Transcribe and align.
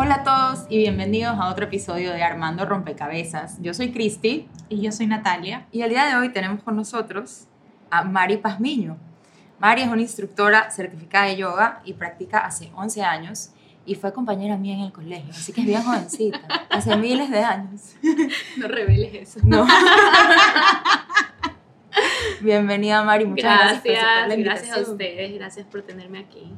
Hola 0.00 0.14
a 0.14 0.22
todos 0.22 0.64
y 0.68 0.78
bienvenidos 0.78 1.36
a 1.40 1.50
otro 1.50 1.64
episodio 1.64 2.12
de 2.12 2.22
Armando 2.22 2.64
Rompecabezas. 2.64 3.60
Yo 3.60 3.74
soy 3.74 3.90
Cristi. 3.90 4.46
Y 4.68 4.80
yo 4.80 4.92
soy 4.92 5.08
Natalia. 5.08 5.66
Y 5.72 5.82
el 5.82 5.90
día 5.90 6.04
de 6.04 6.14
hoy 6.14 6.28
tenemos 6.28 6.62
con 6.62 6.76
nosotros 6.76 7.48
a 7.90 8.04
Mari 8.04 8.36
Pazmiño. 8.36 8.96
Mari 9.58 9.82
es 9.82 9.88
una 9.88 10.00
instructora 10.00 10.70
certificada 10.70 11.26
de 11.26 11.38
yoga 11.38 11.82
y 11.84 11.94
practica 11.94 12.38
hace 12.38 12.70
11 12.76 13.02
años 13.02 13.50
y 13.86 13.96
fue 13.96 14.12
compañera 14.12 14.56
mía 14.56 14.74
en 14.74 14.82
el 14.82 14.92
colegio, 14.92 15.30
así 15.30 15.52
que 15.52 15.62
es 15.62 15.66
bien 15.66 15.82
jovencita, 15.82 16.46
hace 16.70 16.96
miles 16.96 17.28
de 17.28 17.40
años. 17.40 17.96
No 18.56 18.68
reveles 18.68 19.14
eso. 19.14 19.40
No. 19.42 19.66
Bienvenida 22.40 23.02
Mari, 23.02 23.26
muchas 23.26 23.58
gracias. 23.58 23.82
Gracias, 23.82 23.82
por 23.82 23.98
aceptar 23.98 24.28
la 24.28 24.36
gracias 24.36 24.78
a 24.78 24.92
ustedes, 24.92 25.34
gracias 25.34 25.66
por 25.66 25.82
tenerme 25.82 26.20
aquí, 26.20 26.54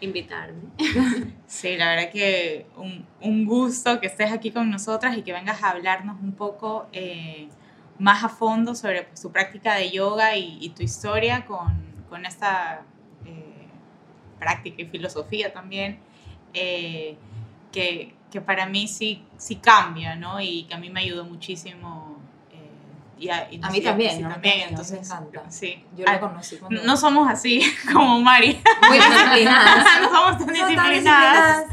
invitarme. 0.00 0.62
Sí, 1.46 1.76
la 1.76 1.90
verdad 1.90 2.12
que 2.12 2.66
un, 2.76 3.04
un 3.20 3.44
gusto 3.44 3.98
que 3.98 4.06
estés 4.06 4.30
aquí 4.30 4.52
con 4.52 4.70
nosotras 4.70 5.16
y 5.16 5.22
que 5.22 5.32
vengas 5.32 5.64
a 5.64 5.70
hablarnos 5.70 6.20
un 6.22 6.32
poco 6.32 6.86
eh, 6.92 7.48
más 7.98 8.22
a 8.22 8.28
fondo 8.28 8.74
sobre 8.76 9.02
pues, 9.02 9.20
tu 9.20 9.32
práctica 9.32 9.74
de 9.74 9.90
yoga 9.90 10.36
y, 10.36 10.68
tu 10.70 10.82
historia 10.84 11.44
con, 11.44 11.76
con 12.08 12.24
esta 12.24 12.82
eh, 13.26 13.66
práctica 14.38 14.82
y 14.82 14.86
filosofía 14.86 15.52
también, 15.52 15.98
eh, 16.54 17.16
que, 17.72 18.14
que 18.30 18.40
para 18.40 18.66
mí 18.66 18.86
sí, 18.86 19.24
sí 19.36 19.56
cambia, 19.56 20.14
¿no? 20.14 20.40
Y 20.40 20.64
que 20.64 20.74
a 20.74 20.78
mí 20.78 20.88
me 20.88 21.00
ayudó 21.00 21.24
muchísimo. 21.24 22.19
Y 23.20 23.28
a, 23.28 23.46
y 23.50 23.60
A 23.62 23.70
mí 23.70 23.80
también, 23.80 24.16
mí 24.16 24.22
también, 24.22 24.56
mí 24.56 24.64
me 24.64 24.68
entonces, 24.70 25.08
encanta. 25.10 25.50
sí. 25.50 25.84
Yo 25.96 26.04
la 26.06 26.12
Ah, 26.14 26.20
conocí 26.20 26.56
cuando... 26.56 26.82
no 26.82 26.96
somos 26.96 27.28
así 27.30 27.62
como 27.92 28.20
Mari, 28.20 28.58
muy 28.88 28.96
disciplinadas. 28.98 29.84
no 30.02 30.08
somos 30.10 30.38
tan 30.38 30.46
No 30.46 30.52
disciplinadas. 30.66 31.64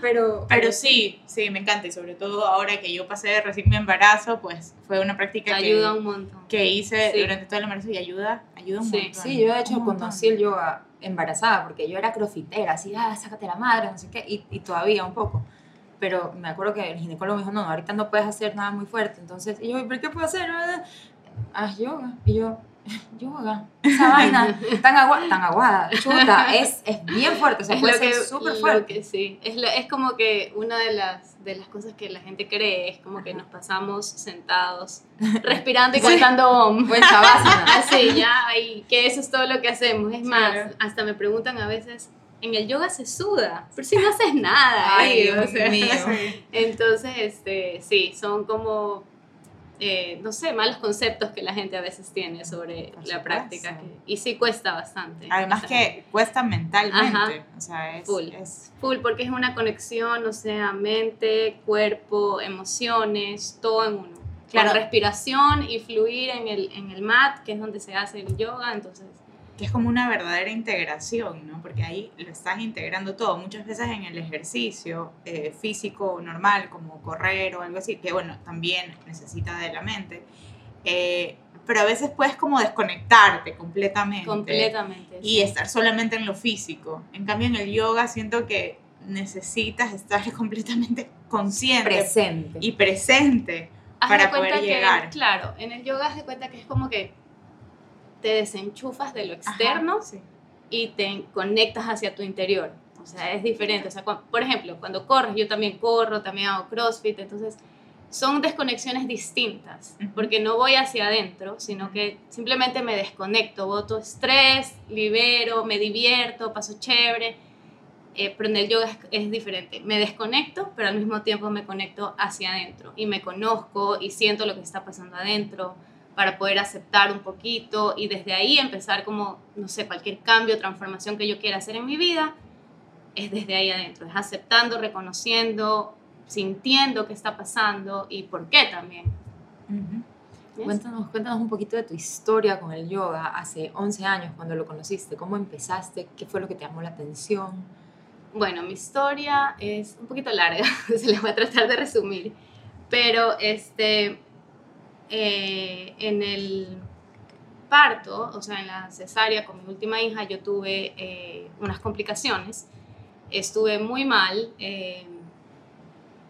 pero, 0.00 0.46
Pero 0.48 0.72
sí, 0.72 1.20
sí, 1.26 1.48
me 1.50 1.60
encanta 1.60 1.86
y 1.86 1.92
sobre 1.92 2.14
todo 2.14 2.46
ahora 2.46 2.80
que 2.80 2.92
yo 2.92 3.06
pasé 3.06 3.28
de 3.28 3.40
recién 3.40 3.68
mi 3.70 3.76
embarazo, 3.76 4.40
pues 4.40 4.74
fue 4.86 5.00
una 5.00 5.16
práctica 5.16 5.56
ayuda 5.56 5.92
que, 5.92 5.98
un 5.98 6.04
montón. 6.04 6.40
que 6.48 6.66
hice 6.66 7.12
Sí. 7.12 7.20
durante 7.20 7.46
todo 7.46 7.58
el 7.58 7.62
embarazo 7.64 7.90
y 7.90 7.96
ayuda, 7.98 8.42
ayuda 8.56 8.80
un 8.80 8.90
Sí. 8.90 8.96
montón. 9.02 9.22
Sí, 9.22 9.38
yo 9.40 9.54
de 9.54 9.60
hecho 9.60 9.80
conocí 9.84 10.28
el 10.28 10.38
yoga 10.38 10.82
embarazada 11.00 11.62
porque 11.64 11.88
yo 11.88 11.98
era 11.98 12.12
crofitera, 12.12 12.72
así, 12.72 12.92
ah, 12.96 13.14
sácate 13.14 13.46
la 13.46 13.54
madre, 13.54 13.90
no 13.92 13.96
sé 13.98 14.08
qué, 14.10 14.24
y, 14.26 14.44
y 14.50 14.60
todavía 14.60 15.04
un 15.04 15.14
poco. 15.14 15.42
Pero 15.98 16.34
me 16.38 16.48
acuerdo 16.48 16.74
que 16.74 16.90
el 16.92 16.98
ginecólogo 16.98 17.36
me 17.38 17.42
dijo, 17.42 17.52
no, 17.52 17.62
ahorita 17.62 17.92
no 17.92 18.10
puedes 18.10 18.26
hacer 18.26 18.54
nada 18.54 18.70
muy 18.70 18.86
fuerte. 18.86 19.20
Entonces, 19.20 19.58
y 19.60 19.68
yo, 19.72 19.88
¿pero 19.88 20.00
qué 20.00 20.10
puedo 20.10 20.26
hacer? 20.26 20.50
Haz 21.52 21.78
yoga. 21.78 22.12
Y 22.24 22.34
yo, 22.34 22.58
yoga, 23.18 23.64
esa 23.82 24.08
vaina 24.12 24.58
tan, 24.80 24.96
agua, 24.96 25.18
tan 25.28 25.42
aguada, 25.42 25.90
chuta, 26.00 26.54
es, 26.54 26.82
es 26.84 27.04
bien 27.04 27.32
fuerte, 27.34 27.64
o 27.64 27.66
sea, 27.66 27.74
es 27.74 27.80
puede 27.80 27.94
ser 27.98 28.14
súper 28.14 28.54
fuerte. 28.56 28.94
que 28.94 29.02
sí, 29.02 29.40
es, 29.42 29.56
lo- 29.56 29.66
es 29.66 29.88
como 29.88 30.16
que 30.16 30.52
una 30.54 30.76
de 30.78 30.92
las, 30.92 31.42
de 31.44 31.56
las 31.56 31.66
cosas 31.66 31.94
que 31.94 32.08
la 32.10 32.20
gente 32.20 32.46
cree 32.48 32.88
es 32.88 32.98
como 32.98 33.24
que 33.24 33.34
nos 33.34 33.46
pasamos 33.46 34.06
sentados, 34.08 35.02
respirando 35.42 35.98
y 35.98 36.00
Sí. 36.00 36.06
cantando 36.06 36.48
om. 36.48 36.86
Buen. 36.86 37.02
Así, 37.02 38.14
ya, 38.14 38.32
y 38.56 38.82
que 38.82 39.06
eso 39.06 39.18
es 39.20 39.30
todo 39.32 39.46
lo 39.46 39.60
que 39.60 39.68
hacemos. 39.68 40.12
Es 40.12 40.22
más, 40.22 40.54
hasta 40.78 41.02
me 41.04 41.14
preguntan 41.14 41.58
a 41.58 41.66
veces, 41.66 42.10
en 42.42 42.54
el 42.54 42.68
yoga 42.68 42.88
se 42.90 43.06
suda, 43.06 43.68
pero 43.74 43.86
si 43.86 43.96
no 43.96 44.08
haces 44.08 44.34
nada. 44.34 44.96
Ay, 44.98 45.22
Dios 45.22 45.46
o 45.46 45.48
sea. 45.48 45.70
mío. 45.70 45.86
Entonces, 46.52 47.12
este, 47.16 47.80
sí, 47.82 48.14
son 48.18 48.44
como, 48.44 49.04
eh, 49.80 50.18
no 50.22 50.32
sé, 50.32 50.52
malos 50.52 50.76
conceptos 50.76 51.30
que 51.30 51.42
la 51.42 51.52
gente 51.54 51.76
a 51.76 51.80
veces 51.80 52.10
tiene 52.12 52.44
sobre 52.44 52.88
Por 52.94 52.96
la 53.06 53.18
supuesto. 53.18 53.22
práctica. 53.24 53.78
que- 53.78 54.12
y 54.12 54.16
sí 54.18 54.36
cuesta 54.36 54.72
bastante. 54.72 55.28
Además 55.30 55.64
que 55.64 56.04
cuesta 56.12 56.42
mentalmente, 56.42 56.98
Ajá. 57.16 57.30
o 57.56 57.60
sea, 57.60 57.98
es, 57.98 58.06
Full. 58.06 58.28
es- 58.34 58.72
Full, 58.80 58.98
porque 58.98 59.22
es 59.24 59.30
una 59.30 59.54
conexión, 59.54 60.26
o 60.26 60.32
sea, 60.32 60.72
mente, 60.72 61.56
cuerpo, 61.66 62.40
emociones, 62.40 63.58
todo 63.62 63.86
en 63.86 63.94
uno. 63.94 64.16
Claro. 64.50 64.70
Con 64.70 64.78
respiración 64.80 65.62
y 65.68 65.80
fluir 65.80 66.30
en 66.30 66.48
el, 66.48 66.70
en 66.72 66.90
el 66.92 67.02
mat, 67.02 67.42
que 67.44 67.52
es 67.52 67.58
donde 67.58 67.80
se 67.80 67.94
hace 67.94 68.20
el 68.20 68.36
yoga, 68.36 68.72
entonces... 68.72 69.06
que 69.56 69.64
es 69.64 69.70
como 69.70 69.88
una 69.88 70.08
verdadera 70.08 70.50
integración, 70.50 71.46
¿no? 71.46 71.62
Porque 71.62 71.82
ahí 71.82 72.12
lo 72.18 72.30
estás 72.30 72.60
integrando 72.60 73.16
todo. 73.16 73.38
Muchas 73.38 73.66
veces 73.66 73.88
en 73.88 74.04
el 74.04 74.18
ejercicio 74.18 75.12
eh, 75.24 75.54
físico 75.58 76.20
normal, 76.22 76.68
como 76.68 77.00
correr 77.02 77.56
o 77.56 77.62
algo 77.62 77.78
así, 77.78 77.96
que 77.96 78.12
bueno, 78.12 78.38
también 78.44 78.94
necesita 79.06 79.58
de 79.58 79.72
la 79.72 79.82
mente, 79.82 80.22
eh, 80.84 81.36
pero 81.66 81.80
a 81.80 81.84
veces 81.84 82.10
puedes 82.10 82.36
como 82.36 82.60
desconectarte 82.60 83.56
completamente. 83.56 84.26
Completamente. 84.26 85.18
y 85.22 85.40
estar 85.40 85.68
solamente 85.68 86.16
en 86.16 86.26
lo 86.26 86.34
físico. 86.34 87.02
En 87.12 87.24
cambio, 87.24 87.48
en 87.48 87.56
el 87.56 87.72
yoga 87.72 88.06
siento 88.08 88.46
que 88.46 88.78
necesitas 89.06 89.92
estar 89.92 90.30
completamente 90.32 91.10
consciente 91.28 91.90
Presente. 91.90 92.58
y 92.60 92.72
presente 92.72 93.70
Haz 93.98 94.08
para 94.08 94.24
de 94.24 94.30
cuenta 94.30 94.48
poder 94.48 94.60
que, 94.60 94.66
llegar. 94.66 95.10
Claro, 95.10 95.54
en 95.58 95.72
el 95.72 95.82
yoga 95.82 96.06
haz 96.06 96.16
de 96.16 96.24
cuenta 96.24 96.48
que 96.48 96.60
es 96.60 96.66
como 96.66 96.88
que 96.90 97.12
te 98.22 98.28
desenchufas 98.28 99.14
de 99.14 99.26
lo 99.26 99.34
Ajá, 99.34 99.42
externo 99.42 100.02
sí. 100.02 100.20
y 100.70 100.88
te 100.88 101.24
conectas 101.32 101.86
hacia 101.86 102.14
tu 102.14 102.22
interior. 102.22 102.72
O 103.02 103.06
sea, 103.06 103.32
es 103.32 103.42
diferente. 103.42 103.88
O 103.88 103.90
sea, 103.90 104.04
por 104.04 104.42
ejemplo, 104.42 104.78
cuando 104.80 105.06
corres, 105.06 105.34
yo 105.36 105.46
también 105.46 105.78
corro, 105.78 106.22
también 106.22 106.48
hago 106.48 106.68
CrossFit, 106.68 107.18
entonces 107.20 107.56
son 108.10 108.40
desconexiones 108.40 109.06
distintas, 109.06 109.96
porque 110.14 110.40
no 110.40 110.56
voy 110.56 110.74
hacia 110.74 111.08
adentro, 111.08 111.56
sino 111.58 111.90
que 111.92 112.18
simplemente 112.30 112.82
me 112.82 112.96
desconecto, 112.96 113.66
boto 113.66 113.98
estrés, 113.98 114.74
libero, 114.88 115.64
me 115.64 115.78
divierto, 115.78 116.52
paso 116.52 116.76
chévere. 116.78 117.36
Eh, 118.18 118.34
pero 118.36 118.48
en 118.48 118.56
el 118.56 118.68
yoga 118.68 118.86
es, 118.86 118.98
es 119.10 119.30
diferente. 119.30 119.80
Me 119.80 119.98
desconecto, 119.98 120.72
pero 120.74 120.88
al 120.88 120.96
mismo 120.96 121.22
tiempo 121.22 121.50
me 121.50 121.66
conecto 121.66 122.14
hacia 122.18 122.54
adentro 122.54 122.94
y 122.96 123.04
me 123.06 123.20
conozco 123.20 123.98
y 124.00 124.10
siento 124.10 124.46
lo 124.46 124.54
que 124.54 124.62
está 124.62 124.84
pasando 124.84 125.16
adentro 125.16 125.74
para 126.16 126.38
poder 126.38 126.58
aceptar 126.58 127.12
un 127.12 127.20
poquito 127.20 127.94
y 127.94 128.08
desde 128.08 128.32
ahí 128.32 128.58
empezar 128.58 129.04
como, 129.04 129.38
no 129.54 129.68
sé, 129.68 129.86
cualquier 129.86 130.18
cambio, 130.20 130.58
transformación 130.58 131.18
que 131.18 131.28
yo 131.28 131.38
quiera 131.38 131.58
hacer 131.58 131.76
en 131.76 131.84
mi 131.84 131.98
vida, 131.98 132.34
es 133.14 133.30
desde 133.30 133.54
ahí 133.54 133.70
adentro, 133.70 134.06
es 134.06 134.16
aceptando, 134.16 134.80
reconociendo, 134.80 135.94
sintiendo 136.26 137.06
qué 137.06 137.12
está 137.12 137.36
pasando 137.36 138.06
y 138.08 138.22
por 138.24 138.46
qué 138.46 138.64
también. 138.70 139.04
Ujú. 139.68 140.02
¿Ves? 140.56 140.64
Cuéntanos, 140.64 141.08
cuéntanos 141.10 141.38
un 141.38 141.50
poquito 141.50 141.76
de 141.76 141.82
tu 141.82 141.92
historia 141.92 142.58
con 142.58 142.72
el 142.72 142.88
yoga 142.88 143.26
hace 143.26 143.70
11 143.74 144.06
años 144.06 144.32
cuando 144.36 144.54
lo 144.54 144.64
conociste. 144.64 145.16
¿Cómo 145.16 145.36
empezaste? 145.36 146.08
¿Qué 146.16 146.24
fue 146.24 146.40
lo 146.40 146.48
que 146.48 146.54
te 146.54 146.62
llamó 146.62 146.80
la 146.80 146.88
atención? 146.88 147.50
Bueno, 148.32 148.62
mi 148.62 148.72
historia 148.72 149.54
es 149.58 149.98
un 150.00 150.06
poquito 150.06 150.30
larga, 150.30 150.64
se 150.96 151.12
la 151.12 151.20
voy 151.20 151.30
a 151.30 151.34
tratar 151.34 151.68
de 151.68 151.76
resumir, 151.76 152.32
pero 152.88 153.38
este, 153.38 154.18
eh, 155.10 155.94
en 155.98 156.22
el 156.22 156.78
parto, 157.68 158.30
o 158.34 158.42
sea, 158.42 158.60
en 158.60 158.66
la 158.68 158.90
cesárea 158.90 159.44
con 159.44 159.62
mi 159.62 159.68
última 159.68 160.00
hija, 160.00 160.24
yo 160.24 160.38
tuve 160.40 160.94
eh, 160.96 161.48
unas 161.60 161.80
complicaciones, 161.80 162.68
estuve 163.30 163.78
muy 163.78 164.04
mal, 164.04 164.50
eh, 164.58 165.06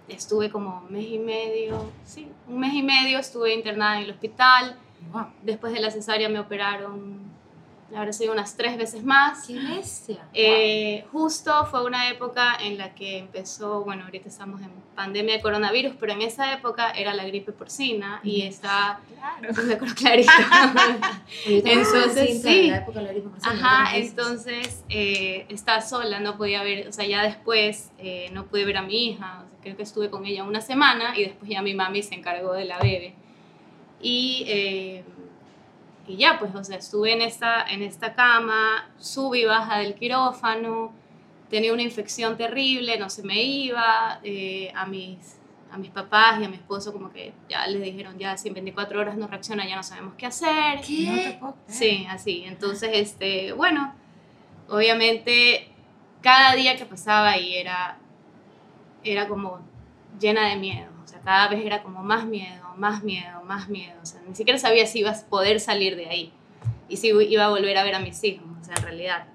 estuve 0.08 0.50
como 0.50 0.82
un 0.86 0.92
mes 0.92 1.06
y 1.08 1.18
medio, 1.18 1.90
sí, 2.04 2.28
un 2.48 2.58
mes 2.60 2.72
y 2.74 2.82
medio 2.82 3.18
estuve 3.18 3.52
internada 3.54 3.98
en 3.98 4.04
el 4.04 4.10
hospital, 4.10 4.76
Wow. 5.12 5.26
después 5.42 5.72
de 5.74 5.80
la 5.80 5.90
cesárea 5.90 6.28
me 6.30 6.40
operaron, 6.40 7.20
habrá 7.94 8.12
sido 8.12 8.32
unas 8.32 8.56
tres 8.56 8.76
veces 8.76 9.04
más. 9.04 9.46
¡Qué 9.46 9.54
bestia! 9.58 10.26
Eh, 10.34 11.04
justo 11.12 11.66
fue 11.66 11.84
una 11.84 12.08
época 12.10 12.56
en 12.60 12.78
la 12.78 12.94
que 12.94 13.18
empezó, 13.18 13.84
bueno, 13.84 14.04
ahorita 14.04 14.28
estamos 14.28 14.60
en 14.60 14.70
pandemia 14.94 15.34
de 15.36 15.42
coronavirus, 15.42 15.94
pero 16.00 16.12
en 16.12 16.22
esa 16.22 16.52
época 16.54 16.90
era 16.90 17.14
la 17.14 17.24
gripe 17.24 17.52
porcina 17.52 18.20
y 18.24 18.42
está, 18.42 19.00
Claro. 19.40 19.62
me 19.66 19.74
acuerdo 19.74 19.94
clarito. 19.94 20.32
Entonces, 21.46 22.42
sí. 22.42 22.70
Ajá, 23.42 23.96
entonces 23.96 24.84
eh, 24.88 25.46
estaba 25.48 25.80
sola, 25.80 26.20
no 26.20 26.36
podía 26.36 26.62
ver, 26.62 26.88
o 26.88 26.92
sea, 26.92 27.06
ya 27.06 27.22
después 27.22 27.90
eh, 27.98 28.30
no 28.32 28.46
pude 28.46 28.64
ver 28.64 28.78
a 28.78 28.82
mi 28.82 29.08
hija, 29.10 29.42
o 29.46 29.48
sea, 29.50 29.58
creo 29.62 29.76
que 29.76 29.82
estuve 29.82 30.10
con 30.10 30.26
ella 30.26 30.44
una 30.44 30.60
semana 30.60 31.18
y 31.18 31.24
después 31.24 31.50
ya 31.50 31.62
mi 31.62 31.74
mami 31.74 32.02
se 32.02 32.14
encargó 32.14 32.52
de 32.52 32.64
la 32.64 32.78
bebé. 32.78 33.14
Y, 34.00 34.44
eh, 34.46 35.04
y 36.06 36.16
ya, 36.16 36.38
pues, 36.38 36.54
o 36.54 36.62
sea, 36.62 36.78
estuve 36.78 37.12
en 37.12 37.22
esta, 37.22 37.64
en 37.64 37.82
esta 37.82 38.14
cama, 38.14 38.88
subí 38.98 39.40
y 39.40 39.44
baja 39.44 39.78
del 39.78 39.94
quirófano, 39.94 40.92
tenía 41.50 41.72
una 41.72 41.82
infección 41.82 42.36
terrible, 42.36 42.98
no 42.98 43.10
se 43.10 43.22
me 43.22 43.42
iba, 43.42 44.20
eh, 44.22 44.72
a 44.74 44.86
mis 44.86 45.36
a 45.70 45.78
mis 45.78 45.90
papás 45.90 46.40
y 46.40 46.44
a 46.44 46.48
mi 46.48 46.56
esposo 46.56 46.92
como 46.92 47.12
que 47.12 47.32
ya 47.48 47.66
les 47.66 47.82
dijeron, 47.82 48.18
ya 48.18 48.36
si 48.36 48.48
en 48.48 48.54
24 48.54 49.00
horas 49.00 49.16
no 49.16 49.26
reacciona 49.26 49.66
ya 49.66 49.76
no 49.76 49.82
sabemos 49.82 50.14
qué 50.16 50.26
hacer. 50.26 50.76
No 50.76 50.82
te 50.82 51.36
puedo 51.38 51.54
creer. 51.54 51.66
Sí, 51.66 52.06
así. 52.08 52.44
Entonces, 52.46 52.90
este, 52.94 53.52
bueno, 53.52 53.94
obviamente 54.68 55.68
cada 56.22 56.54
día 56.54 56.76
que 56.76 56.86
pasaba 56.86 57.30
ahí 57.30 57.56
era, 57.56 57.98
era 59.04 59.28
como 59.28 59.60
llena 60.18 60.48
de 60.48 60.56
miedo. 60.56 60.90
O 61.04 61.06
sea, 61.06 61.20
cada 61.20 61.48
vez 61.48 61.64
era 61.64 61.82
como 61.82 62.02
más 62.02 62.24
miedo, 62.24 62.65
más 62.76 63.02
miedo, 63.02 63.42
más 63.44 63.68
miedo. 63.68 63.94
O 64.02 64.06
sea, 64.06 64.20
ni 64.28 64.34
siquiera 64.34 64.58
sabía 64.58 64.86
si 64.86 65.00
iba 65.00 65.10
a 65.10 65.20
poder 65.28 65.60
salir 65.60 65.96
de 65.96 66.06
ahí 66.08 66.32
y 66.88 66.96
si 66.98 67.08
iba 67.08 67.44
a 67.44 67.48
volver 67.50 67.76
a 67.78 67.84
ver 67.84 67.94
a 67.94 68.00
mis 68.00 68.22
hijos, 68.24 68.46
o 68.60 68.64
sea, 68.64 68.74
en 68.76 68.82
realidad. 68.82 69.26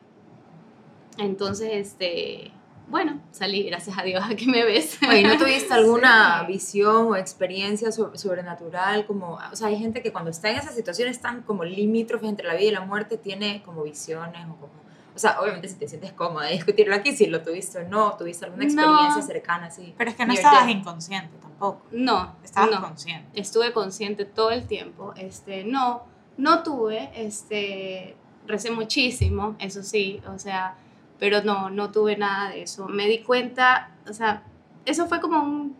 Entonces, 1.18 1.70
este, 1.74 2.52
bueno, 2.88 3.20
salí, 3.32 3.64
gracias 3.64 3.98
a 3.98 4.04
Dios, 4.04 4.24
aquí 4.30 4.48
me 4.48 4.64
ves. 4.64 4.98
Oye, 5.08 5.24
¿no 5.24 5.38
tuviste 5.38 5.74
alguna 5.74 6.42
Sí. 6.46 6.54
visión 6.54 7.08
o 7.08 7.16
experiencia 7.16 7.92
so- 7.92 8.16
sobrenatural? 8.18 9.06
Como, 9.06 9.40
o 9.52 9.56
sea, 9.56 9.68
hay 9.68 9.78
gente 9.78 10.02
que 10.02 10.12
cuando 10.12 10.32
está 10.32 10.50
en 10.50 10.58
esas 10.58 10.76
situaciones 10.76 11.20
tan 11.22 11.42
como 11.44 11.64
limítrofes 11.64 12.30
entre 12.30 12.48
la 12.48 12.54
vida 12.54 12.68
y 12.68 12.72
la 12.72 12.82
muerte 12.82 13.18
tiene 13.18 13.62
como 13.64 13.84
visiones 13.84 14.46
o 14.50 14.56
como... 14.56 14.82
O 15.14 15.20
sea, 15.20 15.42
obviamente 15.42 15.68
si 15.68 15.76
te 15.76 15.90
sientes 15.90 16.14
cómoda 16.14 16.46
de 16.46 16.54
discutirlo 16.54 16.96
aquí, 16.96 17.12
si 17.12 17.26
lo 17.26 17.42
tuviste 17.42 17.80
o 17.80 17.84
no, 17.90 18.16
tuviste 18.18 18.46
alguna 18.46 18.64
No. 18.64 18.70
experiencia 18.72 19.22
cercana 19.22 19.66
así. 19.68 19.94
Pero 19.98 20.10
es 20.10 20.16
que 20.16 20.26
no 20.26 20.34
estabas 20.34 20.70
inconsciente 20.70 21.28
tampoco. 21.34 21.50
No, 21.92 22.36
Estabas 22.44 22.72
no. 22.72 22.81
consciente. 22.81 23.40
estuve 23.40 23.72
consciente 23.74 24.25
todo 24.25 24.52
el 24.52 24.66
tiempo. 24.68 25.13
Este, 25.16 25.63
no, 25.63 26.04
no 26.38 26.63
tuve, 26.63 27.10
este, 27.16 28.16
recé 28.48 28.72
muchísimo, 28.72 29.56
eso 29.60 29.84
sí, 29.84 30.22
o 30.28 30.40
sea, 30.40 30.75
pero 31.19 31.44
no, 31.44 31.69
no 31.69 31.92
tuve 31.92 32.18
nada 32.18 32.50
de 32.50 32.63
eso. 32.63 32.88
Me 32.88 33.08
di 33.08 33.19
cuenta, 33.19 33.92
o 34.10 34.13
sea, 34.13 34.44
eso 34.86 35.06
fue 35.08 35.22
como 35.22 35.44
un, 35.44 35.75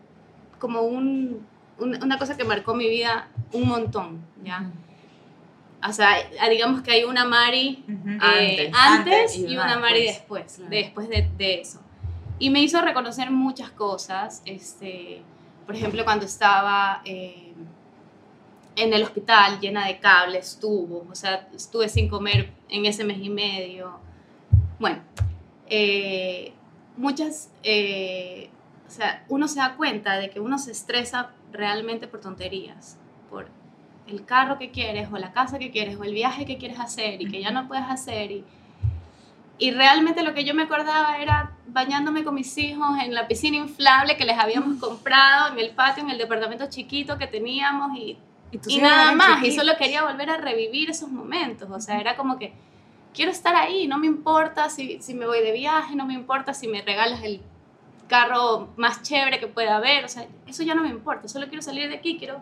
como 0.60 0.82
un, 0.82 1.44
un- 1.78 2.02
una 2.02 2.16
cosa 2.18 2.36
que 2.36 2.44
marcó 2.44 2.74
mi 2.74 2.88
vida 2.88 3.28
un 3.52 3.66
montón, 3.66 4.20
¿ya? 4.44 4.70
O 5.88 5.92
sea, 5.92 6.14
digamos 6.48 6.82
que 6.82 6.92
hay 6.92 7.02
una 7.04 7.24
Mari 7.24 7.84
eh, 7.88 8.70
Antes, 8.72 9.36
y 9.36 9.46
una 9.56 9.64
una 9.64 9.78
Mari 9.80 10.02
después. 10.04 10.44
después, 10.44 10.56
Claro. 10.58 10.70
después 10.70 11.08
de, 11.08 11.28
de 11.36 11.60
eso. 11.60 11.80
Y 12.38 12.50
me 12.50 12.60
hizo 12.60 12.80
reconocer 12.80 13.32
muchas 13.32 13.70
cosas, 13.72 14.42
este, 14.44 15.22
por 15.66 15.74
ejemplo, 15.74 16.04
cuando 16.04 16.26
estaba 16.26 17.02
eh, 17.04 17.52
en 18.76 18.92
el 18.92 19.02
hospital 19.02 19.60
llena 19.60 19.86
de 19.86 19.98
cables, 19.98 20.58
tubos, 20.60 21.06
o 21.10 21.14
sea, 21.14 21.48
estuve 21.54 21.88
sin 21.88 22.08
comer 22.08 22.50
en 22.68 22.86
ese 22.86 23.04
mes 23.04 23.18
y 23.18 23.30
medio. 23.30 23.98
Bueno, 24.78 25.02
eh, 25.66 26.52
muchas, 26.96 27.50
eh, 27.62 28.50
o 28.86 28.90
sea, 28.90 29.24
uno 29.28 29.48
se 29.48 29.58
da 29.58 29.76
cuenta 29.76 30.16
de 30.16 30.30
que 30.30 30.40
uno 30.40 30.58
se 30.58 30.72
estresa 30.72 31.30
realmente 31.52 32.08
por 32.08 32.20
tonterías, 32.20 32.98
por 33.30 33.48
el 34.06 34.24
carro 34.24 34.58
que 34.58 34.70
quieres 34.70 35.08
o 35.12 35.18
la 35.18 35.32
casa 35.32 35.58
que 35.58 35.70
quieres 35.70 35.96
o 35.96 36.04
el 36.04 36.14
viaje 36.14 36.44
que 36.44 36.58
quieres 36.58 36.80
hacer 36.80 37.20
y 37.22 37.30
que 37.30 37.40
ya 37.40 37.50
no 37.50 37.68
puedes 37.68 37.84
hacer 37.84 38.30
y, 38.32 38.44
y 39.58 39.70
realmente 39.70 40.22
lo 40.22 40.34
que 40.34 40.44
yo 40.44 40.54
me 40.54 40.62
acordaba 40.62 41.18
era 41.18 41.52
bañándome 41.66 42.24
con 42.24 42.34
mis 42.34 42.56
hijos 42.58 42.98
en 43.02 43.14
la 43.14 43.28
piscina 43.28 43.56
inflable 43.56 44.16
que 44.16 44.24
les 44.24 44.38
habíamos 44.38 44.78
comprado 44.80 45.52
en 45.52 45.58
el 45.58 45.70
patio, 45.70 46.02
en 46.02 46.10
el 46.10 46.18
departamento 46.18 46.66
chiquito 46.68 47.16
que 47.16 47.26
teníamos 47.26 47.96
y, 47.96 48.18
y 48.50 48.56
hijos 48.66 48.82
nada 48.82 49.12
más. 49.12 49.38
Y 49.38 49.44
chiquitos. 49.44 49.64
solo 49.64 49.78
quería 49.78 50.04
volver 50.04 50.30
a 50.30 50.36
revivir 50.36 50.90
esos 50.90 51.08
momentos. 51.08 51.70
O 51.70 51.80
sea, 51.80 51.98
era 52.00 52.16
como 52.16 52.38
que 52.38 52.52
quiero 53.14 53.30
estar 53.30 53.54
ahí, 53.54 53.86
no 53.86 53.98
me 53.98 54.06
importa 54.06 54.68
si, 54.68 55.00
si 55.00 55.14
me 55.14 55.26
voy 55.26 55.40
de 55.40 55.52
viaje, 55.52 55.94
no 55.94 56.06
me 56.06 56.14
importa 56.14 56.54
si 56.54 56.66
me 56.68 56.82
regalas 56.82 57.22
el 57.22 57.40
carro 58.08 58.68
más 58.76 59.02
chévere 59.02 59.38
que 59.38 59.46
pueda 59.46 59.76
haber. 59.76 60.04
O 60.04 60.08
sea, 60.08 60.26
eso 60.46 60.62
ya 60.62 60.74
no 60.74 60.82
me 60.82 60.88
importa. 60.88 61.28
Solo 61.28 61.46
quiero 61.46 61.62
salir 61.62 61.88
de 61.88 61.96
aquí, 61.96 62.18
quiero 62.18 62.40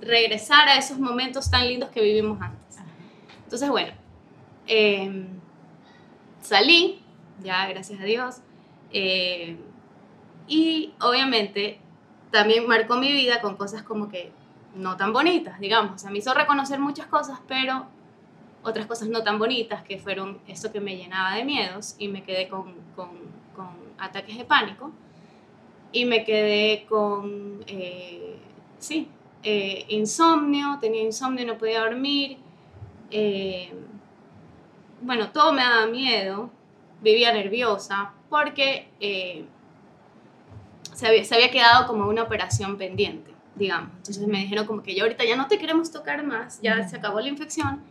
regresar 0.00 0.68
a 0.68 0.76
esos 0.76 0.98
momentos 0.98 1.50
tan 1.50 1.68
lindos 1.68 1.90
que 1.90 2.00
vivimos 2.00 2.40
antes. 2.40 2.78
Entonces, 3.44 3.68
bueno, 3.68 3.92
eh, 4.66 5.26
salí, 6.42 7.00
ya 7.42 7.66
gracias 7.68 8.00
a 8.00 8.04
Dios, 8.04 8.36
eh, 8.92 9.56
y 10.46 10.92
obviamente 11.00 11.78
también 12.30 12.66
marcó 12.66 12.96
mi 12.96 13.10
vida 13.10 13.40
con 13.40 13.56
cosas 13.56 13.82
como 13.82 14.08
que 14.08 14.32
no 14.74 14.96
tan 14.96 15.12
bonitas, 15.12 15.58
digamos, 15.60 15.94
o 15.94 15.98
sea, 15.98 16.10
me 16.10 16.18
hizo 16.18 16.34
reconocer 16.34 16.78
muchas 16.78 17.06
cosas, 17.06 17.38
pero 17.46 17.86
otras 18.62 18.86
cosas 18.86 19.08
no 19.08 19.22
tan 19.22 19.38
bonitas, 19.38 19.82
que 19.82 19.98
fueron 19.98 20.40
esto 20.46 20.72
que 20.72 20.80
me 20.80 20.96
llenaba 20.96 21.34
de 21.34 21.44
miedos 21.44 21.96
y 21.98 22.08
me 22.08 22.22
quedé 22.22 22.48
con, 22.48 22.74
con, 22.96 23.32
ataques 23.98 24.36
de 24.36 24.44
pánico 24.44 24.90
y 25.92 26.06
me 26.06 26.24
quedé 26.24 26.86
con, 26.86 27.62
eh, 27.68 28.36
sí, 28.78 29.08
eh, 29.44 29.84
insomnio, 29.90 30.78
tenía 30.80 31.02
insomnio, 31.02 31.46
no 31.46 31.56
podía 31.56 31.80
dormir. 31.82 32.38
Bueno, 35.02 35.30
todo 35.30 35.52
me 35.52 35.62
daba 35.62 35.86
miedo, 35.86 36.50
vivía 37.00 37.32
nerviosa 37.32 38.12
porque 38.28 38.88
eh, 39.00 39.44
se, 40.94 41.06
había, 41.06 41.24
se 41.24 41.34
había 41.34 41.50
quedado 41.50 41.86
como 41.86 42.08
una 42.08 42.22
operación 42.22 42.78
pendiente, 42.78 43.32
digamos. 43.56 43.90
Entonces 43.96 44.26
me 44.26 44.38
dijeron 44.38 44.66
como 44.66 44.82
que 44.82 44.94
ya 44.94 45.02
ahorita 45.02 45.24
ya 45.24 45.36
no 45.36 45.48
te 45.48 45.58
queremos 45.58 45.90
tocar 45.90 46.24
más, 46.24 46.60
ya 46.62 46.88
se 46.88 46.96
acabó 46.96 47.20
la 47.20 47.28
infección, 47.28 47.82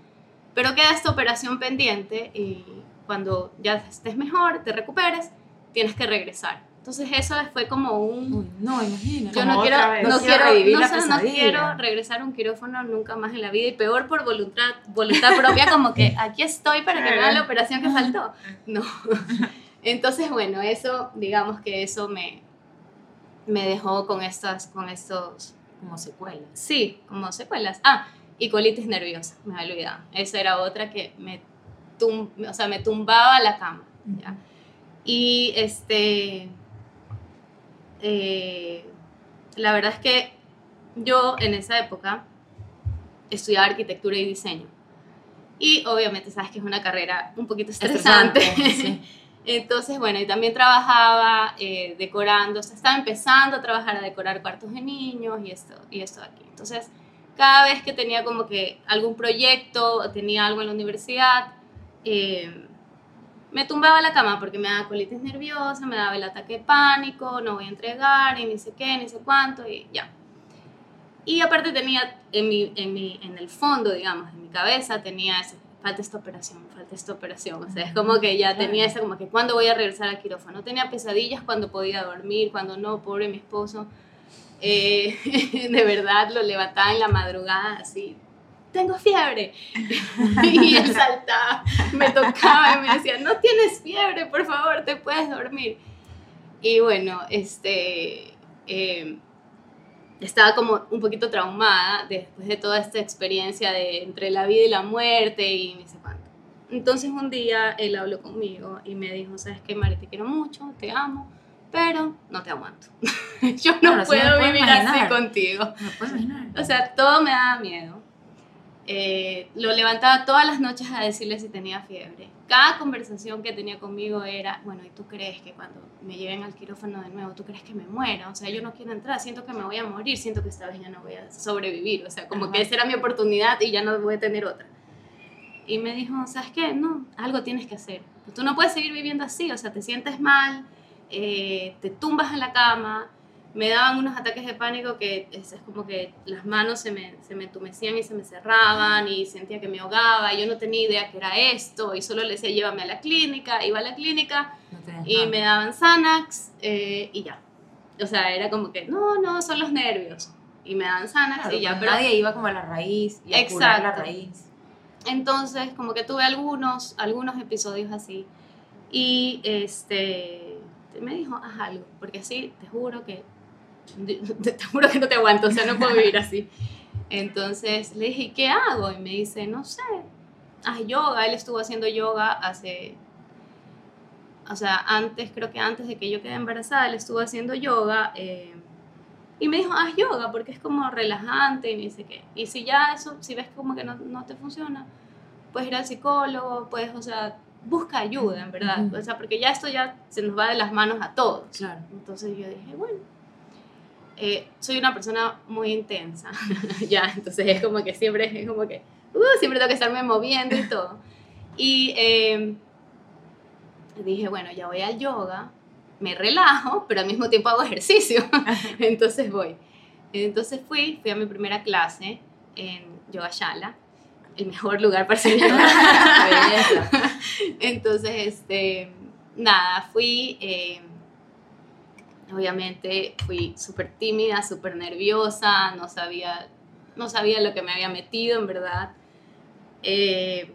pero 0.54 0.74
queda 0.74 0.92
esta 0.92 1.12
operación 1.12 1.60
pendiente 1.60 2.32
y 2.34 2.66
cuando 3.06 3.54
ya 3.62 3.76
estés 3.76 4.16
mejor, 4.16 4.64
te 4.64 4.72
recuperes, 4.72 5.32
tienes 5.74 5.96
que 5.96 6.06
regresar. 6.08 6.71
Entonces 6.82 7.12
eso 7.14 7.36
fue 7.54 7.68
como 7.68 8.00
un... 8.00 8.34
Uy, 8.34 8.52
no, 8.60 8.82
imagínate. 8.82 9.38
Yo 9.38 9.46
no 9.46 9.62
quiero, 9.62 9.78
no 9.78 10.18
quiero 10.18 10.46
quiero, 10.52 10.72
no 10.74 10.80
la 10.80 10.88
sé, 10.88 11.08
no 11.08 11.20
quiero 11.20 11.74
regresar 11.76 12.22
a 12.22 12.24
un 12.24 12.34
quirófano 12.34 12.82
nunca 12.82 13.16
más 13.16 13.34
en 13.34 13.42
la 13.42 13.52
vida 13.52 13.68
y 13.68 13.74
peor 13.74 14.08
por 14.08 14.26
voluntad, 14.26 14.72
voluntad 14.88 15.38
propia, 15.38 15.70
como 15.70 15.94
que 15.94 16.16
aquí 16.20 16.42
estoy 16.42 16.82
para 16.82 17.04
que 17.04 17.12
me 17.12 17.20
hagan 17.20 17.36
la 17.36 17.44
operación 17.44 17.84
que 17.84 17.90
faltó. 17.92 18.34
No. 18.66 18.82
Entonces, 19.84 20.32
bueno, 20.32 20.60
eso, 20.60 21.12
digamos 21.14 21.62
que 21.62 21.84
eso 21.84 22.10
me, 22.10 22.42
me 23.46 23.68
dejó 23.68 24.08
con 24.08 24.24
estas, 24.24 24.66
con 24.66 24.90
estos, 24.90 25.54
Como 25.82 26.00
secuelas. 26.00 26.50
sí, 26.54 27.00
como 27.08 27.32
secuelas. 27.32 27.80
Ah, 27.84 28.08
y 28.40 28.50
colitis 28.50 28.88
nerviosa, 28.88 29.36
me 29.46 29.54
había 29.54 29.74
olvidado. 29.74 30.00
Esa 30.14 30.40
era 30.40 30.58
otra 30.58 30.90
que 30.90 31.14
me, 31.20 31.44
tum, 32.00 32.30
o 32.50 32.54
sea, 32.56 32.68
me 32.68 32.80
tumbaba 32.80 33.40
la 33.40 33.60
cama. 33.60 33.84
¿ya? 34.20 34.36
Y 35.04 35.54
este, 35.56 36.50
eh, 38.02 38.86
la 39.56 39.74
verdad 39.74 39.94
es 39.94 40.00
que 40.00 40.34
yo 40.96 41.36
en 41.40 41.54
esa 41.54 41.80
época 41.80 42.26
estudiaba 43.30 43.68
arquitectura 43.68 44.18
y 44.18 44.26
diseño. 44.26 44.68
Y 45.60 45.86
obviamente 45.86 46.32
sabes 46.32 46.52
que 46.52 46.60
es 46.60 46.66
una 46.66 46.82
carrera 46.82 47.34
un 47.38 47.48
poquito 47.48 47.72
estresante. 47.72 48.40
Estresante, 48.40 48.72
sí. 48.72 49.02
Entonces, 49.46 49.98
bueno, 49.98 50.20
y 50.20 50.28
también 50.28 50.54
trabajaba 50.54 51.56
eh, 51.58 51.96
decorando, 51.98 52.60
o 52.60 52.64
sea, 52.64 52.76
estaba 52.76 52.96
empezando 52.96 53.58
a 53.58 53.62
trabajar 53.62 53.98
a 53.98 54.02
decorar 54.02 54.42
cuartos 54.42 54.72
de 54.72 54.82
niños 54.82 55.40
y 55.44 55.52
esto, 55.52 55.74
y 55.90 56.02
esto 56.02 56.20
de 56.20 56.28
aquí. 56.28 56.44
Entonces, 56.48 56.92
cada 57.36 57.66
vez 57.66 57.82
que 57.82 57.94
tenía 57.94 58.24
como 58.24 58.46
que 58.46 58.80
algún 58.86 59.16
proyecto, 59.16 60.12
tenía 60.12 60.46
algo 60.46 60.62
en 60.62 60.68
la 60.68 60.74
universidad, 60.74 61.54
eh, 62.06 62.68
me 63.52 63.66
tumbaba 63.66 64.00
a 64.00 64.02
la 64.02 64.14
cama 64.14 64.40
porque 64.40 64.58
me 64.58 64.70
daba 64.70 64.88
colitis 64.88 65.22
nerviosa, 65.22 65.86
me 65.86 65.96
daba 65.96 66.16
el 66.16 66.24
ataque 66.24 66.60
de 66.60 66.64
pánico, 66.64 67.42
no 67.42 67.56
voy 67.56 67.66
a 67.66 67.70
entregar, 67.70 68.40
y 68.40 68.46
ni 68.46 68.58
sé 68.58 68.74
qué, 68.78 68.98
ni 68.98 69.10
sé 69.10 69.20
cuánto, 69.24 69.68
y 69.68 69.88
ya. 69.92 70.10
Y 71.26 71.42
aparte 71.42 71.72
tenía 71.72 72.20
en, 72.32 72.50
mi, 72.50 72.74
en, 72.76 72.94
mi, 72.94 73.20
en 73.24 73.38
el 73.38 73.50
fondo, 73.50 73.94
digamos, 73.94 74.32
en 74.34 74.44
mi 74.44 74.50
cabeza, 74.50 75.04
tenía 75.04 75.40
eso, 75.40 75.56
falta 75.82 76.02
esta 76.02 76.18
operación, 76.18 76.66
falta 76.74 76.96
esta 76.96 77.14
operación. 77.14 77.64
O 77.64 77.70
sea, 77.70 77.86
es 77.86 77.94
como 77.94 78.20
que 78.20 78.38
ya 78.38 78.58
tenía 78.58 78.86
esa, 78.86 79.00
como 79.00 79.18
que 79.18 79.28
cuándo 79.28 79.54
voy 79.54 79.68
a 79.68 79.76
regresar 79.76 80.08
al 80.08 80.20
quirófano. 80.22 80.64
Tenía 80.64 80.90
pesadillas 80.90 81.42
cuando 81.42 81.72
podía 81.72 82.04
dormir, 82.04 82.52
cuando 82.52 82.78
no, 82.78 83.04
pobre 83.04 83.28
mi 83.28 83.38
esposo. 83.38 83.86
Eh, 84.62 85.18
de 85.72 85.86
verdad 85.86 86.30
lo 86.34 86.42
levantaba 86.42 86.92
en 86.92 87.00
la 87.00 87.08
madrugada 87.08 87.78
así, 87.78 88.16
tengo 88.72 88.98
fiebre. 88.98 89.54
y 90.44 90.76
él 90.78 90.94
saltaba, 90.94 91.64
me 91.94 92.10
tocaba 92.12 92.78
y 92.78 92.88
me 92.88 92.94
decía, 92.96 93.18
no 93.20 93.38
tienes 93.38 93.82
fiebre, 93.82 94.26
por 94.28 94.46
favor, 94.46 94.84
te 94.86 94.96
puedes 94.96 95.30
dormir. 95.30 95.78
Y 96.62 96.80
bueno, 96.80 97.22
este, 97.30 98.34
eh, 98.68 99.18
estaba 100.20 100.54
como 100.56 100.82
un 100.92 101.00
poquito 101.00 101.30
traumada 101.30 102.06
después 102.08 102.48
de 102.48 102.58
toda 102.58 102.78
esta 102.80 103.00
experiencia 103.00 103.72
de 103.72 104.04
entre 104.04 104.30
la 104.30 104.46
vida 104.46 104.66
y 104.66 104.70
la 104.70 104.84
muerte 104.84 105.52
y 105.54 105.74
no 105.76 105.88
sé 105.88 105.98
cuánto. 106.02 106.22
Entonces 106.70 107.10
un 107.10 107.30
día 107.30 107.72
él 107.72 107.96
habló 107.96 108.22
conmigo 108.22 108.80
y 108.86 108.96
me 108.96 109.12
dijo, 109.12 109.38
sabes 109.38 109.60
qué, 109.68 109.76
Mari, 109.76 109.98
te 109.98 110.08
quiero 110.08 110.26
mucho, 110.26 110.72
te 110.80 110.92
amo, 110.92 111.30
pero 111.72 112.16
no 112.30 112.44
te 112.44 112.52
aguanto. 112.52 112.88
Yo 113.42 113.74
no 113.74 113.80
Claro, 113.80 114.04
puedo 114.06 114.22
puedo 114.38 114.40
vivir 114.46 114.64
así 114.64 114.82
imaginar. 114.84 115.10
contigo. 115.10 115.74
¿Me 115.80 115.90
puedes 115.92 116.14
imaginar? 116.22 116.62
O 116.62 116.64
sea, 116.64 116.94
todo 116.96 117.24
me 117.24 117.32
daba 117.32 117.60
miedo. 117.60 118.01
Eh, 118.94 119.48
lo 119.56 119.72
levantaba 119.72 120.26
todas 120.26 120.46
las 120.46 120.60
noches 120.60 120.92
a 120.92 121.02
decirle 121.02 121.40
si 121.40 121.48
tenía 121.48 121.82
fiebre. 121.84 122.28
Cada 122.50 122.78
conversación 122.78 123.42
que 123.42 123.54
tenía 123.54 123.80
conmigo 123.80 124.26
era, 124.26 124.60
bueno, 124.66 124.84
¿y 124.84 124.90
tú 124.90 125.08
crees 125.08 125.42
que 125.42 125.54
cuando 125.54 125.80
me 126.02 126.18
lleven 126.18 126.44
al 126.44 126.54
quirófano 126.54 127.02
de 127.02 127.08
nuevo, 127.08 127.32
tú 127.32 127.46
crees 127.46 127.64
que 127.64 127.74
me 127.74 127.86
muera? 127.86 128.28
O 128.28 128.36
sea, 128.36 128.50
yo 128.50 128.62
no 128.62 128.74
quiero 128.74 128.92
entrar, 128.92 129.22
siento 129.22 129.46
que 129.46 129.54
me 129.54 129.64
voy 129.64 129.78
a 129.78 129.86
morir, 129.86 130.18
siento 130.18 130.44
que 130.44 130.50
esta 130.50 130.68
vez 130.68 130.82
ya 130.82 130.90
no 130.90 131.00
voy 131.00 131.14
a 131.14 131.32
sobrevivir. 131.32 132.06
O 132.06 132.12
sea, 132.12 132.28
como 132.28 132.46
Ajá. 132.46 132.54
que 132.54 132.62
esa 132.64 132.76
era 132.76 132.84
mi 132.86 132.94
oportunidad 132.94 133.62
y 133.62 133.72
ya 133.72 133.82
no 133.82 133.98
voy 134.00 134.16
a 134.16 134.20
tener 134.20 134.46
otra. 134.46 134.68
Y 135.68 135.78
me 135.78 135.96
dijo, 135.96 136.14
¿sabes 136.28 136.52
qué? 136.52 136.74
No, 136.74 137.06
algo 137.16 137.44
tienes 137.44 137.68
que 137.68 137.76
hacer. 137.76 138.02
Tú 138.36 138.44
no 138.44 138.56
puedes 138.56 138.74
seguir 138.74 138.92
viviendo 138.92 139.24
así, 139.24 139.54
o 139.54 139.58
sea, 139.58 139.72
te 139.72 139.82
sientes 139.82 140.20
mal, 140.20 140.66
eh, 141.10 141.76
te 141.82 141.90
tumbas 141.90 142.34
en 142.34 142.40
la 142.40 142.52
cama. 142.52 143.10
Me 143.54 143.70
daban 143.70 143.98
unos 143.98 144.18
ataques 144.18 144.46
de 144.46 144.54
pánico 144.54 144.98
que 144.98 145.28
es, 145.32 145.52
es 145.52 145.62
como 145.62 145.86
que 145.86 146.14
las 146.26 146.46
manos 146.46 146.80
se 146.80 146.92
me, 146.92 147.16
se 147.22 147.36
me 147.36 147.46
entumecían 147.46 147.98
y 147.98 148.04
se 148.04 148.14
me 148.14 148.24
cerraban 148.24 149.08
y 149.08 149.26
sentía 149.26 149.60
que 149.60 149.68
me 149.68 149.80
ahogaba. 149.80 150.34
Y 150.34 150.42
yo 150.42 150.48
no 150.48 150.58
tenía 150.58 150.88
idea 150.88 151.12
que 151.12 151.18
era 151.18 151.38
esto 151.38 151.94
y 151.94 152.02
solo 152.02 152.24
le 152.24 152.32
decía, 152.32 152.50
llévame 152.50 152.84
a 152.84 152.86
la 152.86 153.00
clínica. 153.00 153.66
Iba 153.66 153.80
a 153.80 153.82
la 153.82 153.96
clínica 153.96 154.56
No 154.72 155.04
y 155.06 155.16
nada. 155.18 155.28
me 155.28 155.40
daban 155.40 155.74
Xanax 155.74 156.52
eh, 156.62 157.10
y 157.12 157.24
ya. 157.24 157.40
O 158.02 158.08
sea, 158.08 158.34
era 158.34 158.50
como 158.50 158.72
que, 158.72 158.86
no, 158.86 159.20
no, 159.22 159.42
son 159.42 159.60
los 159.60 159.72
nervios. 159.72 160.32
Y 160.64 160.76
me 160.76 160.86
daban 160.86 161.08
Xanax 161.08 161.42
Claro, 161.42 161.58
y 161.58 161.62
ya, 161.62 161.70
pues 161.72 161.80
pero 161.82 161.92
nadie 161.92 162.16
iba 162.16 162.34
como 162.34 162.48
a 162.48 162.54
la 162.54 162.62
raíz 162.62 163.22
y 163.26 163.34
a 163.34 163.48
curar 163.48 163.82
la 163.82 163.92
raíz. 163.96 164.46
entonces, 165.06 165.70
como 165.76 165.94
que 165.94 166.04
tuve 166.04 166.24
algunos, 166.24 166.96
algunos 166.98 167.40
episodios 167.42 167.92
así. 167.92 168.26
Y 168.92 169.42
este, 169.44 170.58
me 171.00 171.16
dijo, 171.16 171.36
haz 171.36 171.60
algo, 171.60 171.86
porque 172.00 172.20
así 172.20 172.54
te 172.60 172.68
juro 172.68 173.06
que, 173.06 173.24
te, 174.44 174.58
juro 174.72 174.90
que 174.90 175.00
no 175.00 175.08
te 175.08 175.16
aguanto, 175.16 175.48
o 175.48 175.52
sea, 175.52 175.66
no 175.66 175.78
puedo 175.78 175.96
vivir 175.96 176.18
así. 176.18 176.50
Entonces 177.10 177.96
le 177.96 178.08
dije, 178.08 178.22
¿y 178.24 178.30
qué 178.30 178.48
hago? 178.48 178.92
Y 178.92 178.98
me 178.98 179.10
dice, 179.10 179.48
no 179.48 179.64
sé, 179.64 179.82
haz 180.64 180.86
yoga. 180.88 181.26
Él 181.26 181.34
estuvo 181.34 181.60
haciendo 181.60 181.88
yoga 181.88 182.32
hace, 182.32 182.96
o 184.50 184.56
sea, 184.56 184.78
antes, 184.88 185.32
creo 185.34 185.52
que 185.52 185.60
antes 185.60 185.88
de 185.88 185.98
que 185.98 186.10
yo 186.10 186.22
quedé 186.22 186.34
embarazada, 186.34 186.88
él 186.88 186.96
estuvo 186.96 187.20
haciendo 187.20 187.54
yoga. 187.54 188.14
eh, 188.16 188.54
y 189.42 189.48
me 189.48 189.58
dijo, 189.58 189.74
haz 189.74 189.96
yoga 189.96 190.32
porque 190.32 190.52
es 190.52 190.60
como 190.60 190.88
relajante 190.92 191.72
y 191.72 191.76
me 191.76 191.82
dice 191.82 192.04
que, 192.04 192.24
y 192.36 192.46
si 192.46 192.64
ya 192.64 192.94
eso, 192.94 193.18
si 193.22 193.34
ves 193.34 193.48
como 193.56 193.74
que 193.74 193.84
no, 193.84 193.96
no 193.96 194.24
te 194.24 194.36
funciona, 194.36 194.86
puedes 195.52 195.68
ir 195.68 195.76
al 195.76 195.86
psicólogo, 195.86 196.70
puedes, 196.70 196.94
o 196.94 197.02
sea, 197.02 197.38
busca 197.66 197.98
ayuda, 197.98 198.44
en 198.44 198.52
verdad. 198.52 198.86
Ujú. 198.86 198.98
O 198.98 199.02
sea, 199.02 199.18
porque 199.18 199.40
ya 199.40 199.50
esto 199.50 199.68
ya 199.68 199.96
se 200.10 200.22
nos 200.22 200.38
va 200.38 200.50
de 200.50 200.56
las 200.56 200.72
manos 200.72 201.00
a 201.02 201.16
todos. 201.16 201.58
Claro. 201.58 201.82
Entonces 201.92 202.38
yo 202.38 202.48
dije, 202.48 202.76
bueno, 202.78 203.00
eh, 204.18 204.48
soy 204.60 204.78
una 204.78 204.94
persona 204.94 205.40
muy 205.48 205.72
intensa, 205.72 206.32
ya, 206.90 207.12
entonces 207.16 207.46
es 207.48 207.64
como 207.64 207.84
que 207.84 207.94
siempre, 207.94 208.42
es 208.42 208.48
como 208.48 208.68
que, 208.68 208.82
uh, 209.14 209.40
siempre 209.40 209.60
tengo 209.60 209.68
que 209.68 209.74
estarme 209.76 210.04
moviendo 210.04 210.56
y 210.56 210.68
todo. 210.68 211.00
Y 211.58 211.94
eh, 211.98 212.56
dije, 214.04 214.30
bueno, 214.30 214.52
ya 214.52 214.68
voy 214.68 214.82
al 214.82 214.98
yoga, 214.98 215.52
me 216.00 216.16
relajo, 216.16 216.86
pero 216.88 217.02
al 217.02 217.08
mismo 217.08 217.30
tiempo 217.30 217.50
hago 217.50 217.64
ejercicio, 217.64 218.24
entonces 218.80 219.32
voy. 219.32 219.56
Entonces 220.14 220.60
fui, 220.68 221.00
fui 221.02 221.12
a 221.12 221.16
mi 221.16 221.26
primera 221.26 221.64
clase 221.64 222.20
en 222.56 222.84
Yoga 223.12 223.30
Shala, 223.32 223.76
el 224.36 224.48
mejor 224.48 224.82
lugar 224.82 225.08
para 225.08 225.20
hacer 225.20 225.40
yoga. 225.40 225.68
Entonces, 227.60 228.28
este, 228.28 228.92
nada, 229.36 229.90
fui, 229.94 230.38
eh, 230.42 230.82
obviamente 232.34 233.16
fui 233.26 233.54
súper 233.58 233.92
tímida, 233.98 234.42
súper 234.44 234.76
nerviosa, 234.76 235.76
no 235.76 235.88
sabía, 235.90 236.48
no 236.96 237.10
sabía 237.10 237.42
lo 237.42 237.54
que 237.54 237.62
me 237.62 237.72
había 237.72 237.90
metido, 237.90 238.40
en 238.40 238.48
verdad. 238.48 238.92
Eh, 239.84 240.52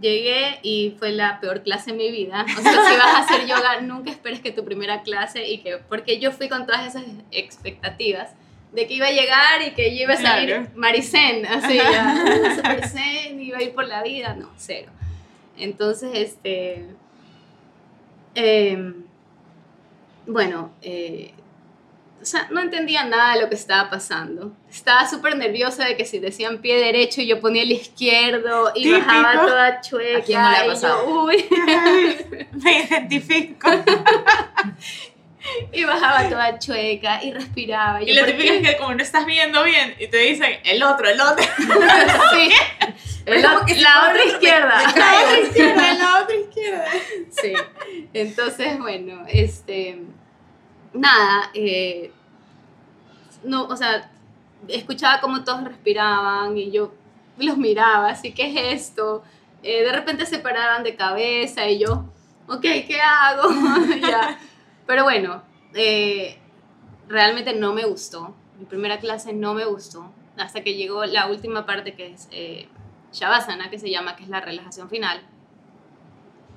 llegué 0.00 0.58
y 0.62 0.94
fue 0.98 1.12
la 1.12 1.40
peor 1.40 1.62
clase 1.62 1.92
de 1.92 1.96
mi 1.96 2.10
vida. 2.10 2.44
O 2.44 2.60
sea, 2.60 2.72
si 2.72 2.96
vas 2.96 3.14
a 3.14 3.18
hacer 3.20 3.46
yoga, 3.46 3.80
nunca 3.80 4.10
esperes 4.10 4.40
que 4.40 4.52
tu 4.52 4.64
primera 4.64 5.02
clase 5.02 5.48
y 5.48 5.58
que, 5.58 5.78
porque 5.88 6.18
yo 6.18 6.32
fui 6.32 6.48
con 6.48 6.66
todas 6.66 6.86
esas 6.86 7.04
expectativas 7.30 8.34
de 8.72 8.86
que 8.86 8.94
iba 8.94 9.06
a 9.06 9.10
llegar 9.12 9.62
y 9.66 9.70
que 9.72 9.96
yo 9.96 10.02
iba 10.02 10.14
a 10.14 10.16
salir 10.18 10.48
Claro. 10.48 10.68
maricén, 10.74 11.46
así, 11.46 11.76
ya, 11.76 12.14
uh, 12.84 12.88
zen, 12.88 13.40
iba 13.40 13.56
a 13.58 13.62
ir 13.62 13.72
por 13.74 13.86
la 13.86 14.02
vida, 14.02 14.34
no, 14.34 14.50
cero. 14.56 14.90
Entonces, 15.56 16.10
este, 16.12 16.84
em, 18.34 19.05
bueno, 20.26 20.72
eh, 20.82 21.32
o 22.20 22.24
sea, 22.24 22.48
no 22.50 22.60
entendía 22.60 23.04
nada 23.04 23.34
de 23.34 23.42
lo 23.42 23.48
que 23.48 23.54
estaba 23.54 23.88
pasando. 23.90 24.52
Estaba 24.70 25.08
súper 25.08 25.36
nerviosa 25.36 25.84
de 25.84 25.96
que 25.96 26.04
si 26.04 26.18
decían 26.18 26.58
pie 26.58 26.76
derecho 26.76 27.20
y 27.20 27.26
yo 27.28 27.40
ponía 27.40 27.62
el 27.62 27.70
izquierdo 27.72 28.72
y 28.74 28.84
Típico. 28.84 29.06
bajaba 29.06 29.46
toda 29.46 29.80
chueca. 29.80 30.18
¿A 30.18 30.22
quién 30.22 30.42
no 30.42 30.50
le 30.50 30.56
ha 30.56 30.64
y 30.64 30.66
yo, 30.66 30.72
pasado? 30.74 31.24
uy, 31.24 31.44
Me 32.64 32.80
identifico. 32.82 33.68
y 35.72 35.84
bajaba 35.84 36.28
toda 36.28 36.58
chueca 36.58 37.22
y 37.22 37.32
respiraba. 37.32 38.02
Y 38.02 38.06
yo, 38.06 38.14
lo 38.14 38.20
¿por 38.22 38.30
típico 38.30 38.52
qué? 38.52 38.58
es 38.58 38.68
que 38.70 38.76
como 38.78 38.94
no 38.94 39.02
estás 39.02 39.26
viendo 39.26 39.62
bien 39.62 39.94
y 40.00 40.08
te 40.08 40.16
dicen 40.18 40.58
el 40.64 40.82
otro, 40.82 41.08
el 41.08 41.20
otro. 41.20 41.44
Sí. 42.34 42.50
La, 43.26 43.36
la 43.42 44.10
otra 44.10 44.24
izquierda. 44.24 44.82
La 44.94 45.40
izquierda, 45.40 45.94
la 45.94 46.22
otra 46.22 46.36
izquierda. 46.36 46.84
Sí. 47.30 47.52
Entonces, 48.12 48.78
bueno, 48.78 49.24
este. 49.28 50.02
Nada, 50.92 51.50
eh, 51.52 52.10
no, 53.42 53.64
o 53.66 53.76
sea, 53.76 54.10
escuchaba 54.68 55.20
como 55.20 55.44
todos 55.44 55.64
respiraban 55.64 56.56
y 56.56 56.70
yo 56.70 56.92
los 57.38 57.58
miraba, 57.58 58.08
así, 58.08 58.32
¿qué 58.32 58.46
es 58.46 58.82
esto? 58.82 59.22
Eh, 59.62 59.82
de 59.82 59.92
repente 59.92 60.24
se 60.26 60.38
paraban 60.38 60.84
de 60.84 60.96
cabeza 60.96 61.68
y 61.68 61.80
yo, 61.80 62.06
ok, 62.48 62.62
¿qué 62.62 62.98
hago? 63.00 63.48
ya. 64.00 64.38
Pero 64.86 65.02
bueno, 65.02 65.42
eh, 65.74 66.38
realmente 67.08 67.54
no 67.54 67.74
me 67.74 67.84
gustó. 67.84 68.34
Mi 68.58 68.64
primera 68.64 68.98
clase 68.98 69.32
no 69.32 69.54
me 69.54 69.64
gustó. 69.64 70.10
Hasta 70.38 70.62
que 70.62 70.74
llegó 70.74 71.04
la 71.04 71.26
última 71.26 71.66
parte 71.66 71.94
que 71.94 72.12
es 72.12 72.28
eh, 72.30 72.68
Shavasana, 73.16 73.70
que 73.70 73.78
se 73.78 73.90
llama, 73.90 74.14
que 74.14 74.24
es 74.24 74.28
la 74.28 74.40
relajación 74.40 74.90
final. 74.90 75.22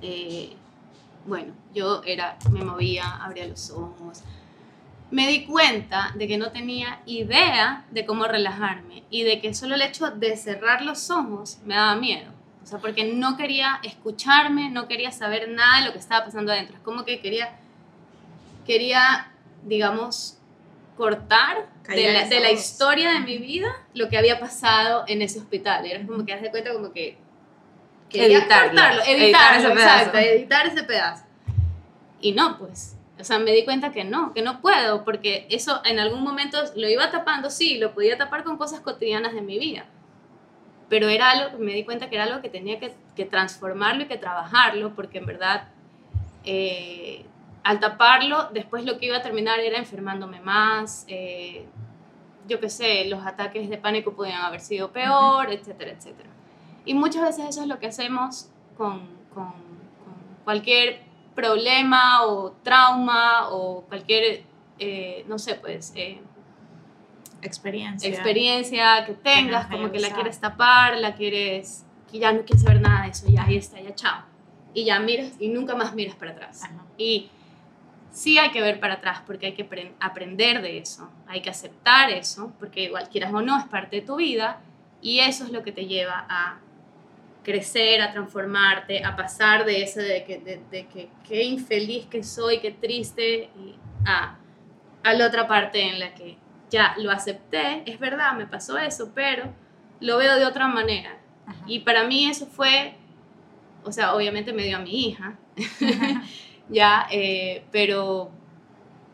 Eh, 0.01 0.53
bueno, 1.25 1.53
yo 1.73 2.01
era, 2.05 2.37
me 2.51 2.63
movía, 2.63 3.05
abría 3.21 3.47
los 3.47 3.71
ojos. 3.71 4.23
Me 5.09 5.27
di 5.27 5.45
cuenta 5.45 6.11
de 6.15 6.27
que 6.27 6.37
no 6.37 6.51
tenía 6.51 7.01
idea 7.05 7.85
de 7.91 8.05
cómo 8.05 8.25
relajarme 8.25 9.03
y 9.09 9.23
de 9.23 9.39
que 9.39 9.53
solo 9.53 9.75
el 9.75 9.81
hecho 9.81 10.11
de 10.11 10.35
cerrar 10.35 10.81
los 10.81 11.09
ojos 11.09 11.59
me 11.65 11.75
daba 11.75 11.95
miedo. 11.95 12.31
O 12.61 12.65
sea, 12.65 12.79
porque 12.79 13.05
no 13.05 13.37
quería 13.37 13.79
escucharme, 13.83 14.69
no 14.69 14.87
quería 14.87 15.11
saber 15.11 15.49
nada 15.49 15.79
de 15.79 15.85
lo 15.87 15.93
que 15.93 15.99
estaba 15.99 16.25
pasando 16.25 16.51
adentro. 16.51 16.75
Es 16.75 16.83
como 16.83 17.05
que 17.05 17.21
quería, 17.21 17.57
quería, 18.65 19.31
digamos, 19.63 20.38
cortar 20.99 21.69
de 21.87 22.11
la, 22.11 22.25
de 22.27 22.39
la 22.41 22.51
historia 22.51 23.11
de 23.13 23.21
mi 23.21 23.37
vida 23.37 23.69
lo 23.93 24.09
que 24.09 24.17
había 24.17 24.37
pasado 24.37 25.05
en 25.07 25.21
ese 25.21 25.39
hospital. 25.39 25.85
Era 25.85 26.05
como 26.05 26.25
que 26.25 26.33
haz 26.33 26.41
de 26.41 26.51
cuenta 26.51 26.73
como 26.73 26.91
que 26.91 27.17
quería 28.09 28.39
Editarlo, 28.39 28.71
cortarlo, 28.71 29.01
editar 29.03 29.55
editarlo, 29.55 29.59
ese 29.59 29.69
pedazo. 29.69 29.97
exacto, 29.97 30.17
editar 30.17 30.67
ese 30.67 30.83
pedazo. 30.83 31.23
Y 32.19 32.33
no, 32.33 32.57
pues, 32.57 32.97
o 33.17 33.23
sea, 33.23 33.39
me 33.39 33.53
di 33.53 33.63
cuenta 33.63 33.93
que 33.93 34.03
no, 34.03 34.33
que 34.33 34.41
no 34.41 34.59
puedo, 34.59 35.05
porque 35.05 35.47
eso 35.49 35.81
en 35.85 35.99
algún 35.99 36.21
momento 36.21 36.57
lo 36.75 36.89
iba 36.89 37.09
tapando, 37.11 37.49
sí, 37.49 37.77
lo 37.77 37.93
podía 37.93 38.17
tapar 38.17 38.43
con 38.43 38.57
cosas 38.57 38.81
cotidianas 38.81 39.33
de 39.33 39.41
mi 39.41 39.57
vida, 39.57 39.85
pero 40.89 41.07
era 41.07 41.31
algo, 41.31 41.59
me 41.59 41.73
di 41.73 41.85
cuenta 41.85 42.09
que 42.09 42.15
era 42.15 42.25
algo 42.25 42.41
que 42.41 42.49
tenía 42.49 42.77
que, 42.77 42.93
que 43.15 43.23
transformarlo 43.23 44.03
y 44.03 44.07
que 44.07 44.17
trabajarlo, 44.17 44.95
porque 44.95 45.19
en 45.19 45.25
verdad, 45.27 45.69
eh, 46.43 47.25
al 47.63 47.79
taparlo, 47.79 48.49
después 48.53 48.85
lo 48.85 48.97
que 48.97 49.07
iba 49.07 49.17
a 49.17 49.21
terminar 49.21 49.59
era 49.59 49.77
enfermándome 49.77 50.39
más, 50.39 51.05
eh, 51.07 51.65
yo 52.47 52.59
qué 52.59 52.69
sé, 52.69 53.05
los 53.05 53.25
ataques 53.25 53.69
de 53.69 53.77
pánico 53.77 54.13
podían 54.13 54.41
haber 54.41 54.61
sido 54.61 54.91
peor, 54.91 55.51
etcétera, 55.51 55.91
etcétera. 55.91 56.29
Y 56.85 56.93
muchas 56.93 57.23
veces 57.23 57.45
eso 57.49 57.61
es 57.61 57.67
lo 57.67 57.79
que 57.79 57.87
hacemos 57.87 58.49
con, 58.77 59.07
con, 59.33 59.51
con 59.51 60.15
cualquier 60.43 61.01
problema 61.35 62.23
o 62.25 62.51
trauma 62.63 63.49
o 63.49 63.81
cualquier, 63.81 64.43
eh, 64.79 65.25
no 65.27 65.37
sé, 65.37 65.55
pues, 65.55 65.93
eh, 65.95 66.21
Experiencia. 67.41 68.09
experiencia 68.09 69.05
que 69.05 69.13
tengas, 69.13 69.67
como 69.67 69.91
que 69.91 69.99
la 69.99 70.09
quieres 70.09 70.39
tapar, 70.39 70.97
la 70.97 71.15
quieres, 71.15 71.85
que 72.11 72.19
ya 72.19 72.33
no 72.33 72.39
quieres 72.41 72.63
saber 72.63 72.81
nada 72.81 73.03
de 73.03 73.11
eso, 73.11 73.27
ya 73.29 73.43
ahí 73.43 73.55
está, 73.55 73.79
ya 73.79 73.95
chao. 73.95 74.23
Y 74.73 74.83
ya 74.83 74.99
miras 74.99 75.31
y 75.39 75.47
nunca 75.47 75.73
más 75.75 75.95
miras 75.95 76.15
para 76.15 76.31
atrás. 76.31 76.63
Ajá. 76.63 76.83
Y 76.97 77.29
sí 78.11 78.37
hay 78.37 78.51
que 78.51 78.61
ver 78.61 78.79
para 78.79 78.95
atrás 78.95 79.21
porque 79.25 79.47
hay 79.47 79.53
que 79.53 79.69
apren- 79.69 79.93
aprender 79.99 80.61
de 80.61 80.77
eso, 80.79 81.09
hay 81.27 81.41
que 81.41 81.49
aceptar 81.49 82.09
eso, 82.09 82.53
porque 82.59 82.83
igual 82.83 83.09
quieras 83.09 83.33
o 83.33 83.41
no 83.41 83.57
es 83.57 83.65
parte 83.65 83.97
de 83.97 84.01
tu 84.01 84.15
vida 84.17 84.61
y 85.01 85.19
eso 85.19 85.45
es 85.45 85.51
lo 85.51 85.63
que 85.63 85.71
te 85.71 85.85
lleva 85.85 86.25
a 86.29 86.59
crecer, 87.43 88.01
a 88.01 88.11
transformarte, 88.11 89.03
a 89.03 89.15
pasar 89.15 89.65
de 89.65 89.81
eso 89.81 89.99
de 90.01 90.23
que, 90.23 90.39
de, 90.39 90.61
de 90.69 90.87
que 90.87 91.09
qué 91.27 91.43
infeliz 91.43 92.05
que 92.05 92.23
soy, 92.23 92.59
qué 92.59 92.71
triste, 92.71 93.49
y 93.55 93.75
a, 94.05 94.37
a 95.03 95.13
la 95.13 95.25
otra 95.27 95.47
parte 95.47 95.81
en 95.81 95.99
la 95.99 96.13
que 96.13 96.37
ya 96.69 96.95
lo 96.97 97.11
acepté, 97.11 97.81
es 97.85 97.97
verdad, 97.99 98.33
me 98.33 98.45
pasó 98.45 98.77
eso, 98.77 99.11
pero 99.15 99.45
lo 99.99 100.17
veo 100.17 100.35
de 100.35 100.45
otra 100.45 100.67
manera. 100.67 101.17
Ajá. 101.47 101.59
Y 101.65 101.79
para 101.79 102.03
mí 102.03 102.29
eso 102.29 102.45
fue, 102.45 102.93
o 103.83 103.91
sea, 103.91 104.13
obviamente 104.13 104.53
me 104.53 104.63
dio 104.63 104.77
a 104.77 104.81
mi 104.81 105.07
hija, 105.07 105.37
ya, 106.69 107.07
eh, 107.11 107.63
pero 107.71 108.29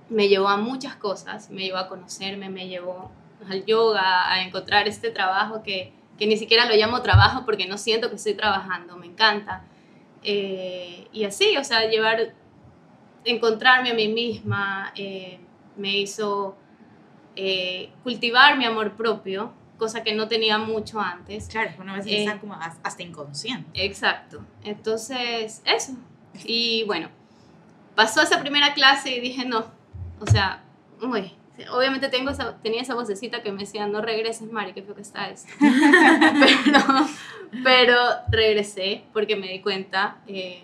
me 0.10 0.28
llevó 0.28 0.48
a 0.50 0.58
muchas 0.58 0.96
cosas, 0.96 1.50
me 1.50 1.64
llevó 1.64 1.78
a 1.78 1.88
conocerme, 1.90 2.50
me 2.50 2.68
llevó 2.68 3.12
al 3.50 3.66
yoga, 3.66 4.32
a 4.32 4.44
encontrar 4.44 4.88
este 4.88 5.10
trabajo 5.12 5.64
que, 5.64 5.92
que 6.18 6.28
ni 6.28 6.38
siquiera 6.38 6.66
lo 6.66 6.76
llamo 6.76 7.02
trabajo 7.02 7.44
porque 7.46 7.68
no 7.68 7.78
siento 7.78 8.10
que 8.10 8.16
estoy 8.16 8.34
trabajando, 8.36 8.98
me 8.98 9.08
encanta. 9.08 9.64
Eh, 10.24 11.08
y 11.12 11.24
así, 11.26 11.56
o 11.58 11.64
sea, 11.64 11.88
llevar, 11.90 12.34
encontrarme 13.24 13.92
a 13.92 13.94
mí 13.94 14.08
misma, 14.08 14.92
eh, 14.96 15.40
me 15.78 15.98
hizo 15.98 16.56
eh, 17.36 17.90
cultivar 18.04 18.58
mi 18.58 18.66
amor 18.66 18.94
propio, 18.96 19.52
cosa 19.78 20.04
que 20.04 20.14
no 20.14 20.28
tenía 20.28 20.58
mucho 20.58 21.00
antes. 21.02 21.48
Claro, 21.50 21.70
es 21.70 21.76
que 21.76 21.82
una 21.82 21.96
vez 21.96 22.06
Eh, 22.08 22.24
está 22.24 22.40
como 22.40 22.54
as- 22.54 22.80
hasta 22.84 23.04
inconsciente. 23.04 23.70
Exacto. 23.84 24.42
Entonces, 24.64 25.62
eso. 25.66 25.94
Y 26.46 26.84
bueno, 26.86 27.10
pasó 27.96 28.22
esa 28.22 28.40
primera 28.40 28.74
clase 28.74 29.16
y 29.16 29.20
dije, 29.22 29.46
no, 29.46 29.66
o 30.20 30.28
sea, 30.28 30.64
uy, 31.02 31.32
obviamente 31.72 32.10
tengo 32.10 32.30
esa, 32.32 32.58
tenía 32.62 32.82
esa 32.82 32.96
vocecita 32.96 33.42
que 33.44 33.52
me 33.52 33.60
decía, 33.60 33.88
no 33.88 34.02
regreses, 34.02 34.52
Mari, 34.52 34.74
qué 34.74 34.84
feo 34.84 34.96
que 34.96 35.02
está 35.02 35.30
esto. 35.30 35.52
pero, 35.60 36.80
pero 37.64 37.98
regresé 38.30 39.04
porque 39.14 39.36
me 39.36 39.48
di 39.48 39.62
cuenta 39.62 40.18
eh, 40.28 40.64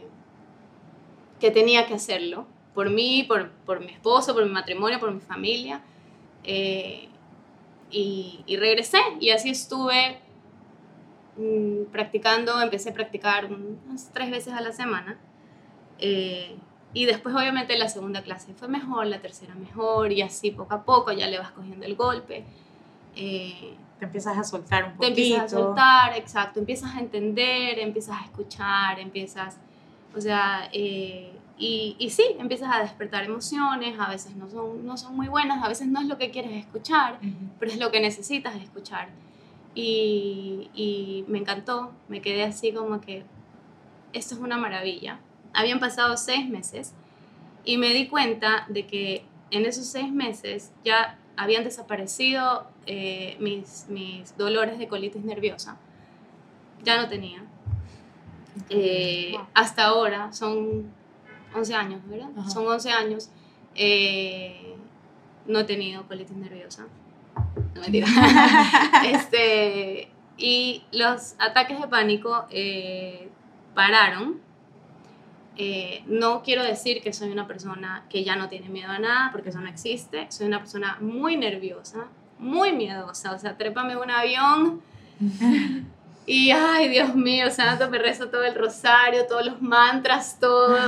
que 1.40 1.52
tenía 1.52 1.86
que 1.88 1.94
hacerlo 1.96 2.46
por 2.74 2.90
mí, 2.90 3.24
por, 3.28 3.50
por 3.66 3.80
mi 3.80 3.92
esposo, 3.92 4.34
por 4.34 4.46
mi 4.46 4.52
matrimonio, 4.52 5.00
por 5.00 5.12
mi 5.14 5.22
familia. 5.22 5.82
eh, 6.44 7.08
y, 7.94 8.44
y 8.46 8.56
regresé 8.56 9.00
y 9.20 9.32
así 9.32 9.50
estuve 9.50 10.20
mm, 11.38 11.92
practicando, 11.92 12.62
empecé 12.62 12.92
a 12.92 12.94
practicar 12.94 13.48
unas 13.52 14.12
tres 14.14 14.32
veces 14.32 14.54
a 14.54 14.62
la 14.62 14.72
semana. 14.72 15.20
eh, 16.00 16.56
y 16.94 17.06
después 17.06 17.34
obviamente 17.36 17.78
la 17.78 17.88
segunda 17.90 18.22
clase 18.22 18.54
fue 18.54 18.68
mejor, 18.68 19.06
la 19.08 19.20
tercera 19.22 19.56
mejor, 19.56 20.12
y 20.12 20.22
así 20.22 20.52
poco 20.52 20.74
a 20.76 20.84
poco 20.84 21.12
ya 21.12 21.28
le 21.28 21.38
vas 21.40 21.52
cogiendo 21.52 21.86
el 21.86 21.96
golpe. 21.96 22.44
eh, 23.16 23.74
Te 24.00 24.06
empiezas 24.06 24.38
a 24.38 24.44
soltar 24.44 24.84
un 24.86 24.90
te 24.92 24.96
poquito. 24.98 25.10
empiezas 25.10 25.44
a 25.46 25.50
soltar, 25.50 26.18
exacto, 26.18 26.60
empiezas 26.60 26.96
a 26.96 27.00
entender, 27.00 27.80
empiezas 27.80 28.20
a 28.22 28.26
escuchar, 28.26 29.00
empiezas, 29.00 29.58
o 30.16 30.20
sea, 30.22 30.70
eh, 30.74 31.32
y, 31.58 31.96
y 32.00 32.10
sí, 32.10 32.24
empiezas 32.40 32.74
a 32.74 32.80
despertar 32.82 33.24
emociones, 33.24 34.00
a 34.00 34.10
veces 34.10 34.36
no 34.36 34.50
son, 34.50 34.86
no 34.86 34.98
son 34.98 35.16
muy 35.16 35.28
buenas, 35.28 35.64
a 35.64 35.68
veces 35.68 35.88
no 35.88 36.00
es 36.02 36.08
lo 36.08 36.18
que 36.18 36.32
quieres 36.32 36.54
escuchar, 36.54 37.20
pero 37.60 37.72
es 37.72 37.78
lo 37.78 37.92
que 37.92 38.00
necesitas 38.02 38.56
escuchar. 38.56 39.10
Y, 39.76 40.70
y 40.74 41.24
me 41.28 41.38
encantó, 41.38 41.92
me 42.10 42.22
quedé 42.22 42.44
así 42.44 42.74
como 42.74 43.00
que 43.00 43.24
esto 44.12 44.36
es 44.36 44.42
una 44.42 44.58
maravilla. 44.58 45.20
Habían 45.54 45.80
pasado 45.80 46.18
seis 46.18 46.48
meses 46.50 46.94
y 47.64 47.78
me 47.78 47.94
di 47.94 48.08
cuenta 48.08 48.66
de 48.70 48.86
que 48.88 49.26
en 49.52 49.66
esos 49.66 49.86
seis 49.86 50.12
meses 50.12 50.72
ya 50.84 51.18
habían 51.38 51.64
desaparecido 51.64 52.68
eh, 52.86 53.36
mis, 53.40 53.86
mis 53.90 54.36
dolores 54.38 54.78
de 54.80 54.88
colitis 54.88 55.24
nerviosa. 55.24 55.78
Ya 56.84 56.98
no 57.02 57.08
tenía. 57.10 57.44
Eh, 58.70 59.32
Wow. 59.34 59.48
hasta 59.54 59.84
ahora 59.86 60.34
son 60.34 60.92
11 61.56 61.74
años, 61.76 62.02
¿verdad? 62.08 62.30
Ajá. 62.38 62.50
Son 62.50 62.68
11 62.68 62.92
años. 62.92 63.30
eh, 63.76 64.76
no 65.48 65.60
he 65.60 65.64
tenido 65.64 66.06
colitis 66.08 66.36
nerviosa. 66.36 66.86
No 67.74 67.82
mentira. 67.82 68.08
este, 69.06 70.10
y 70.38 70.84
los 70.92 71.36
ataques 71.40 71.80
de 71.80 71.88
pánico 71.88 72.46
pararon. 73.74 74.40
Eh, 75.64 76.02
no 76.08 76.42
quiero 76.42 76.64
decir 76.64 77.04
que 77.04 77.14
soy 77.14 77.30
una 77.30 77.46
persona 77.46 78.08
que 78.10 78.24
ya 78.24 78.36
no 78.36 78.50
tiene 78.50 78.68
miedo 78.68 78.90
a 78.90 78.98
nada, 78.98 79.30
porque 79.32 79.50
eso 79.50 79.60
no 79.60 79.70
existe. 79.70 80.26
Soy 80.32 80.48
una 80.48 80.58
persona 80.58 80.98
muy 81.02 81.38
nerviosa, 81.38 82.08
muy 82.40 82.74
miedosa. 82.74 83.32
O 83.32 83.38
sea, 83.38 83.56
trépame 83.58 83.96
un 83.96 84.10
avión 84.10 84.82
y, 86.26 86.50
ay, 86.50 86.90
Dios 86.90 87.14
mío, 87.14 87.52
santo, 87.52 87.92
me 87.92 88.00
rezo 88.00 88.30
todo 88.30 88.44
el 88.44 88.56
rosario, 88.56 89.28
todos 89.28 89.46
los 89.46 89.62
mantras, 89.62 90.40
todo, 90.40 90.80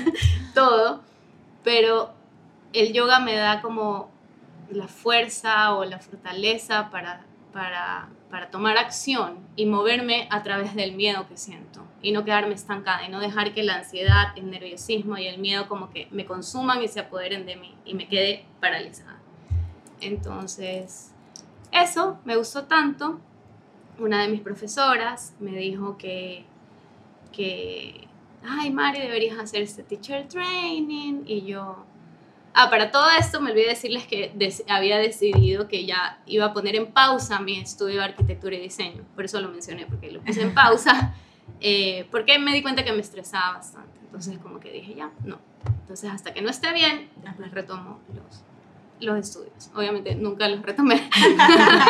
todo. 0.54 1.00
Pero 1.64 2.14
el 2.72 2.92
yoga 2.92 3.18
me 3.18 3.34
da 3.34 3.60
como 3.60 4.08
la 4.70 4.86
fuerza 4.86 5.74
o 5.74 5.84
la 5.84 5.98
fortaleza 5.98 6.90
para, 6.90 7.24
para, 7.52 8.08
para 8.30 8.52
tomar 8.52 8.78
acción 8.78 9.38
y 9.56 9.66
moverme 9.66 10.28
a 10.30 10.44
través 10.44 10.76
del 10.76 10.92
miedo 10.92 11.26
que 11.26 11.36
siento 11.36 11.82
y 12.06 12.12
no 12.12 12.24
quedarme 12.24 12.54
estancada 12.54 13.04
y 13.04 13.08
no 13.08 13.18
dejar 13.18 13.52
que 13.52 13.62
la 13.64 13.76
ansiedad, 13.78 14.26
el 14.36 14.48
nerviosismo 14.50 15.18
y 15.18 15.26
el 15.26 15.38
miedo 15.38 15.66
como 15.66 15.90
que 15.90 16.06
me 16.12 16.24
consuman 16.24 16.80
y 16.82 16.88
se 16.88 17.00
apoderen 17.00 17.46
de 17.46 17.56
mí 17.56 17.74
y 17.84 17.94
me 17.94 18.06
quede 18.06 18.44
paralizada. 18.60 19.18
Entonces, 20.00 21.10
eso 21.72 22.18
me 22.24 22.36
gustó 22.36 22.64
tanto. 22.66 23.18
Una 23.98 24.22
de 24.22 24.28
mis 24.28 24.40
profesoras 24.40 25.34
me 25.40 25.52
dijo 25.52 25.96
que, 25.98 26.44
que 27.32 28.06
ay, 28.46 28.70
Mari, 28.70 29.00
deberías 29.00 29.38
hacer 29.38 29.62
este 29.62 29.82
teacher 29.82 30.28
training. 30.28 31.22
Y 31.26 31.44
yo, 31.46 31.84
ah, 32.54 32.70
para 32.70 32.90
todo 32.90 33.08
esto 33.18 33.40
me 33.40 33.50
olvidé 33.50 33.68
decirles 33.70 34.06
que 34.06 34.30
des- 34.34 34.64
había 34.68 34.98
decidido 34.98 35.66
que 35.66 35.86
ya 35.86 36.20
iba 36.26 36.44
a 36.46 36.52
poner 36.52 36.76
en 36.76 36.86
pausa 36.92 37.40
mi 37.40 37.58
estudio 37.58 37.96
de 37.98 38.04
arquitectura 38.04 38.54
y 38.54 38.60
diseño. 38.60 39.02
Por 39.14 39.24
eso 39.24 39.40
lo 39.40 39.48
mencioné, 39.48 39.86
porque 39.86 40.12
lo 40.12 40.20
puse 40.20 40.42
en 40.42 40.54
pausa. 40.54 41.14
Eh, 41.60 42.06
porque 42.10 42.38
me 42.38 42.52
di 42.52 42.62
cuenta 42.62 42.84
que 42.84 42.92
me 42.92 43.00
estresaba 43.00 43.54
bastante. 43.58 43.98
Entonces, 44.04 44.38
como 44.38 44.60
que 44.60 44.70
dije, 44.72 44.94
ya, 44.94 45.10
no. 45.24 45.38
Entonces, 45.82 46.10
hasta 46.10 46.32
que 46.32 46.42
no 46.42 46.50
esté 46.50 46.72
bien, 46.72 47.08
después 47.22 47.50
retomo 47.50 48.00
los, 48.14 48.44
los 49.00 49.18
estudios. 49.18 49.70
Obviamente, 49.74 50.14
nunca 50.14 50.48
los 50.48 50.62
retomé. 50.62 51.08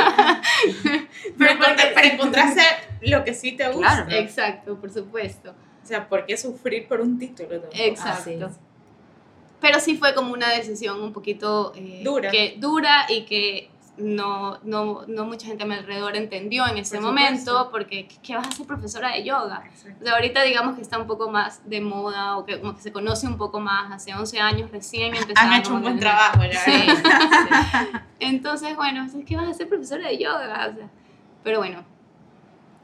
Pero, 1.38 1.54
No, 1.54 1.60
porque- 1.60 1.92
pero 1.94 2.08
encontraste 2.14 2.62
lo 3.02 3.24
que 3.24 3.34
sí 3.34 3.52
te 3.52 3.68
gusta. 3.70 4.06
Claro. 4.06 4.10
Exacto, 4.16 4.76
por 4.80 4.90
supuesto. 4.92 5.54
O 5.82 5.86
sea, 5.86 6.08
¿por 6.08 6.26
qué 6.26 6.36
sufrir 6.36 6.88
por 6.88 7.00
un 7.00 7.18
título? 7.18 7.48
tampoco? 7.60 7.72
Exacto. 7.76 8.50
Pero 9.60 9.80
sí 9.80 9.96
fue 9.96 10.14
como 10.14 10.32
una 10.32 10.50
decisión 10.50 11.00
un 11.00 11.12
poquito 11.12 11.72
eh, 11.76 12.02
Dura. 12.04 12.30
Que, 12.30 12.56
dura 12.58 13.06
y 13.08 13.24
que 13.24 13.70
no, 13.98 14.58
no, 14.62 15.02
no 15.06 15.24
mucha 15.24 15.46
gente 15.46 15.64
a 15.64 15.66
mi 15.66 15.74
alrededor 15.74 16.16
entendió 16.16 16.66
en 16.66 16.76
ese 16.78 16.96
Por 16.96 17.06
momento, 17.06 17.68
porque 17.70 18.06
¿qué, 18.08 18.16
qué 18.22 18.36
vas 18.36 18.48
a 18.48 18.52
ser 18.52 18.66
profesora 18.66 19.12
de 19.12 19.24
yoga? 19.24 19.62
Exacto. 19.66 19.98
O 20.00 20.04
sea, 20.04 20.14
ahorita 20.14 20.42
digamos 20.42 20.76
que 20.76 20.82
está 20.82 20.98
un 20.98 21.06
poco 21.06 21.30
más 21.30 21.62
de 21.68 21.80
moda 21.80 22.36
o 22.36 22.44
que 22.44 22.60
como 22.60 22.74
que 22.74 22.82
se 22.82 22.92
conoce 22.92 23.26
un 23.26 23.36
poco 23.38 23.60
más. 23.60 23.90
Hace 23.92 24.14
11 24.14 24.40
años 24.40 24.70
recién 24.70 25.14
empezamos. 25.14 25.52
Han 25.52 25.60
hecho 25.60 25.74
un 25.74 25.82
buen 25.82 25.98
trabajo, 25.98 26.38
la 26.42 26.52
Sí, 26.60 26.72
sí. 26.72 27.98
Entonces, 28.20 28.76
bueno, 28.76 29.06
que 29.26 29.36
vas 29.36 29.48
a 29.48 29.54
ser 29.54 29.68
profesora 29.68 30.08
de 30.08 30.18
yoga. 30.18 30.68
o 30.70 30.74
sea, 30.76 30.88
pero 31.42 31.58
bueno, 31.58 31.84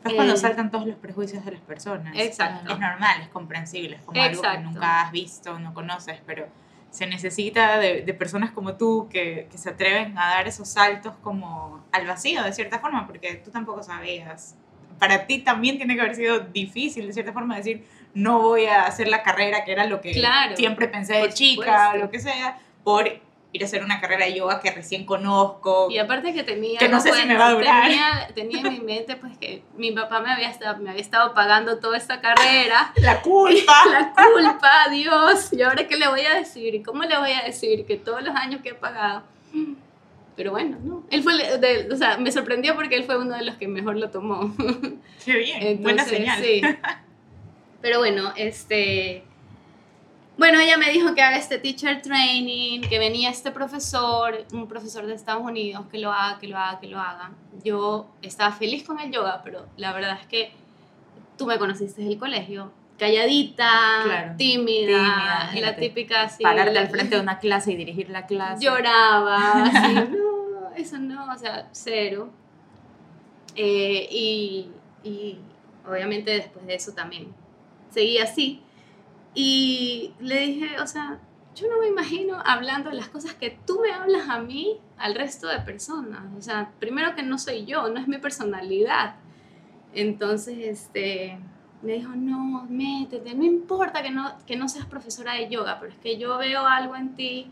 Es 0.05 0.15
cuando 0.15 0.35
Eh, 0.35 0.37
saltan 0.37 0.71
todos 0.71 0.87
los 0.87 0.97
prejuicios 0.97 1.45
de 1.45 1.53
las 1.53 1.61
personas. 1.61 2.15
Exacto. 2.17 2.73
Es 2.73 2.79
normal, 2.79 3.21
es 3.23 3.29
comprensible, 3.29 3.97
es 3.97 4.03
como 4.03 4.21
algo 4.21 4.41
que 4.41 4.47
Exacto. 4.49 4.71
nunca 4.71 5.03
has 5.03 5.13
visto, 5.13 5.59
no 5.59 5.75
conoces, 5.75 6.21
pero 6.27 6.47
se 6.93 7.07
necesita 7.07 7.79
de, 7.79 8.03
de 8.03 8.15
personas 8.15 8.51
como 8.53 8.77
tú 8.77 9.09
que, 9.11 9.49
que 9.51 9.57
se 9.59 9.71
atreven 9.71 10.17
a 10.19 10.27
dar 10.37 10.47
esos 10.47 10.69
saltos 10.69 11.15
como 11.23 11.83
al 11.91 12.07
vacío, 12.07 12.43
de 12.45 12.53
cierta 12.53 12.79
forma, 12.79 13.07
porque 13.07 13.35
tú 13.37 13.51
tampoco 13.51 13.83
sabías. 13.83 14.57
Para 14.99 15.27
ti 15.27 15.39
también 15.39 15.79
tiene 15.79 15.95
que 15.97 16.03
haber 16.03 16.15
sido 16.15 16.39
difícil, 16.41 17.07
de 17.07 17.13
cierta 17.13 17.33
forma, 17.33 17.57
decir, 17.57 17.85
no 18.15 18.41
voy 18.41 18.67
a 18.67 18.85
hacer 18.85 19.09
la 19.09 19.23
carrera 19.23 19.65
que 19.65 19.73
era 19.73 19.87
lo 19.87 20.01
que 20.03 20.13
Claro, 20.13 20.55
siempre 20.55 20.87
pensé 20.87 21.15
de 21.15 21.31
chica, 21.31 21.87
supuesto. 21.87 21.97
lo 22.05 22.11
que 22.11 22.21
sea, 22.21 22.59
por 22.85 23.09
ir 23.53 23.63
a 23.63 23.67
hacer 23.67 23.85
una 23.85 24.01
carrera 24.01 24.25
de 24.25 24.35
yoga 24.35 24.61
que 24.61 24.71
recién 24.71 25.05
conozco. 25.05 25.89
Y 25.91 25.99
aparte 25.99 26.33
que 26.33 26.43
tenía... 26.43 26.79
Que 26.79 26.89
no 26.89 27.01
sé 27.01 27.13
si 27.13 27.27
me 27.27 27.37
va 27.37 27.49
a 27.49 27.53
durar. 27.53 27.83
Tenía, 27.87 28.29
tenía 28.35 28.61
en 28.61 28.73
mi 28.73 28.81
mente 28.81 29.17
pues 29.17 29.37
que 29.37 29.63
mi 29.77 29.93
papá 29.93 30.21
me 30.21 30.33
había, 30.33 30.49
estado, 30.49 30.83
me 30.83 30.89
había 30.91 31.03
estado 31.03 31.35
pagando 31.35 31.79
toda 31.79 31.99
esta 31.99 32.21
carrera. 32.21 32.93
La 32.97 33.21
culpa. 33.21 33.75
La 33.91 34.13
culpa, 34.15 34.89
Dios. 34.91 35.53
¿Y 35.53 35.63
ahora 35.63 35.87
qué 35.87 35.97
le 35.97 36.09
voy 36.09 36.23
a 36.23 36.35
decir? 36.35 36.75
¿Y 36.75 36.83
cómo 36.83 37.03
le 37.05 37.19
voy 37.19 37.33
a 37.33 37.43
decir 37.43 37.85
que 37.85 37.97
todos 37.97 38.23
los 38.23 38.35
años 38.35 38.63
que 38.63 38.71
he 38.71 38.75
pagado? 38.75 39.23
Pero 40.35 40.51
bueno, 40.53 40.79
no. 40.83 41.05
Él 41.11 41.23
fue, 41.23 41.35
de- 41.59 41.93
o 41.93 41.97
sea, 41.97 42.17
me 42.17 42.33
sorprendió 42.33 42.75
porque 42.75 42.97
él 42.97 43.05
fue 43.05 43.19
uno 43.19 43.37
de 43.37 43.45
los 43.45 43.57
que 43.57 43.69
mejor 43.69 43.97
lo 43.97 44.09
tomó. 44.11 44.55
Qué 45.25 45.37
bien, 45.37 45.83
buena 45.83 46.03
Entonces, 46.03 46.09
señal. 46.09 46.43
Sí. 46.43 46.63
Pero 47.83 47.99
bueno, 47.99 48.33
este. 48.37 49.25
Bueno, 50.39 50.59
ella 50.61 50.79
me 50.79 50.91
dijo 50.91 51.15
que 51.15 51.23
haga 51.23 51.37
este 51.37 51.59
teacher 51.59 52.01
training, 52.01 52.81
que 52.81 52.99
venía 52.99 53.31
este 53.31 53.51
profesor, 53.51 54.45
un 54.53 54.67
profesor 54.67 55.07
de 55.07 55.15
Estados 55.15 55.43
Unidos, 55.43 55.85
que 55.91 55.99
lo 55.99 56.11
haga, 56.11 56.39
que 56.39 56.49
lo 56.49 56.57
haga, 56.57 56.81
que 56.81 56.87
lo 56.87 56.99
haga. 56.99 57.33
Yo 57.63 58.07
estaba 58.23 58.51
feliz 58.53 58.83
con 58.83 58.99
el 58.99 59.13
yoga, 59.13 59.43
pero 59.45 59.67
la 59.77 59.93
verdad 59.93 60.19
es 60.21 60.27
que 60.27 60.53
tú 61.37 61.47
me 61.47 61.59
conociste 61.59 62.01
en 62.03 62.09
el 62.09 62.19
colegio, 62.19 62.73
calladita, 62.99 63.69
Claro, 64.05 64.35
tímida, 64.39 65.51
tímida, 65.51 65.67
la 65.71 65.77
típica 65.77 66.23
así. 66.23 66.43
Pararte 66.43 66.79
al 66.79 66.89
frente 66.89 67.17
de 67.17 67.21
una 67.21 67.39
clase 67.39 67.73
y 67.73 67.77
dirigir 67.77 68.09
la 68.11 68.27
clase. 68.27 68.65
lloraba, 68.65 69.65
así, 69.65 69.95
no, 69.95 70.75
eso 70.77 70.99
no, 70.99 71.31
o 71.33 71.39
sea, 71.39 71.69
cero. 71.73 72.31
Eh, 73.55 74.09
y, 74.11 74.71
y 75.05 75.39
obviamente 75.87 76.31
después 76.31 76.67
de 76.67 76.75
eso 76.75 76.93
también 76.93 77.29
seguí 77.91 78.17
así. 78.19 78.62
Y 79.35 80.15
le 80.21 80.41
dije, 80.41 80.81
o 80.81 80.87
sea, 80.87 81.19
yo 81.55 81.69
no 81.69 81.81
me 81.81 81.89
imagino 81.89 82.39
hablando 82.45 82.91
las 82.91 83.09
cosas 83.09 83.35
que 83.35 83.59
tú 83.67 83.81
me 83.81 83.93
hablas 83.93 84.29
a 84.29 84.39
mí 84.41 84.79
al 84.99 85.15
resto 85.15 85.49
de 85.49 85.61
personas. 85.61 86.23
O 86.37 86.41
sea, 86.41 86.71
primero 86.79 87.15
que 87.15 87.23
no 87.23 87.39
soy 87.39 87.65
yo, 87.65 87.89
no 87.89 88.01
es 88.01 88.09
mi 88.09 88.19
personalidad. 88.19 89.17
Entonces, 89.95 90.59
este, 90.61 91.39
me 91.83 91.95
dijo, 91.95 92.11
no, 92.15 92.67
métete, 92.69 93.35
no 93.35 93.45
importa 93.45 94.03
que 94.03 94.11
no, 94.11 94.33
que 94.47 94.57
no 94.57 94.69
seas 94.69 94.87
profesora 94.87 95.35
de 95.35 95.49
yoga, 95.49 95.79
pero 95.81 95.93
es 95.93 95.99
que 95.99 96.17
yo 96.17 96.39
veo 96.39 96.67
algo 96.67 96.97
en 96.97 97.15
ti, 97.15 97.51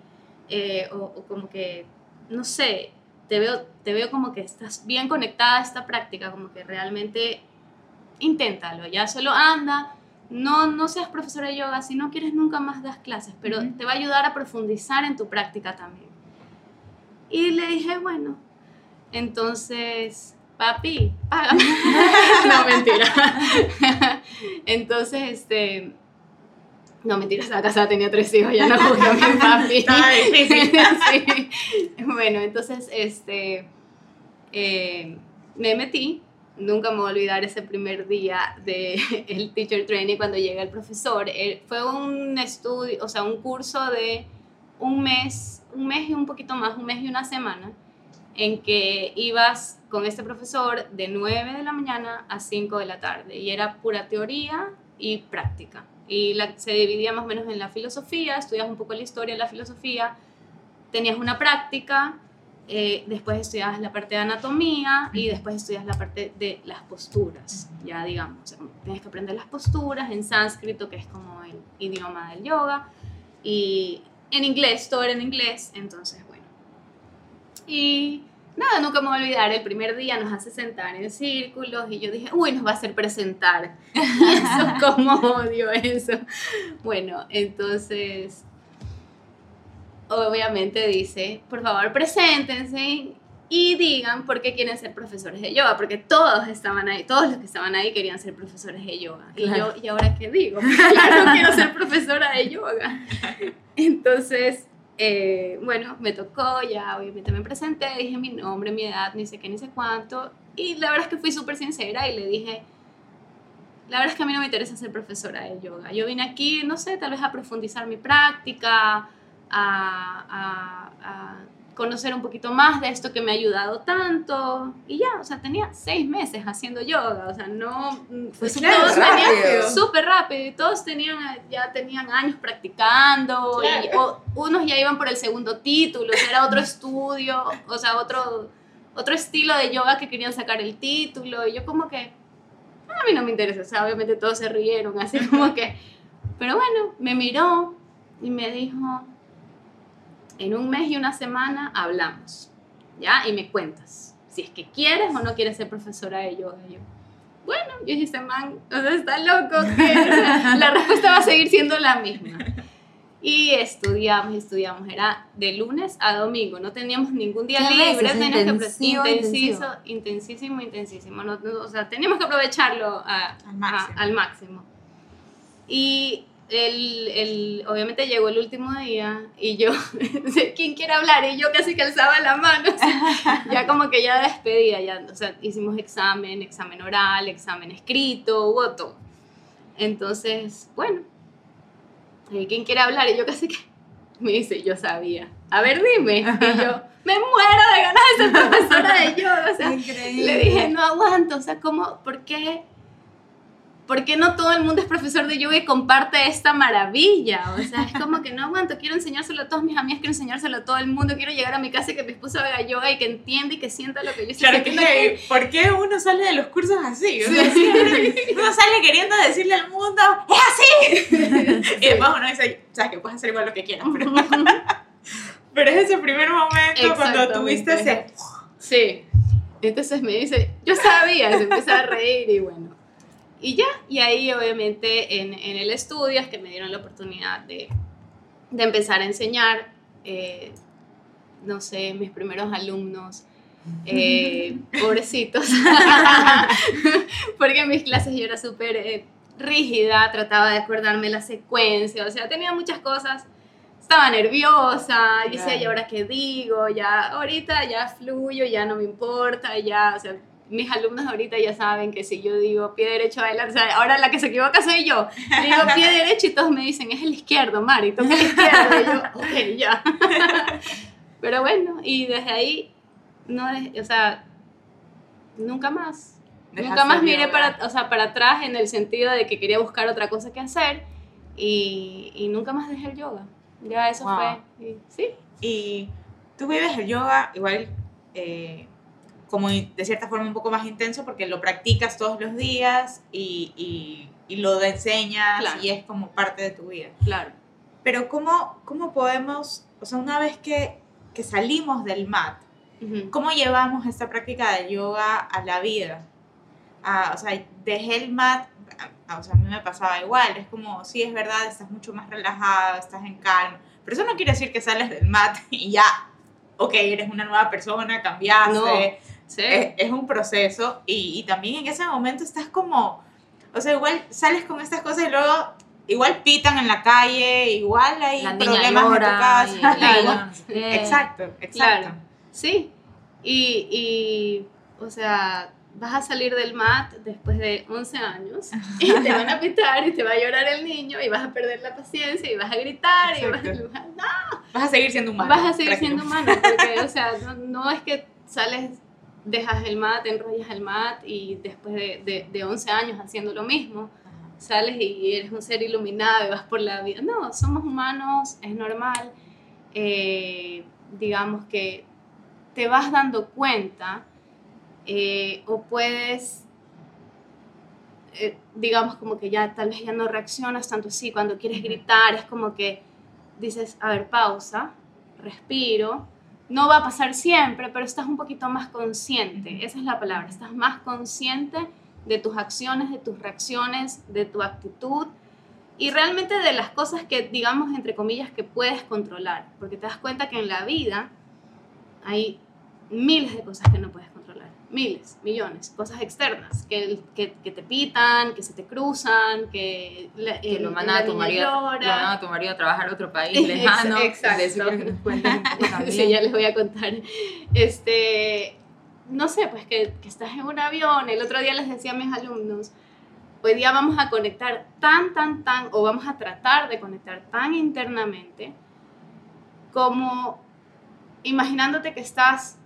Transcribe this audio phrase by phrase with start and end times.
[0.48, 1.84] eh, o, o, como que,
[2.30, 2.92] no sé,
[3.28, 7.40] te veo, te veo como que estás bien conectada a esta práctica, como que realmente
[8.20, 9.94] inténtalo, ya solo anda,
[10.30, 13.62] no, no seas profesora de yoga, si no quieres nunca más das clases, pero uh
[13.62, 13.76] -huh.
[13.76, 16.08] te va a ayudar a profundizar en tu práctica también.
[17.28, 18.36] Y le dije, bueno,
[19.12, 21.64] entonces, papi, págame.
[22.48, 24.22] no, mentira.
[24.66, 25.92] entonces, este,
[27.02, 29.76] no, mentira, estaba casada, tenía tres hijos, ya no jugué a mi papi.
[29.78, 30.72] Estaba difícil.
[31.10, 32.04] sí.
[32.04, 33.66] Bueno, entonces, este,
[34.52, 35.16] eh,
[35.56, 36.22] me metí
[36.56, 40.68] nunca me voy a olvidar ese primer día del el teacher training cuando llega el
[40.68, 41.28] profesor.
[41.28, 44.26] Él, fue un estudio, o sea, un curso de
[44.78, 47.72] un mes, un mes y un poquito más, un mes y una semana,
[48.34, 53.00] en que ibas con este profesor de 9 de la mañana a 5 de la
[53.00, 55.84] tarde y era pura teoría y práctica.
[56.08, 59.38] Y se dividía más o menos en la filosofía, estudias un poco la historia de
[59.38, 60.16] la filosofía,
[60.90, 62.18] tenías una práctica,
[62.72, 67.68] eh, después estudias la parte de anatomía y después estudias la parte de las posturas,
[67.84, 68.56] ya digamos.
[68.84, 72.88] Tienes que aprender las posturas en sánscrito, que es como el idioma del yoga,
[73.42, 76.44] y en inglés, todo era en inglés, entonces bueno.
[77.66, 78.22] Y
[78.56, 81.98] nada, nunca me voy a olvidar, el primer día nos hace sentar en círculos y
[81.98, 83.76] yo dije, uy, nos va a hacer presentar.
[83.94, 86.12] Y eso, como odio eso.
[86.84, 88.44] Bueno, entonces
[90.10, 93.14] obviamente dice, por favor, preséntense
[93.48, 97.38] y digan por qué quieren ser profesores de yoga, porque todos estaban ahí, todos los
[97.38, 99.26] que estaban ahí querían ser profesores de yoga.
[99.34, 99.74] Claro.
[99.76, 100.60] Y yo, ¿y ahora qué digo?
[100.92, 103.00] claro, quiero ser profesora de yoga.
[103.76, 104.66] Entonces,
[104.98, 109.38] eh, bueno, me tocó, ya obviamente me presenté, dije mi nombre, mi edad, ni sé
[109.38, 112.62] qué, ni sé cuánto, y la verdad es que fui súper sincera y le dije,
[113.88, 115.90] la verdad es que a mí no me interesa ser profesora de yoga.
[115.90, 119.08] Yo vine aquí, no sé, tal vez a profundizar mi práctica,
[119.50, 121.36] a, a, a,
[121.74, 124.74] conocer un poquito más de esto que me ha ayudado tanto.
[124.86, 128.06] Y ya, o sea, tenía seis meses haciendo yoga, o sea, no...
[128.38, 131.18] Pues claro, todos tenían súper rápido, y todos tenían,
[131.50, 133.86] ya tenían años practicando, claro.
[133.86, 137.78] y, o, unos ya iban por el segundo título, o sea, era otro estudio, o
[137.78, 138.50] sea, otro,
[138.94, 142.12] otro estilo de yoga que querían sacar el título, y yo como que,
[142.88, 145.76] a mí no me interesa, o sea, obviamente todos se rieron, así como que...
[146.38, 147.74] Pero bueno, me miró
[148.22, 148.76] y me dijo,
[150.40, 152.50] en un mes y una semana hablamos,
[152.98, 153.28] ¿ya?
[153.28, 156.58] Y me cuentas si es que quieres o no quieres ser profesora de yoga.
[156.68, 156.78] Yo,
[157.44, 159.94] bueno, yo dije, este man, o sea, está loco, que
[160.58, 162.38] la respuesta va a seguir siendo la misma.
[163.22, 168.40] Y estudiamos, estudiamos, era de lunes a domingo, no teníamos ningún día libre, teníamos que
[168.40, 173.98] intensivo, intensivo, intensísimo, intensísimo, no, no, o sea, teníamos que aprovecharlo a, al, máximo.
[173.98, 174.64] A, al máximo.
[175.68, 179.70] Y el, el, obviamente llegó el último día y yo,
[180.56, 181.24] ¿quién quiere hablar?
[181.24, 185.06] Y yo casi que alzaba la mano, o sea, ya como que ya despedía, ya,
[185.10, 188.96] o sea, hicimos examen, examen oral, examen escrito, hubo todo.
[189.78, 191.02] Entonces, bueno,
[192.28, 193.08] ¿quién quiere hablar?
[193.08, 193.56] Y yo casi que
[194.18, 196.18] me dice, yo sabía, a ver, dime.
[196.18, 200.26] Y yo, me muero de ganas de ser profesora de yoga, o sea, Increíble.
[200.26, 202.62] le dije, no aguanto, o sea, ¿cómo, por qué?
[203.90, 207.42] ¿Por qué no todo el mundo es profesor de yoga y comparte esta maravilla?
[207.58, 210.58] O sea, es como que no aguanto, quiero enseñárselo a todas mis amigas, quiero enseñárselo
[210.58, 212.88] a todo el mundo, quiero llegar a mi casa y que mi esposo haga yoga
[212.92, 215.72] y que entienda y que sienta lo que yo estoy Claro que, que, ¿por qué
[215.72, 217.20] uno sale de los cursos así?
[217.24, 218.14] O sea, sí.
[218.32, 221.16] uno sale queriendo decirle al mundo, ¡es así!
[221.80, 224.14] y después uno dice, sabes que puedes hacer igual lo que quieras, pero,
[225.52, 228.06] pero es ese primer momento cuando tuviste ese...
[228.56, 229.04] Sí.
[229.62, 232.79] Entonces me dice, yo sabía, se empieza a reír y bueno
[233.40, 237.40] y ya, y ahí obviamente en, en, el estudio es que me dieron la oportunidad
[237.40, 237.68] de,
[238.50, 239.72] de empezar a enseñar,
[240.04, 240.52] eh,
[241.44, 243.24] no sé, mis primeros alumnos,
[243.86, 245.48] eh, pobrecitos,
[247.38, 249.04] porque en mis clases yo era súper eh,
[249.38, 253.26] rígida, trataba de acordarme la secuencia, o sea, tenía muchas cosas,
[253.80, 256.68] estaba nerviosa, y decía, ¿y ahora qué digo?
[256.68, 260.16] Ya, ahorita ya fluyo, ya no me importa, ya, o sea,
[260.50, 263.96] mis alumnos ahorita ya saben que si yo digo pie derecho adelante, o sea, ahora
[263.98, 265.06] la que se equivoca soy yo.
[265.42, 268.80] Digo pie derecho y todos me dicen, es el izquierdo, Mari, toca el izquierdo.
[268.80, 269.82] Y yo, ok, ya.
[271.20, 272.74] Pero bueno, y desde ahí,
[273.26, 273.46] no,
[273.80, 274.24] o sea,
[275.36, 276.16] nunca más.
[276.52, 279.58] Dejaste Nunca más miré para, o sea, para atrás en el sentido de que quería
[279.60, 280.82] buscar otra cosa que hacer
[281.36, 283.22] y, y nunca más dejé el yoga.
[283.62, 284.16] Ya eso Wow.
[284.16, 284.66] fue.
[284.66, 285.08] y- sí,
[285.40, 285.88] Y
[286.36, 287.68] tú vives el yoga igual
[288.14, 288.66] eh,
[289.30, 293.52] como de cierta forma un poco más intenso porque lo practicas todos los días y,
[293.56, 295.60] y, y lo enseñas Claro.
[295.62, 296.88] y es como parte de tu vida.
[297.04, 297.30] claro.
[297.82, 300.78] Pero ¿cómo, cómo podemos, o sea, una vez que,
[301.14, 302.42] que salimos del mat,
[302.82, 303.10] Ujú.
[303.10, 306.02] ¿cómo llevamos esta práctica de yoga a la vida?
[306.82, 308.48] Ah, o sea, dejé el mat,
[309.08, 311.92] ah, o sea, a mí me pasaba igual, es como, sí, es verdad, estás mucho
[311.94, 315.70] más relajada, estás en calma, pero eso no quiere decir que sales del mat y
[315.70, 315.84] ya,
[316.58, 319.09] ok, eres una nueva persona, cambiaste, No.
[319.30, 319.42] Sí.
[319.44, 323.04] es, es un proceso y, y también en ese momento estás como,
[323.54, 325.54] o sea, igual sales con estas cosas y luego
[325.86, 329.56] igual pitan en la calle, igual hay La problemas en tu llora, casa.
[329.62, 330.74] no qué.
[330.74, 331.52] Exacto, exacto.
[331.52, 331.94] Claro.
[332.32, 332.72] Sí.
[333.22, 334.46] Y, y,
[334.84, 339.38] o sea, vas a salir del mat después de 11 años y te van a
[339.38, 342.36] pitar y te va a llorar el niño y vas a perder la paciencia y
[342.36, 343.70] vas a gritar y vas, Exacto.
[343.72, 345.28] vas- Vas a seguir siendo humano.
[345.28, 346.48] vas a seguir siendo prácticamente.
[346.48, 346.56] humano.
[346.58, 348.70] Porque, o sea, no, no es que sales,
[349.24, 353.42] dejas el mat, enrollas el mat y después de, de, de 11 años haciendo lo
[353.42, 353.90] mismo,
[354.38, 357.02] sales y eres un ser iluminado y vas por la vida.
[357.02, 359.12] No, somos humanos, es normal.
[359.74, 360.64] Eh,
[360.98, 361.84] digamos que
[362.54, 364.04] te vas dando cuenta
[364.86, 366.44] eh, o puedes,
[368.14, 372.14] eh, digamos como que ya tal vez ya no reaccionas tanto así, cuando quieres gritar
[372.14, 372.82] es como que
[373.38, 374.72] dices, a ver, pausa,
[375.18, 376.06] respiro.
[376.50, 379.64] No va a pasar siempre, pero estás un poquito más consciente.
[379.64, 380.28] Esa es la palabra.
[380.28, 381.68] Estás más consciente
[382.06, 385.06] de tus acciones, de tus reacciones, de tu actitud
[385.78, 389.46] y realmente de las cosas que, digamos, entre comillas, que puedes controlar.
[389.60, 391.10] Porque te das cuenta que en la vida
[392.04, 392.40] hay
[392.90, 394.19] miles de cosas que no puedes controlar.
[394.70, 400.40] Miles, millones, cosas externas que, que, que te pitan, que se te cruzan, que, la-
[400.40, 401.72] Que el- lo mandan a tu marido, lo llora.
[401.96, 403.98] mandan a tu marido a trabajar a otro país lejano.
[403.98, 404.64] exacto.
[405.04, 405.90] También.
[405.92, 406.92] sí, ya les voy a contar.
[407.52, 408.56] Este,
[409.08, 411.08] no sé, pues que, que estás en un avión.
[411.10, 412.70] El otro día les decía a mis alumnos,
[413.42, 417.54] hoy día vamos a conectar tan, tan, tan, o vamos a tratar de conectar tan
[417.54, 418.52] internamente
[419.72, 420.40] como
[421.24, 422.56] imaginándote que estás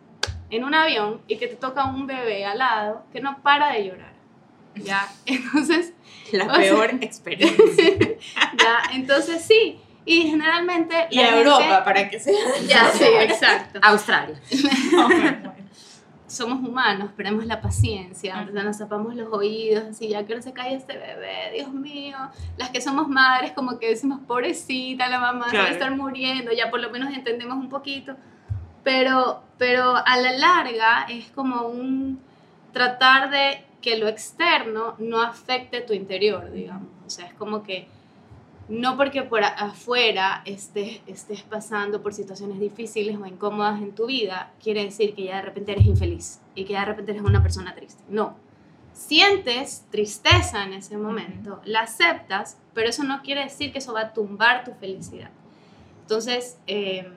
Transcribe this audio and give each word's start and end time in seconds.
en 0.51 0.65
un 0.65 0.75
avión 0.75 1.21
y 1.29 1.37
que 1.39 1.47
te 1.49 1.57
toca 1.57 1.85
un 1.87 2.07
bebé 2.07 2.45
al 2.45 2.59
lado 2.59 3.05
que 3.13 3.21
no 3.21 3.39
para 3.43 3.73
de 3.73 3.87
llorar. 3.89 4.13
¿Ya? 4.77 5.09
Entonces, 5.27 5.93
La 6.33 6.47
O 6.47 6.49
sea- 6.49 6.59
peor 6.59 6.91
experiencia. 7.01 7.85
ya, 8.59 8.83
entonces 8.93 9.43
sí. 9.43 9.79
Y 10.07 10.23
generalmente... 10.29 11.07
Y 11.11 11.17
la 11.17 11.23
a 11.23 11.27
gente- 11.27 11.41
Europa, 11.49 11.85
para 11.85 12.09
que 12.11 12.19
sea. 12.21 12.35
Ya, 12.69 12.91
sí, 12.91 13.05
exacto. 13.21 13.79
Australia. 13.83 14.39
No, 14.93 15.07
bueno. 15.09 15.55
somos 16.27 16.59
humanos, 16.69 17.11
perdemos 17.17 17.47
la 17.47 17.61
paciencia. 17.61 18.43
¿verdad? 18.43 18.65
nos 18.65 18.79
tapamos 18.79 19.15
los 19.15 19.33
oídos, 19.33 19.85
así, 19.85 20.09
ya 20.09 20.27
que 20.27 20.35
no 20.35 20.43
se 20.43 20.53
cae 20.53 20.75
este 20.75 20.99
bebé, 20.99 21.53
Dios 21.55 21.73
mío. 21.73 22.17
Las 22.59 22.71
que 22.71 22.81
somos 22.83 23.09
madres, 23.09 23.53
como 23.53 23.79
que 23.79 23.89
decimos, 23.91 24.21
pobrecita, 24.27 25.09
la 25.09 25.21
mamá 25.21 25.49
se 25.51 25.57
va 25.57 25.63
a 25.63 25.67
Claro. 25.69 25.73
estar 25.73 25.97
muriendo, 25.97 26.53
ya 26.53 26.69
por 26.71 26.81
lo 26.81 26.91
menos 26.91 27.15
entendemos 27.15 27.57
un 27.57 27.69
poquito. 27.69 28.17
Pero, 28.85 29.43
pero 29.59 29.97
a 29.97 30.17
la 30.19 30.33
larga 30.33 31.07
es 31.09 31.31
como 31.31 31.67
un 31.67 32.21
tratar 32.73 33.31
de 33.31 33.65
que 33.81 33.99
lo 33.99 34.09
externo 34.09 34.95
no 34.99 35.21
afecte 35.21 35.81
tu 35.81 35.93
interior, 35.93 36.53
digamos. 36.53 36.89
O 37.07 37.11
sea, 37.11 37.27
es 37.27 37.35
como 37.35 37.63
que 37.63 37.89
no 38.69 38.97
porque 38.97 39.23
por 39.23 39.45
afuera 39.45 40.43
estés, 40.47 41.01
estés 41.07 41.43
pasando 41.43 42.03
por 42.03 42.15
situaciones 42.15 42.59
difíciles 42.61 43.17
o 43.17 43.27
incómodas 43.27 43.81
en 43.83 43.93
tu 43.93 44.07
vida, 44.07 44.53
quiere 44.63 44.85
decir 44.85 45.15
que 45.15 45.25
ya 45.25 45.37
de 45.37 45.43
repente 45.43 45.73
eres 45.73 45.87
infeliz 45.87 46.41
y 46.55 46.65
que 46.65 46.73
ya 46.73 46.81
de 46.81 46.87
repente 46.87 47.13
eres 47.13 47.25
una 47.25 47.43
persona 47.43 47.75
triste. 47.75 48.03
No. 48.09 48.37
Sientes 48.95 49.85
tristeza 49.91 50.65
en 50.65 50.73
ese 50.73 50.97
momento, 50.97 51.61
la 51.65 51.81
aceptas, 51.81 52.59
pero 52.75 52.89
eso 52.89 53.03
no 53.03 53.23
quiere 53.23 53.45
decir 53.45 53.73
que 53.73 53.79
eso 53.79 53.93
va 53.93 54.01
a 54.01 54.13
tumbar 54.13 54.65
tu 54.65 54.73
felicidad. 54.73 55.31
Entonces, 56.03 56.59
eh, 56.67 57.11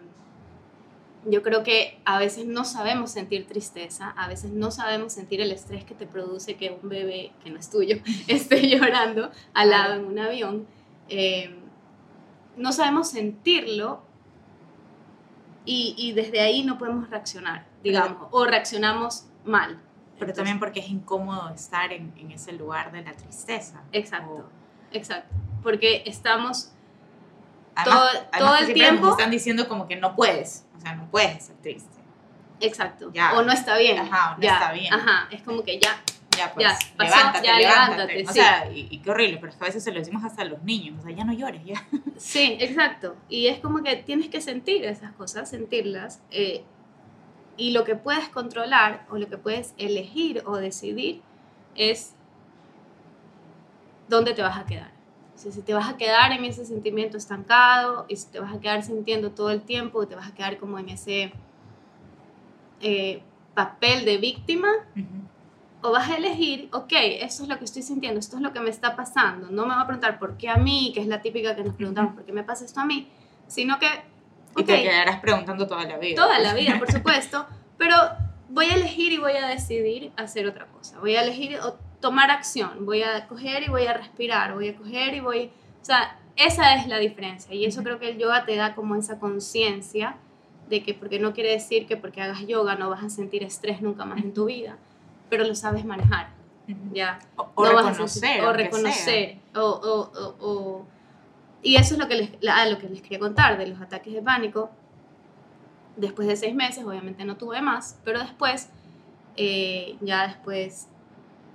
yo 1.29 1.43
creo 1.43 1.63
que 1.63 1.99
a 2.05 2.19
veces 2.19 2.45
no 2.45 2.63
sabemos 2.63 3.11
sentir 3.11 3.47
tristeza, 3.47 4.09
a 4.11 4.27
veces 4.27 4.51
no 4.51 4.71
sabemos 4.71 5.13
sentir 5.13 5.41
el 5.41 5.51
estrés 5.51 5.83
que 5.83 5.93
te 5.93 6.05
produce 6.05 6.55
que 6.55 6.71
un 6.81 6.89
bebé 6.89 7.31
que 7.43 7.49
no 7.49 7.59
es 7.59 7.69
tuyo 7.69 7.97
esté 8.27 8.67
llorando 8.69 9.31
al 9.53 9.69
lado 9.69 9.95
en 9.95 10.05
un 10.05 10.19
avión. 10.19 10.67
Eh, 11.09 11.55
no 12.55 12.71
sabemos 12.71 13.09
sentirlo 13.09 14.01
y, 15.65 15.93
y 15.97 16.13
desde 16.13 16.39
ahí 16.39 16.63
no 16.63 16.77
podemos 16.77 17.09
reaccionar, 17.09 17.67
digamos, 17.83 18.29
o 18.31 18.45
reaccionamos 18.45 19.25
mal. 19.45 19.81
Pero 20.17 20.33
también 20.33 20.59
porque 20.59 20.79
es 20.79 20.89
incómodo 20.89 21.49
estar 21.49 21.91
en, 21.93 22.13
en 22.17 22.31
ese 22.31 22.53
lugar 22.53 22.91
de 22.91 23.03
la 23.03 23.13
tristeza. 23.13 23.83
Exacto, 23.91 24.49
exacto. 24.91 25.35
Porque 25.61 26.03
estamos 26.05 26.71
Además, 27.77 27.99
Todo- 28.13 28.27
además 28.31 28.57
todo 28.59 28.67
el 28.67 28.73
tiempo- 28.73 29.05
Nos 29.05 29.17
están 29.17 29.31
diciendo 29.31 29.67
como 29.67 29.87
que 29.87 29.95
no 29.95 30.15
puedes. 30.15 30.65
O 30.75 30.79
sea, 30.79 30.95
no 30.95 31.09
puedes 31.11 31.37
estar 31.37 31.55
triste. 31.57 31.95
Exacto. 32.59 33.11
Ya. 33.13 33.33
O 33.37 33.43
no 33.43 33.51
está 33.51 33.77
bien. 33.77 33.99
Ajá, 33.99 34.31
o 34.33 34.35
no 34.37 34.41
Ya, 34.41 34.53
está 34.53 34.71
bien. 34.71 34.93
Ajá. 34.93 35.27
Es 35.31 35.41
como 35.43 35.63
que 35.63 35.79
ya. 35.79 36.01
Ya, 36.37 36.53
pues, 36.53 36.67
Ya, 36.67 36.77
pasó, 36.97 37.15
levántate, 37.15 37.47
ya, 37.47 37.57
levántate. 37.57 38.13
levántate, 38.13 38.23
O 38.25 38.27
sí. 38.27 38.33
sea, 38.39 38.71
y, 38.71 38.87
y 38.91 38.99
qué 38.99 39.09
horrible, 39.09 39.37
pero 39.37 39.51
es 39.51 39.57
que 39.57 39.63
a 39.63 39.67
veces 39.67 39.83
se 39.83 39.91
lo 39.91 39.97
decimos 39.99 40.23
hasta 40.23 40.43
a 40.43 40.45
los 40.45 40.61
niños. 40.63 40.99
O 40.99 41.01
sea, 41.07 41.15
ya 41.15 41.23
no 41.23 41.33
llores, 41.33 41.63
ya. 41.65 41.83
Sí, 42.17 42.57
exacto. 42.59 43.15
Y 43.29 43.47
es 43.47 43.59
como 43.59 43.81
que 43.83 43.95
tienes 43.97 44.29
que 44.29 44.41
sentir 44.41 44.83
esas 44.85 45.11
cosas, 45.13 45.49
sentirlas. 45.49 46.21
eh, 46.31 46.63
y 47.59 47.71
lo 47.71 47.85
que 47.85 47.95
puedes 47.95 48.29
controlar 48.29 49.07
o 49.09 49.17
lo 49.17 49.27
que 49.29 49.37
puedes 49.39 49.73
elegir 49.79 50.43
o 50.45 50.57
decidir 50.57 51.23
es 51.73 52.13
dónde 54.07 54.33
te 54.33 54.41
vas 54.43 54.57
a 54.59 54.65
quedar. 54.65 54.91
O 55.37 55.39
sea, 55.39 55.51
si 55.51 55.61
te 55.61 55.71
vas 55.75 55.87
a 55.87 55.97
quedar 55.97 56.31
en 56.31 56.43
ese 56.45 56.65
sentimiento 56.65 57.15
estancado 57.15 58.07
y 58.09 58.15
si 58.15 58.25
te 58.25 58.39
vas 58.39 58.55
a 58.55 58.59
quedar 58.59 58.81
sintiendo 58.81 59.29
todo 59.29 59.51
el 59.51 59.61
tiempo 59.61 60.01
y 60.01 60.07
te 60.07 60.15
vas 60.15 60.27
a 60.27 60.33
quedar 60.33 60.57
como 60.57 60.79
en 60.79 60.89
ese 60.89 61.31
eh, 62.81 63.21
papel 63.53 64.03
de 64.03 64.17
víctima, 64.17 64.69
o 65.83 65.91
vas 65.91 66.09
a 66.09 66.17
elegir, 66.17 66.69
ok, 66.73 66.91
eso 67.21 67.43
es 67.43 67.49
lo 67.49 67.59
que 67.59 67.65
estoy 67.65 67.83
sintiendo, 67.83 68.19
esto 68.19 68.37
es 68.37 68.41
lo 68.41 68.51
que 68.51 68.61
me 68.61 68.71
está 68.71 68.95
pasando. 68.95 69.51
No 69.51 69.67
me 69.67 69.75
va 69.75 69.81
a 69.81 69.85
preguntar 69.85 70.17
por 70.17 70.37
qué 70.37 70.49
a 70.49 70.55
mí, 70.55 70.91
que 70.95 71.01
es 71.01 71.07
la 71.07 71.21
típica 71.21 71.55
que 71.55 71.63
nos 71.63 71.75
preguntamos, 71.75 72.15
¿por 72.15 72.23
qué 72.23 72.33
me 72.33 72.43
pasa 72.43 72.65
esto 72.65 72.79
a 72.79 72.85
mí? 72.85 73.07
Sino 73.45 73.77
que, 73.77 73.85
Y 74.55 74.61
ok, 74.61 74.65
te 74.65 74.81
quedarás 74.81 75.19
preguntando 75.19 75.67
toda 75.67 75.83
la 75.83 75.99
vida. 75.99 76.15
toda 76.15 76.39
la 76.39 76.55
vida, 76.55 76.79
por 76.79 76.91
supuesto, 76.91 77.45
pero 77.77 77.95
voy 78.49 78.65
a 78.65 78.73
elegir 78.73 79.13
y 79.13 79.19
voy 79.19 79.33
a 79.33 79.45
decidir 79.49 80.11
hacer 80.17 80.47
otra 80.47 80.65
cosa. 80.65 80.97
Voy 80.99 81.15
a 81.15 81.21
elegir 81.21 81.59
tomar 82.01 82.29
acción, 82.31 82.85
voy 82.85 83.03
a 83.03 83.27
coger 83.27 83.63
y 83.63 83.69
voy 83.69 83.85
a 83.87 83.93
respirar, 83.93 84.53
voy 84.53 84.69
a 84.69 84.75
coger 84.77 85.15
y 85.15 85.19
voy, 85.19 85.51
o 85.81 85.85
sea, 85.85 86.17
esa 86.35 86.75
es 86.75 86.87
la 86.87 86.97
diferencia 86.99 87.53
y 87.55 87.65
eso 87.65 87.81
creo 87.83 87.97
que 87.99 88.09
el 88.11 88.17
yoga 88.19 88.45
te 88.45 88.55
da 88.55 88.75
como 88.75 88.95
esa 88.95 89.19
conciencia 89.19 90.15
de 90.69 90.83
que 90.83 90.93
porque 90.93 91.17
no 91.19 91.33
quiere 91.33 91.51
decir 91.51 91.87
que 91.87 91.97
porque 91.97 92.21
hagas 92.21 92.45
yoga 92.45 92.75
no 92.75 92.89
vas 92.89 93.03
a 93.03 93.09
sentir 93.09 93.41
estrés 93.43 93.81
nunca 93.81 94.05
más 94.05 94.19
en 94.23 94.33
tu 94.33 94.45
vida, 94.45 94.77
pero 95.29 95.43
lo 95.45 95.55
sabes 95.55 95.85
manejar. 95.85 96.29
Ya. 96.91 97.17
O, 97.37 97.49
o 97.55 97.63
No 97.63 97.77
reconocer. 97.81 98.43
o 98.43 98.51
reconocer 98.53 99.37
o, 99.55 99.61
o- 99.61 100.11
o- 100.19 100.35
o- 100.41 100.85
y 101.63 101.77
eso 101.77 101.93
es 101.93 101.99
lo 101.99 102.07
que 102.09 102.15
les 102.15 102.29
la- 102.41 102.65
lo 102.67 102.77
que 102.77 102.89
les 102.89 103.01
quería 103.01 103.19
contar 103.19 103.57
de 103.57 103.67
los 103.67 103.79
ataques 103.81 104.13
de 104.13 104.21
pánico 104.21 104.69
después 105.95 106.27
de 106.27 106.35
seis 106.35 106.53
meses 106.53 106.83
obviamente 106.85 107.23
no 107.25 107.37
tuve 107.37 107.61
más 107.61 107.99
pero 108.03 108.19
después 108.19 108.69
eh, 109.37 109.95
ya 110.01 110.27
después 110.27 110.87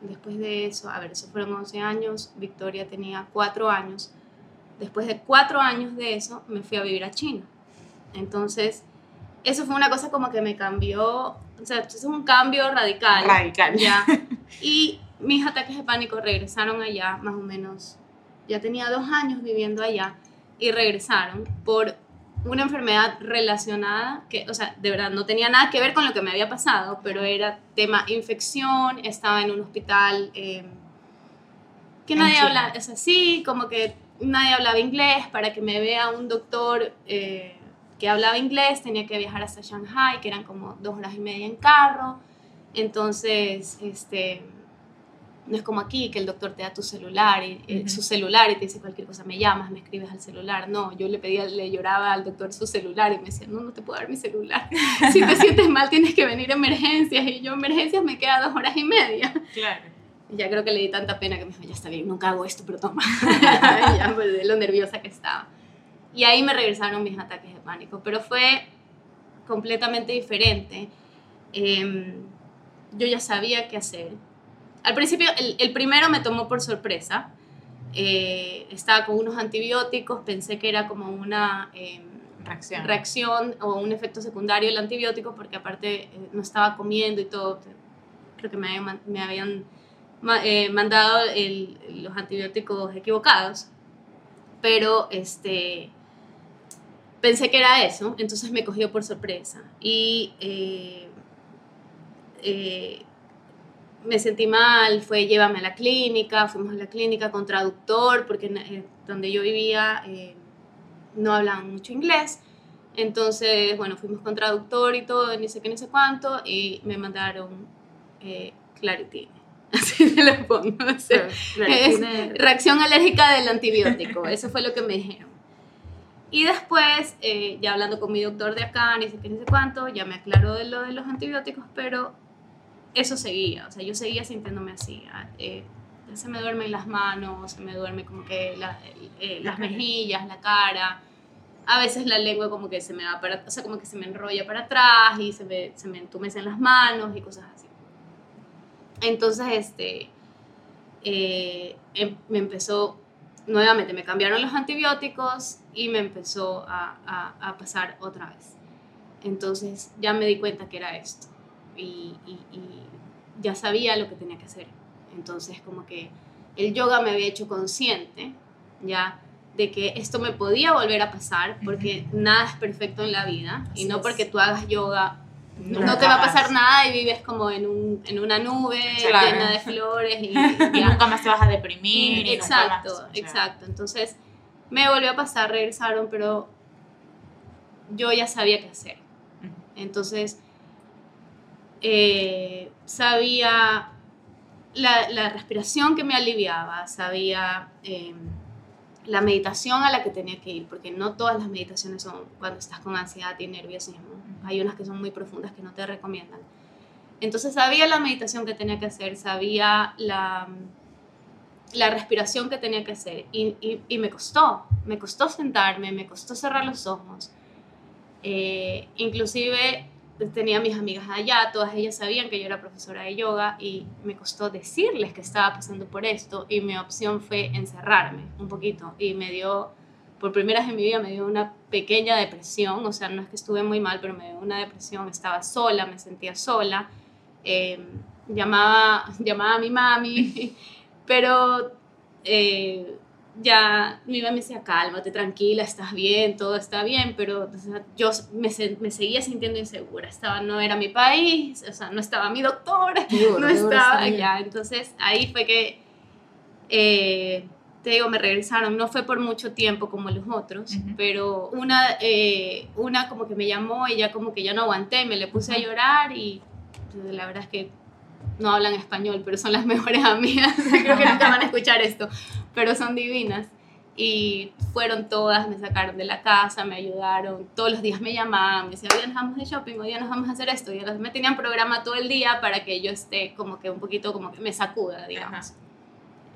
después 0.02 0.38
de 0.38 0.66
eso 0.66 0.90
a 0.90 0.98
ver 1.00 1.12
eso 1.12 1.28
fueron 1.28 1.54
11 1.54 1.80
años 1.80 2.32
Victoria 2.36 2.88
tenía 2.88 3.26
cuatro 3.32 3.70
años 3.70 4.12
después 4.78 5.06
de 5.06 5.18
cuatro 5.18 5.60
años 5.60 5.96
de 5.96 6.14
eso 6.14 6.42
me 6.48 6.62
fui 6.62 6.78
a 6.78 6.82
vivir 6.82 7.04
a 7.04 7.10
China 7.10 7.42
entonces 8.14 8.82
eso 9.44 9.64
fue 9.64 9.74
una 9.74 9.90
cosa 9.90 10.10
como 10.10 10.30
que 10.30 10.42
me 10.42 10.56
cambió 10.56 11.36
o 11.60 11.64
sea 11.64 11.78
eso 11.78 11.96
es 11.96 12.04
un 12.04 12.22
cambio 12.24 12.70
radical 12.70 13.24
Radical. 13.24 13.76
ya. 13.76 14.04
Y 14.60 15.00
mis 15.22 15.46
ataques 15.46 15.76
de 15.76 15.84
pánico 15.84 16.20
regresaron 16.20 16.82
allá, 16.82 17.16
más 17.22 17.34
o 17.34 17.42
menos. 17.42 17.96
Ya 18.48 18.60
tenía 18.60 18.90
dos 18.90 19.08
años 19.08 19.42
viviendo 19.42 19.82
allá 19.82 20.16
y 20.58 20.72
regresaron 20.72 21.44
por 21.64 21.96
una 22.44 22.62
enfermedad 22.62 23.18
relacionada, 23.20 24.24
que, 24.28 24.46
o 24.48 24.54
sea, 24.54 24.74
de 24.78 24.90
verdad 24.90 25.10
no 25.10 25.26
tenía 25.26 25.48
nada 25.48 25.70
que 25.70 25.80
ver 25.80 25.94
con 25.94 26.04
lo 26.04 26.12
que 26.12 26.22
me 26.22 26.30
había 26.30 26.48
pasado, 26.48 27.00
pero 27.02 27.22
era 27.22 27.58
tema 27.74 28.04
infección, 28.08 29.00
estaba 29.04 29.42
en 29.42 29.50
un 29.50 29.60
hospital 29.60 30.30
eh, 30.34 30.64
que 32.06 32.14
En 32.14 32.18
nadie 32.18 32.34
China. 32.34 32.46
habla, 32.48 32.72
o 32.76 32.80
sea, 32.80 32.96
sí, 32.96 33.42
como 33.46 33.68
que 33.68 33.94
nadie 34.20 34.54
hablaba 34.54 34.78
inglés, 34.78 35.26
para 35.30 35.52
que 35.52 35.60
me 35.60 35.80
vea 35.80 36.10
un 36.10 36.28
doctor 36.28 36.92
eh, 37.06 37.56
que 37.98 38.08
hablaba 38.08 38.36
inglés 38.36 38.82
tenía 38.82 39.06
que 39.06 39.18
viajar 39.18 39.42
hasta 39.42 39.60
Shanghai, 39.60 40.20
que 40.20 40.28
eran 40.28 40.42
como 40.42 40.76
dos 40.80 40.96
horas 40.98 41.14
y 41.14 41.20
media 41.20 41.46
en 41.46 41.54
carro. 41.56 42.18
Entonces, 42.74 43.78
este, 43.80 44.42
no 45.46 45.56
es 45.56 45.62
como 45.62 45.80
aquí 45.80 46.10
que 46.10 46.20
el 46.20 46.26
doctor 46.26 46.52
te 46.52 46.62
da 46.62 46.72
tu 46.72 46.82
celular, 46.82 47.42
y, 47.42 47.60
eh, 47.66 47.80
Ujú. 47.80 47.88
su 47.88 48.02
celular 48.02 48.50
y 48.50 48.54
te 48.54 48.60
dice 48.60 48.80
cualquier 48.80 49.06
cosa, 49.06 49.24
me 49.24 49.38
llamas, 49.38 49.70
me 49.70 49.80
escribes 49.80 50.10
al 50.10 50.20
celular. 50.20 50.68
No, 50.68 50.96
yo 50.96 51.08
le 51.08 51.18
pedía, 51.18 51.44
le 51.46 51.70
lloraba 51.70 52.12
al 52.12 52.24
doctor 52.24 52.52
su 52.52 52.66
celular 52.66 53.12
y 53.12 53.18
me 53.18 53.24
decía, 53.24 53.46
no, 53.48 53.60
no 53.60 53.72
te 53.72 53.82
puedo 53.82 53.98
dar 53.98 54.08
mi 54.08 54.16
celular. 54.16 54.68
si 55.12 55.20
te 55.20 55.36
sientes 55.40 55.68
mal 55.68 55.90
tienes 55.90 56.14
que 56.14 56.24
venir 56.26 56.50
a 56.52 56.54
emergencias 56.54 57.26
y 57.26 57.40
yo 57.40 57.54
emergencias 57.54 58.04
me 58.04 58.18
queda 58.18 58.40
dos 58.40 58.54
horas 58.54 58.76
y 58.76 58.84
media. 58.84 59.32
Claro. 59.52 59.82
Ya 60.34 60.48
creo 60.48 60.64
que 60.64 60.70
le 60.70 60.80
di 60.80 60.90
tanta 60.90 61.18
pena 61.18 61.36
que 61.38 61.44
me 61.44 61.50
dijo, 61.50 61.62
ya 61.64 61.74
está 61.74 61.90
bien, 61.90 62.08
nunca 62.08 62.30
hago 62.30 62.44
esto, 62.44 62.62
pero 62.64 62.78
toma. 62.78 63.02
ya, 63.98 64.12
pues, 64.14 64.32
de 64.32 64.44
lo 64.46 64.56
nerviosa 64.56 65.02
que 65.02 65.08
estaba. 65.08 65.48
Y 66.14 66.24
ahí 66.24 66.42
me 66.42 66.54
regresaron 66.54 67.02
mis 67.02 67.18
ataques 67.18 67.52
de 67.52 67.60
pánico, 67.60 68.00
pero 68.02 68.20
fue 68.20 68.64
completamente 69.46 70.12
diferente. 70.12 70.88
Em, 71.52 72.14
yo 72.92 73.06
ya 73.06 73.20
sabía 73.20 73.68
qué 73.68 73.76
hacer. 73.76 74.12
Al 74.82 74.94
principio, 74.94 75.28
el, 75.38 75.56
el 75.58 75.72
primero 75.72 76.08
me 76.08 76.20
tomó 76.20 76.48
por 76.48 76.60
sorpresa. 76.60 77.30
Eh, 77.94 78.66
estaba 78.70 79.04
con 79.04 79.16
unos 79.18 79.36
antibióticos, 79.36 80.20
pensé 80.24 80.58
que 80.58 80.68
era 80.68 80.88
como 80.88 81.10
una 81.10 81.70
em, 81.74 82.02
Reacción. 82.44 82.84
reacción 82.86 83.54
o 83.60 83.74
un 83.74 83.92
efecto 83.92 84.20
secundario 84.20 84.68
del 84.68 84.78
antibiótico, 84.78 85.34
porque 85.36 85.56
aparte 85.56 86.04
eh, 86.04 86.10
no 86.32 86.40
estaba 86.42 86.76
comiendo 86.76 87.20
y 87.20 87.26
todo. 87.26 87.60
Creo 88.38 88.50
que 88.50 88.56
me 88.56 88.68
habían, 88.76 89.00
me 89.06 89.20
habían 89.20 89.64
eh, 90.42 90.68
mandado 90.70 91.20
el- 91.34 91.78
los 92.02 92.16
antibióticos 92.16 92.96
equivocados. 92.96 93.68
Pero 94.60 95.08
este, 95.10 95.90
pensé 97.20 97.50
que 97.50 97.58
era 97.58 97.84
eso, 97.84 98.14
entonces 98.18 98.50
me 98.50 98.64
cogió 98.64 98.90
por 98.90 99.04
sorpresa. 99.04 99.62
Y 99.80 100.32
eh, 100.40 101.08
me 104.04 104.18
sentí 104.18 104.46
mal, 104.46 105.02
fue 105.02 105.26
llévame 105.26 105.58
a 105.58 105.62
la 105.62 105.74
clínica, 105.74 106.48
fuimos 106.48 106.72
a 106.72 106.76
la 106.76 106.86
clínica 106.86 107.30
con 107.30 107.46
traductor, 107.46 108.26
porque 108.26 108.46
eh, 108.46 108.84
donde 109.06 109.30
yo 109.32 109.42
vivía 109.42 110.02
eh, 110.06 110.34
no 111.14 111.34
hablaban 111.34 111.70
mucho 111.70 111.92
inglés. 111.92 112.40
Entonces, 112.96 113.76
bueno, 113.76 113.96
fuimos 113.96 114.20
con 114.20 114.34
traductor 114.34 114.94
y 114.94 115.02
todo, 115.02 115.36
ni 115.38 115.48
sé 115.48 115.60
qué, 115.60 115.68
ni 115.68 115.78
sé 115.78 115.88
cuánto, 115.88 116.42
y 116.44 116.80
me 116.84 116.98
mandaron 116.98 117.66
eh, 118.20 118.52
Claritine. 118.80 119.30
Así 119.72 120.08
se 120.10 120.22
lo 120.22 120.46
pongo. 120.46 120.76
o 120.84 120.98
sea, 120.98 121.28
es 121.66 122.00
reacción 122.34 122.80
alérgica 122.80 123.32
del 123.34 123.48
antibiótico, 123.48 124.26
eso 124.28 124.50
fue 124.50 124.60
lo 124.60 124.74
que 124.74 124.82
me 124.82 124.94
dijeron. 124.94 125.32
Y 126.30 126.44
después, 126.44 127.14
eh, 127.20 127.58
ya 127.60 127.74
hablando 127.74 128.00
con 128.00 128.10
mi 128.10 128.22
doctor 128.22 128.54
de 128.54 128.64
acá, 128.64 128.96
ni 128.96 129.08
sé 129.08 129.18
qué, 129.22 129.28
ni 129.28 129.38
sé 129.38 129.44
cuánto, 129.44 129.88
ya 129.88 130.06
me 130.06 130.14
aclaró 130.14 130.54
de 130.54 130.64
lo 130.64 130.80
de 130.82 130.92
los 130.92 131.06
antibióticos, 131.06 131.64
pero 131.74 132.14
eso 132.94 133.16
seguía, 133.16 133.66
o 133.68 133.70
sea, 133.72 133.82
yo 133.82 133.94
seguía 133.94 134.24
sintiéndome 134.24 134.72
así. 134.72 135.04
ah, 135.12 135.26
eh, 135.38 135.64
se 136.14 136.28
me 136.28 136.40
duermen 136.40 136.70
las 136.70 136.86
manos, 136.86 137.52
se 137.52 137.60
me 137.62 137.74
duerme 137.74 138.04
como 138.04 138.24
que 138.24 138.54
la- 138.58 138.78
eh, 139.20 139.40
las 139.42 139.58
mejillas, 139.58 140.26
la 140.26 140.40
cara. 140.40 141.00
A 141.66 141.78
veces 141.80 142.06
la 142.06 142.18
lengua 142.18 142.50
como 142.50 142.68
que 142.68 142.80
se 142.82 142.92
me 142.92 143.04
va 143.04 143.20
para, 143.20 143.42
o 143.46 143.50
sea, 143.50 143.62
como 143.62 143.78
que 143.78 143.86
se 143.86 143.96
me 143.96 144.06
enrolla 144.06 144.44
para 144.46 144.60
atrás 144.60 145.18
y 145.18 145.32
se 145.32 145.44
me, 145.44 145.72
se 145.76 145.88
me 145.88 145.98
entumecen 145.98 146.44
las 146.44 146.58
manos 146.58 147.16
y 147.16 147.20
cosas 147.22 147.44
así. 147.54 147.66
Entonces, 149.00 149.46
este, 149.52 150.10
eh, 151.04 151.76
em- 151.94 152.16
me 152.28 152.38
empezó, 152.38 152.98
nuevamente, 153.46 153.92
me 153.92 154.04
cambiaron 154.04 154.40
los 154.42 154.52
antibióticos 154.54 155.58
y 155.74 155.88
me 155.88 155.98
empezó 155.98 156.64
a, 156.68 156.96
a- 157.06 157.34
a 157.40 157.56
pasar 157.58 157.96
otra 158.00 158.26
vez. 158.30 158.54
Entonces, 159.24 159.92
ya 160.00 160.12
me 160.12 160.26
di 160.26 160.38
cuenta 160.38 160.68
que 160.68 160.76
era 160.76 160.96
esto 160.96 161.28
y, 161.76 162.14
y- 162.26 162.38
y 162.52 162.60
ya 163.40 163.54
sabía 163.54 163.96
lo 163.96 164.08
que 164.08 164.14
tenía 164.14 164.36
que 164.38 164.44
hacer. 164.44 164.66
Entonces, 165.14 165.60
como 165.64 165.84
que 165.86 166.10
el 166.56 166.74
yoga 166.74 167.00
me 167.02 167.10
había 167.10 167.26
hecho 167.26 167.48
consciente, 167.48 168.32
ya, 168.82 169.18
de 169.56 169.70
que 169.70 169.92
esto 169.96 170.18
me 170.18 170.32
podía 170.32 170.72
volver 170.72 171.02
a 171.02 171.10
pasar, 171.10 171.58
porque 171.64 172.06
nada 172.12 172.46
es 172.46 172.56
perfecto 172.56 173.02
en 173.04 173.12
la 173.12 173.24
vida, 173.26 173.66
y 173.74 173.84
no 173.84 173.96
es. 173.96 174.02
porque 174.02 174.24
tú 174.24 174.38
hagas 174.38 174.66
yoga 174.68 175.18
no, 175.58 175.98
te 175.98 176.06
va 176.06 176.14
a 176.14 176.20
pasar 176.20 176.50
nada 176.50 176.88
y 176.88 176.92
vives 176.94 177.20
como 177.20 177.50
en, 177.50 177.66
un, 177.66 178.02
en 178.06 178.18
una 178.18 178.38
nube 178.38 178.80
Claro. 179.06 179.26
llena 179.30 179.50
de 179.50 179.58
flores 179.60 180.16
y, 180.22 180.28
Y 180.28 180.58
ya. 180.80 180.88
nunca 180.88 181.06
más 181.06 181.22
te 181.22 181.28
vas 181.28 181.42
a 181.42 181.46
deprimir. 181.46 182.26
y 182.26 182.30
exacto, 182.32 182.88
más, 182.90 182.94
o 182.94 182.96
sea, 182.96 183.08
exacto. 183.22 183.66
Entonces 183.66 184.16
me 184.70 184.88
volvió 184.88 185.10
a 185.10 185.14
pasar, 185.14 185.50
regresaron, 185.50 186.08
pero 186.10 186.48
yo 187.94 188.10
ya 188.12 188.26
sabía 188.26 188.60
qué 188.60 188.68
hacer. 188.70 188.96
Entonces 189.76 190.40
eh, 191.82 192.70
sabía 192.86 193.90
la, 194.74 195.08
la 195.10 195.28
respiración 195.30 195.96
que 195.96 196.04
me 196.04 196.14
aliviaba, 196.14 196.86
sabía 196.86 197.68
eh, 197.84 198.14
la 199.06 199.20
meditación 199.20 199.82
a 199.82 199.90
la 199.90 200.02
que 200.02 200.10
tenía 200.10 200.40
que 200.40 200.50
ir, 200.50 200.66
porque 200.66 200.90
no 200.92 201.14
todas 201.14 201.38
las 201.38 201.48
meditaciones 201.48 202.02
son 202.02 202.24
cuando 202.38 202.58
estás 202.58 202.80
con 202.80 202.96
ansiedad 202.96 203.38
y 203.38 203.46
nerviosismo. 203.48 204.00
Hay 204.44 204.60
unas 204.60 204.74
que 204.76 204.84
son 204.84 204.98
muy 205.00 205.10
profundas 205.10 205.52
que 205.52 205.62
no 205.62 205.72
te 205.72 205.86
recomiendan. 205.86 206.40
Entonces 207.20 207.54
sabía 207.54 207.86
la 207.86 208.00
meditación 208.00 208.46
que 208.46 208.54
tenía 208.54 208.78
que 208.80 208.86
hacer, 208.86 209.16
sabía 209.16 209.94
la, 209.98 210.48
la 211.74 211.90
respiración 211.90 212.50
que 212.50 212.58
tenía 212.58 212.84
que 212.84 212.92
hacer 212.92 213.26
y, 213.32 213.56
y- 213.60 213.80
y 213.88 213.98
me 213.98 214.10
costó, 214.10 214.64
me 214.84 214.98
costó 214.98 215.28
sentarme, 215.28 215.90
me 215.92 216.06
costó 216.06 216.34
cerrar 216.34 216.64
los 216.66 216.86
ojos. 216.86 217.30
Eh, 218.22 218.88
inclusive 218.96 219.88
tenía 220.34 220.60
mis 220.60 220.76
amigas 220.76 221.04
allá, 221.10 221.50
todas 221.52 221.74
ellas 221.74 221.96
sabían 221.96 222.28
que 222.28 222.38
yo 222.38 222.46
era 222.46 222.60
profesora 222.60 223.02
de 223.02 223.16
yoga 223.16 223.56
y 223.58 223.86
me 224.04 224.16
costó 224.16 224.50
decirles 224.50 225.12
que 225.12 225.20
estaba 225.20 225.54
pasando 225.54 225.86
por 225.86 226.04
esto 226.04 226.46
y 226.48 226.60
mi 226.60 226.76
opción 226.76 227.20
fue 227.20 227.46
encerrarme 227.46 228.24
un 228.38 228.48
poquito 228.48 228.94
y 228.98 229.14
me 229.14 229.30
dio, 229.30 229.70
por 230.20 230.32
primera 230.32 230.60
vez 230.60 230.68
en 230.68 230.76
mi 230.76 230.84
vida 230.84 231.00
me 231.00 231.10
dio 231.10 231.26
una 231.26 231.54
pequeña 231.70 232.16
depresión, 232.16 232.84
o 232.86 232.92
sea, 232.92 233.08
no 233.08 233.22
es 233.22 233.28
que 233.28 233.36
estuve 233.36 233.62
muy 233.62 233.80
mal, 233.80 233.98
pero 234.00 234.14
me 234.14 234.28
dio 234.28 234.38
una 234.38 234.58
depresión, 234.58 235.08
estaba 235.08 235.42
sola, 235.42 235.86
me 235.86 235.98
sentía 235.98 236.34
sola, 236.34 236.88
eh, 237.44 237.80
llamaba, 238.28 239.04
llamaba 239.18 239.56
a 239.56 239.58
mi 239.58 239.70
mami, 239.70 240.54
pero 241.06 241.72
eh, 242.24 242.96
ya 243.40 244.00
mi 244.06 244.20
mamá 244.20 244.32
me 244.32 244.40
decía, 244.40 244.62
cálmate, 244.62 245.10
tranquila, 245.10 245.62
estás 245.62 245.92
bien, 245.92 246.36
todo 246.36 246.56
está 246.56 246.84
bien, 246.84 247.14
pero 247.16 247.50
o 247.52 247.58
sea, 247.58 247.82
yo 247.96 248.10
me, 248.32 248.50
me 248.80 248.90
seguía 248.90 249.22
sintiendo 249.22 249.58
insegura, 249.58 250.08
estaba, 250.08 250.40
no 250.42 250.60
era 250.60 250.76
mi 250.76 250.88
país, 250.88 251.64
o 251.68 251.72
sea, 251.72 251.90
no 251.90 252.00
estaba 252.00 252.28
mi 252.30 252.42
doctor, 252.42 252.94
Duro, 253.08 253.38
no 253.38 253.48
estaba 253.48 254.00
allá, 254.00 254.38
entonces 254.38 254.94
ahí 254.98 255.32
fue 255.32 255.46
que, 255.46 255.80
eh, 256.68 257.46
te 257.82 257.90
digo, 257.90 258.08
me 258.08 258.18
regresaron, 258.18 258.76
no 258.76 258.86
fue 258.88 259.04
por 259.04 259.18
mucho 259.18 259.52
tiempo 259.52 259.88
como 259.88 260.10
los 260.10 260.24
otros, 260.28 260.74
Ujú. 260.76 260.94
pero 260.96 261.48
una, 261.52 261.96
eh, 262.00 262.68
una 262.76 263.08
como 263.08 263.26
que 263.26 263.34
me 263.34 263.46
llamó 263.46 263.88
y 263.88 263.96
ya 263.96 264.12
como 264.12 264.32
que 264.34 264.42
ya 264.42 264.52
no 264.52 264.62
aguanté, 264.62 265.04
me 265.06 265.16
le 265.16 265.26
puse 265.26 265.54
a 265.54 265.58
llorar 265.58 266.16
y 266.16 266.42
pues, 266.92 267.12
la 267.14 267.26
verdad 267.26 267.42
es 267.44 267.48
que 267.48 267.70
no 268.38 268.50
hablan 268.50 268.74
español, 268.74 269.22
pero 269.24 269.36
son 269.36 269.52
las 269.52 269.66
mejores 269.74 270.04
amigas. 270.04 270.54
Creo 270.56 270.96
que 270.96 271.04
nunca 271.04 271.28
van 271.28 271.40
a 271.40 271.44
escuchar 271.44 271.80
esto, 271.82 272.08
pero 272.54 272.74
son 272.74 272.94
divinas. 272.94 273.48
Y 273.94 274.52
fueron 274.72 275.10
todas, 275.10 275.48
me 275.50 275.58
sacaron 275.58 275.98
de 275.98 276.04
la 276.06 276.22
casa, 276.22 276.64
me 276.64 276.76
ayudaron, 276.76 277.46
todos 277.54 277.72
los 277.72 277.82
días 277.82 278.00
me 278.00 278.14
llamaban, 278.14 278.64
me 278.66 278.70
decían, 278.70 278.90
hoy 278.92 278.98
día 279.00 279.06
nos 279.08 279.14
vamos 279.16 279.36
de 279.36 279.44
shopping, 279.44 279.78
hoy 279.78 279.88
día 279.88 280.00
nos 280.00 280.08
vamos 280.08 280.30
a 280.30 280.32
hacer 280.32 280.48
esto, 280.48 280.72
y 280.72 280.78
ellas 280.78 280.98
me 280.98 281.10
tenían 281.10 281.36
programa 281.36 281.82
todo 281.82 281.94
el 281.96 282.08
día 282.08 282.40
para 282.40 282.64
que 282.64 282.80
yo 282.80 282.90
esté 282.90 283.34
como 283.34 283.58
que 283.60 283.68
un 283.68 283.78
poquito, 283.80 284.14
como 284.14 284.32
que 284.32 284.40
me 284.40 284.50
sacuda, 284.52 285.06
digamos. 285.06 285.50
Ajá. 285.50 285.58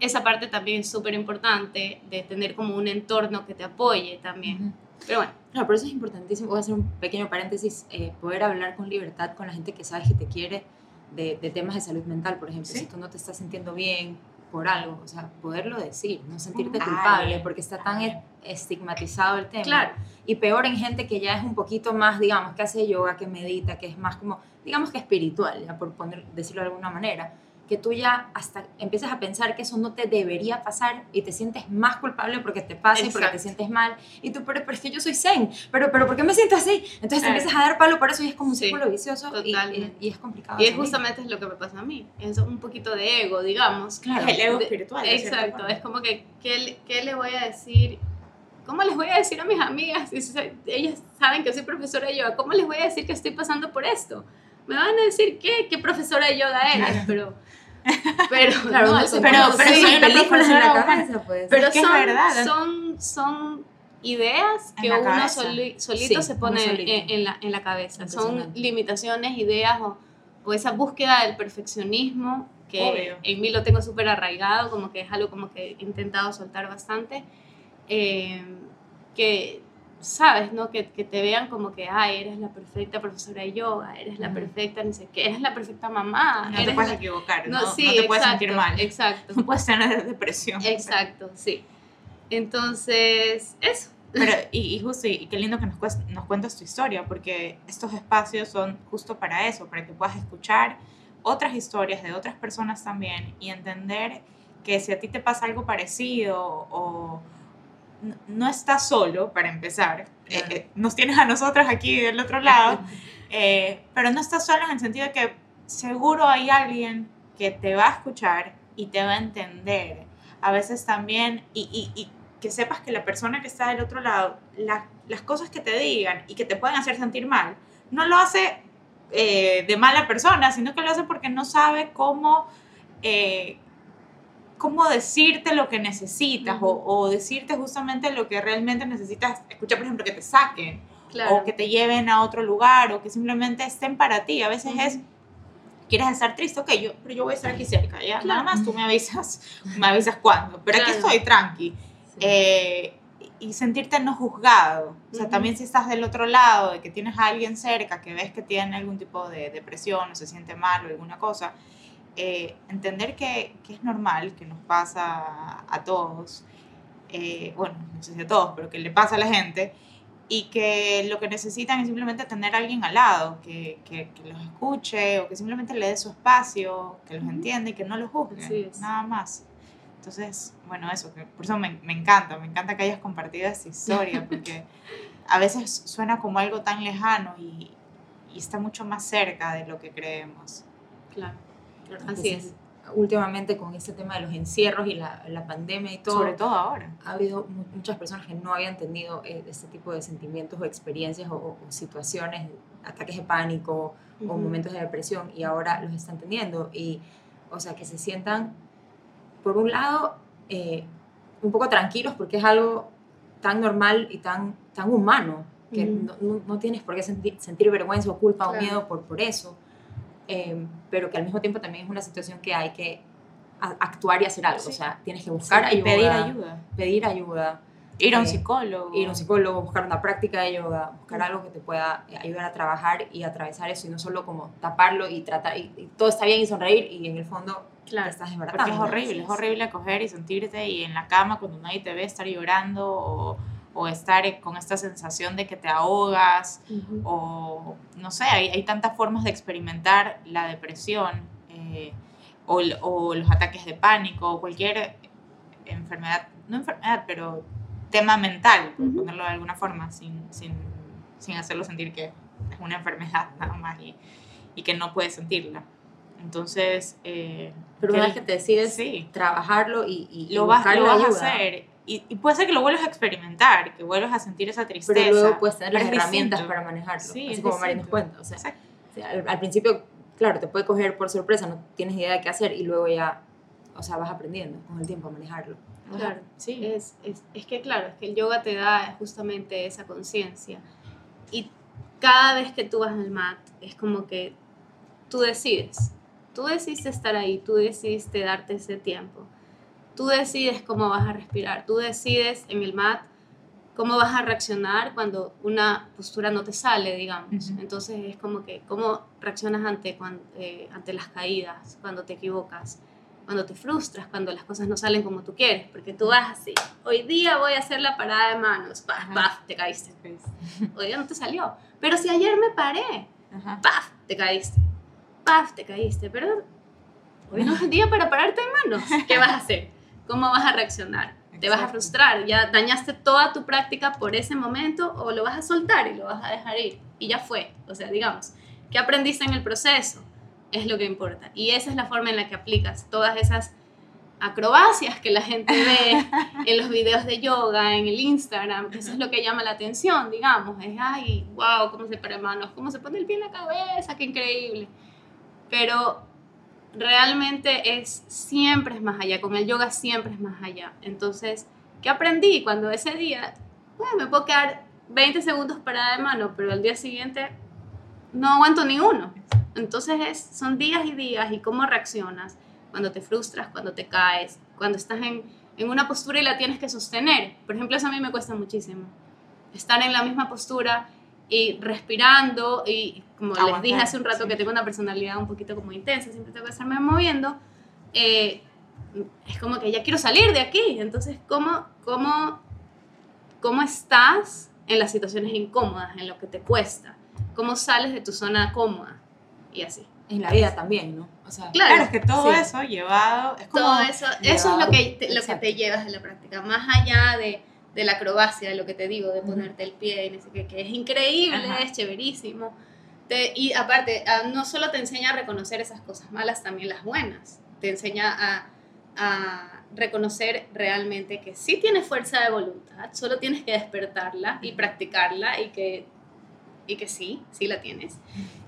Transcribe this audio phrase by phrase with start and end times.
[0.00, 4.74] Esa parte también es súper importante, de tener como un entorno que te apoye también.
[5.06, 8.42] Pero bueno, Claro, por eso es importantísimo, voy a hacer un pequeño paréntesis, eh, poder
[8.42, 10.64] hablar con libertad con la gente que sabes que te quiere
[11.14, 12.80] de, de temas de salud mental, por ejemplo, Sí.
[12.80, 14.18] si tú no te estás sintiendo bien
[14.56, 18.00] por algo, o sea, poderlo decir, no sentirte Ay, culpable, porque está tan
[18.42, 19.64] estigmatizado el tema.
[19.64, 19.90] claro,
[20.24, 23.26] Y peor en gente que ya es un poquito más, digamos, que hace yoga, que
[23.26, 27.34] medita, que es más como, digamos que espiritual, ya por poner, decirlo de alguna manera,
[27.68, 31.32] que tú ya hasta empiezas a pensar que eso no te debería pasar y te
[31.32, 34.72] sientes más culpable porque te pasa y porque te sientes mal y tú, pero, pero
[34.72, 36.84] es que yo soy zen, pero, pero ¿por qué me siento así?
[36.94, 39.32] Entonces te empiezas a dar palo por eso y es como un Sí, círculo vicioso
[39.44, 39.54] y,
[40.00, 40.62] y, es complicado.
[40.62, 43.98] y es justamente lo que me pasa a mí, es un poquito de ego, digamos.
[44.00, 44.26] Claro.
[44.28, 45.04] el ego espiritual.
[45.04, 47.98] de Exacto, es como que, ¿qué, le- qué le voy a decir?
[48.64, 50.10] ¿Cómo les voy a decir a mis amigas?
[50.66, 53.72] Ellas saben que soy profesora de yoga, ¿cómo les voy a decir que estoy pasando
[53.72, 54.24] por esto?
[54.66, 55.66] Me van a decir, ¿qué?
[55.70, 56.86] ¿Qué profesora de yoga eres?
[56.88, 57.04] Claro.
[57.06, 57.34] Pero,
[58.30, 59.20] pero, Claro, no, pero-
[59.56, 61.46] pero sí, soy una películas en la cabeza, pues.
[61.48, 62.44] pero Es que son, verdad.
[62.44, 63.64] son, son
[64.02, 65.42] ideas que uno cabeza.
[65.42, 66.90] soli- solito Sí, se pone solito.
[66.92, 68.08] en, en la, en la cabeza.
[68.08, 69.96] Son limitaciones, ideas o,
[70.44, 73.16] o esa búsqueda del perfeccionismo que Obvio.
[73.22, 76.68] en mí lo tengo súper arraigado, como que es algo como que he intentado soltar
[76.68, 77.22] bastante.
[77.88, 78.42] eh,
[79.14, 79.62] que
[80.06, 80.70] sabes, ¿no?
[80.70, 84.32] Que, que te vean como que, ay, eres la perfecta profesora de yoga, eres la
[84.32, 86.50] perfecta, ni sé qué, eres la perfecta mamá.
[86.50, 88.80] No te puedes la- equivocar, no, No, no sí, te puedes exacto, sentir mal.
[88.80, 89.34] Exacto.
[89.36, 90.64] No puedes tener depresión.
[90.64, 91.64] Exacto, sí.
[92.30, 93.90] Entonces, eso.
[94.12, 95.76] Pero, y, y justo, y qué lindo que nos,
[96.08, 100.78] nos cuentas tu historia, porque estos espacios son justo para eso, para que puedas escuchar
[101.22, 104.22] otras historias de otras personas también y entender
[104.64, 107.20] que si a ti te pasa algo parecido o
[108.28, 112.80] no estás solo, para empezar, eh, eh, nos tienes a nosotras aquí del otro lado,
[113.30, 115.34] eh, pero no estás solo en el sentido de que
[115.66, 120.04] seguro hay alguien que te va a escuchar y te va a entender.
[120.40, 124.00] A veces también, y, y- y que sepas que la persona que está del otro
[124.00, 127.56] lado, la- las cosas que te digan y que te pueden hacer sentir mal,
[127.90, 128.58] no lo hace
[129.10, 132.48] de mala persona, sino que lo hace porque no sabe cómo,
[134.58, 139.86] cómo decirte lo que necesitas o, o decirte justamente lo que realmente necesitas escuchar, por
[139.86, 140.80] ejemplo, que te saquen
[141.10, 141.36] Claro.
[141.36, 144.42] o que te lleven a otro lugar o que simplemente estén para ti.
[144.42, 144.80] A veces Ujú.
[144.82, 144.98] es,
[145.88, 148.26] quieres estar triste, ok, yo, pero yo voy a estar aquí cerca, ya, Claro.
[148.26, 149.40] nada más tú me avisas,
[149.78, 151.06] me avisas cuándo, pero aquí Claro.
[151.06, 151.70] estoy tranqui.
[151.70, 152.16] Sí.
[152.20, 152.92] Eh,
[153.38, 154.96] y sentirte no juzgado.
[155.12, 155.30] O sea, Ujú.
[155.30, 158.40] también si estás del otro lado, de que tienes a alguien cerca que ves que
[158.42, 161.52] tiene algún tipo de depresión o se siente mal o alguna cosa,
[162.16, 166.44] eh, entender que, que es normal, que nos pasa a, todos,
[167.10, 169.74] eh, bueno, no sé si a todos, pero que le pasa a la gente,
[170.28, 174.32] y que lo que necesitan es simplemente tener a alguien al lado, que, que, que
[174.32, 177.96] los escuche o que simplemente le dé su espacio, que los entienda y que no
[177.96, 179.44] los juzgue, nada más.
[179.98, 183.68] Entonces, bueno, eso, que por eso me, me encanta, me encanta que hayas compartido esta
[183.68, 184.64] historia, porque
[185.28, 187.70] a veces suena como algo tan lejano y,
[188.32, 190.64] y está mucho más cerca de lo que creemos.
[191.12, 191.45] Claro.
[191.88, 192.54] Claro, Así entonces,
[192.94, 196.50] Últimamente con este tema de los encierros y la, la pandemia y todo, Sobre todo
[196.50, 196.94] ahora.
[197.04, 200.64] ha habido mu- muchas personas que no habían tenido eh, este tipo de sentimientos o
[200.64, 202.48] experiencias o, o- o situaciones,
[202.84, 204.38] ataques de pánico o Ujú.
[204.38, 207.00] momentos de depresión y ahora los están teniendo y,
[207.50, 208.52] o sea, que se sientan,
[209.42, 210.14] por un lado,
[210.48, 210.84] eh,
[211.42, 212.88] un poco tranquilos porque es algo
[213.40, 216.04] tan normal y tan, tan humano que Ujú.
[216.04, 218.58] no, no- no tienes por qué sentir, sentir vergüenza o culpa Claro.
[218.58, 219.56] o miedo por, por eso,
[220.28, 223.00] eh, pero que al mismo tiempo también es una situación que hay que
[223.60, 224.68] a- actuar y hacer algo, Sí.
[224.68, 226.60] o sea, tienes que buscar y ayuda, pedir ayuda.
[226.76, 227.60] pedir ayuda,
[227.98, 228.90] Ir a un Eh, psicólogo.
[228.94, 232.18] ir a un psicólogo, buscar una práctica de yoga, buscar algo que te pueda eh,
[232.18, 235.88] ayudar a trabajar y atravesar eso y no solo como taparlo y tratar y, y
[235.96, 238.10] todo está bien y sonreír y en el fondo te Claro.
[238.10, 238.74] estás Porque desbaratando.
[238.84, 242.04] es horrible, es horrible coger y sentirte y en la cama cuando nadie te ve
[242.04, 243.38] estar llorando o,
[243.78, 246.62] o estar con esta sensación de que te ahogas
[247.04, 251.10] o no sé, hay, hay tantas formas de experimentar la depresión
[251.50, 251.92] eh,
[252.46, 254.96] o, los ataques de pánico o cualquier
[255.66, 257.42] enfermedad, no enfermedad, pero
[257.90, 260.54] tema mental, por ponerlo de alguna forma, sin, sin,
[261.18, 262.04] sin hacerlo sentir que
[262.50, 263.94] es una enfermedad nada más y,
[264.54, 265.62] y que no puedes sentirla.
[266.20, 270.82] Entonces, eh, Pero una vez que te decides sí, trabajarlo y, y- lo vas, lo
[270.84, 271.66] vas a ayuda, hacer.
[271.86, 274.92] Y, y puede ser que lo vuelvas a experimentar, que vuelvas a sentir esa tristeza.
[275.00, 276.48] pero luego puedes tener las es herramientas distinto.
[276.48, 278.20] para manejarlo, Sí, así es como Mari nos cuenta.
[278.20, 279.84] O sea, o sea, al, al principio,
[280.18, 283.22] claro, te puede coger por sorpresa, no tienes idea de qué hacer y luego ya
[283.76, 285.56] o sea, vas aprendiendo con el tiempo a manejarlo.
[285.94, 286.64] Claro, Sí.
[286.66, 290.58] es, es, es que claro, es que el yoga te da justamente esa conciencia.
[291.30, 291.50] Y
[292.00, 294.32] cada vez que tú vas al mat, es como que
[295.10, 295.92] tú decides.
[296.34, 299.26] Tú decidiste estar ahí, tú decidiste darte ese tiempo.
[299.96, 303.02] Tú decides cómo vas a respirar, tú decides en el mat
[303.74, 307.50] cómo vas a reaccionar cuando una postura no te sale, digamos.
[307.58, 309.98] Entonces es como que cómo reaccionas ante,
[310.36, 312.80] eh, ante las caídas, cuando te equivocas,
[313.26, 316.54] cuando te frustras, cuando las cosas no salen como tú quieres, porque tú vas así,
[316.84, 319.92] hoy día voy a hacer la parada de manos, paf, paf, te caíste.
[320.76, 321.52] Hoy día no te salió.
[321.80, 323.60] Pero si ayer me paré, Ajá.
[323.62, 324.60] paf, te caíste.
[325.24, 326.08] Paf, te caíste.
[326.08, 326.44] Pero
[327.30, 328.88] hoy no es el día para pararte de manos.
[329.08, 329.75] ¿Qué vas a hacer?
[330.06, 331.14] ¿Cómo vas a reaccionar?
[331.40, 331.72] ¿Te vas a Exacto.
[331.72, 332.26] frustrar?
[332.26, 336.04] ¿Ya dañaste toda tu práctica por ese momento o lo vas a soltar y lo
[336.04, 336.78] vas a dejar ir?
[336.98, 337.52] Y ya fue.
[337.68, 338.32] O sea, digamos,
[338.70, 340.02] ¿qué aprendiste en el proceso?
[340.52, 341.30] Es lo que importa.
[341.34, 343.54] Y esa es la forma en la que aplicas todas esas
[344.18, 346.06] acrobacias que la gente ve
[346.46, 349.50] en los videos de yoga, en el Instagram, que eso es lo que llama la
[349.50, 353.20] atención, digamos, es, ay, wow, cómo se para manos, cómo se pone el pie en
[353.20, 354.68] la cabeza, qué increíble.
[355.50, 356.02] Pero
[356.78, 360.72] realmente es, siempre es más allá, con el yoga siempre es más allá.
[360.82, 361.46] Entonces,
[361.82, 362.42] ¿qué aprendí?
[362.42, 363.34] Cuando ese día,
[363.78, 367.30] bueno, me puedo quedar 20 segundos parada de mano, pero al día siguiente
[368.12, 369.12] no aguanto ni uno.
[369.54, 372.36] Entonces es, son días y días y cómo reaccionas
[372.70, 375.22] cuando te frustras, cuando te caes, cuando estás en,
[375.56, 377.36] en una postura y la tienes que sostener.
[377.46, 378.84] Por ejemplo, eso a mí me cuesta muchísimo.
[379.54, 380.88] Estar en la misma postura
[381.28, 384.28] y respirando y como les Aguantar, dije hace un rato sí.
[384.28, 387.36] que tengo una personalidad un poquito como intensa, siempre tengo que estarme moviendo,
[387.92, 388.42] eh,
[389.26, 390.78] es como que ya quiero salir de aquí.
[390.78, 392.40] Entonces, ¿cómo, cómo,
[393.40, 396.96] ¿cómo estás en las situaciones incómodas, en lo que te cuesta?
[397.34, 398.98] ¿Cómo sales de tu zona cómoda?
[399.52, 399.86] Y así.
[400.08, 401.08] En la vida también, ¿no?
[401.26, 401.74] O sea, Claro.
[401.74, 402.38] Claro, es que todo Sí.
[402.40, 405.84] eso llevado es como Todo eso, eso es lo que, te, lo que te llevas
[405.84, 407.42] de la práctica, más allá de,
[407.76, 410.30] de la acrobacia, de lo que te digo, de ponerte el pie y no sé
[410.32, 411.58] qué, que es increíble, Ajá.
[411.60, 412.52] es chéverísimo.
[413.06, 416.82] Te- y aparte, ah, no solo te enseña a reconocer esas cosas malas, también las
[416.82, 417.38] buenas.
[417.60, 418.46] Te enseña a,
[418.96, 425.40] a reconocer realmente que sí tienes fuerza de voluntad, solo tienes que despertarla y practicarla
[425.40, 425.84] y que,
[426.66, 427.94] y que sí, sí la tienes.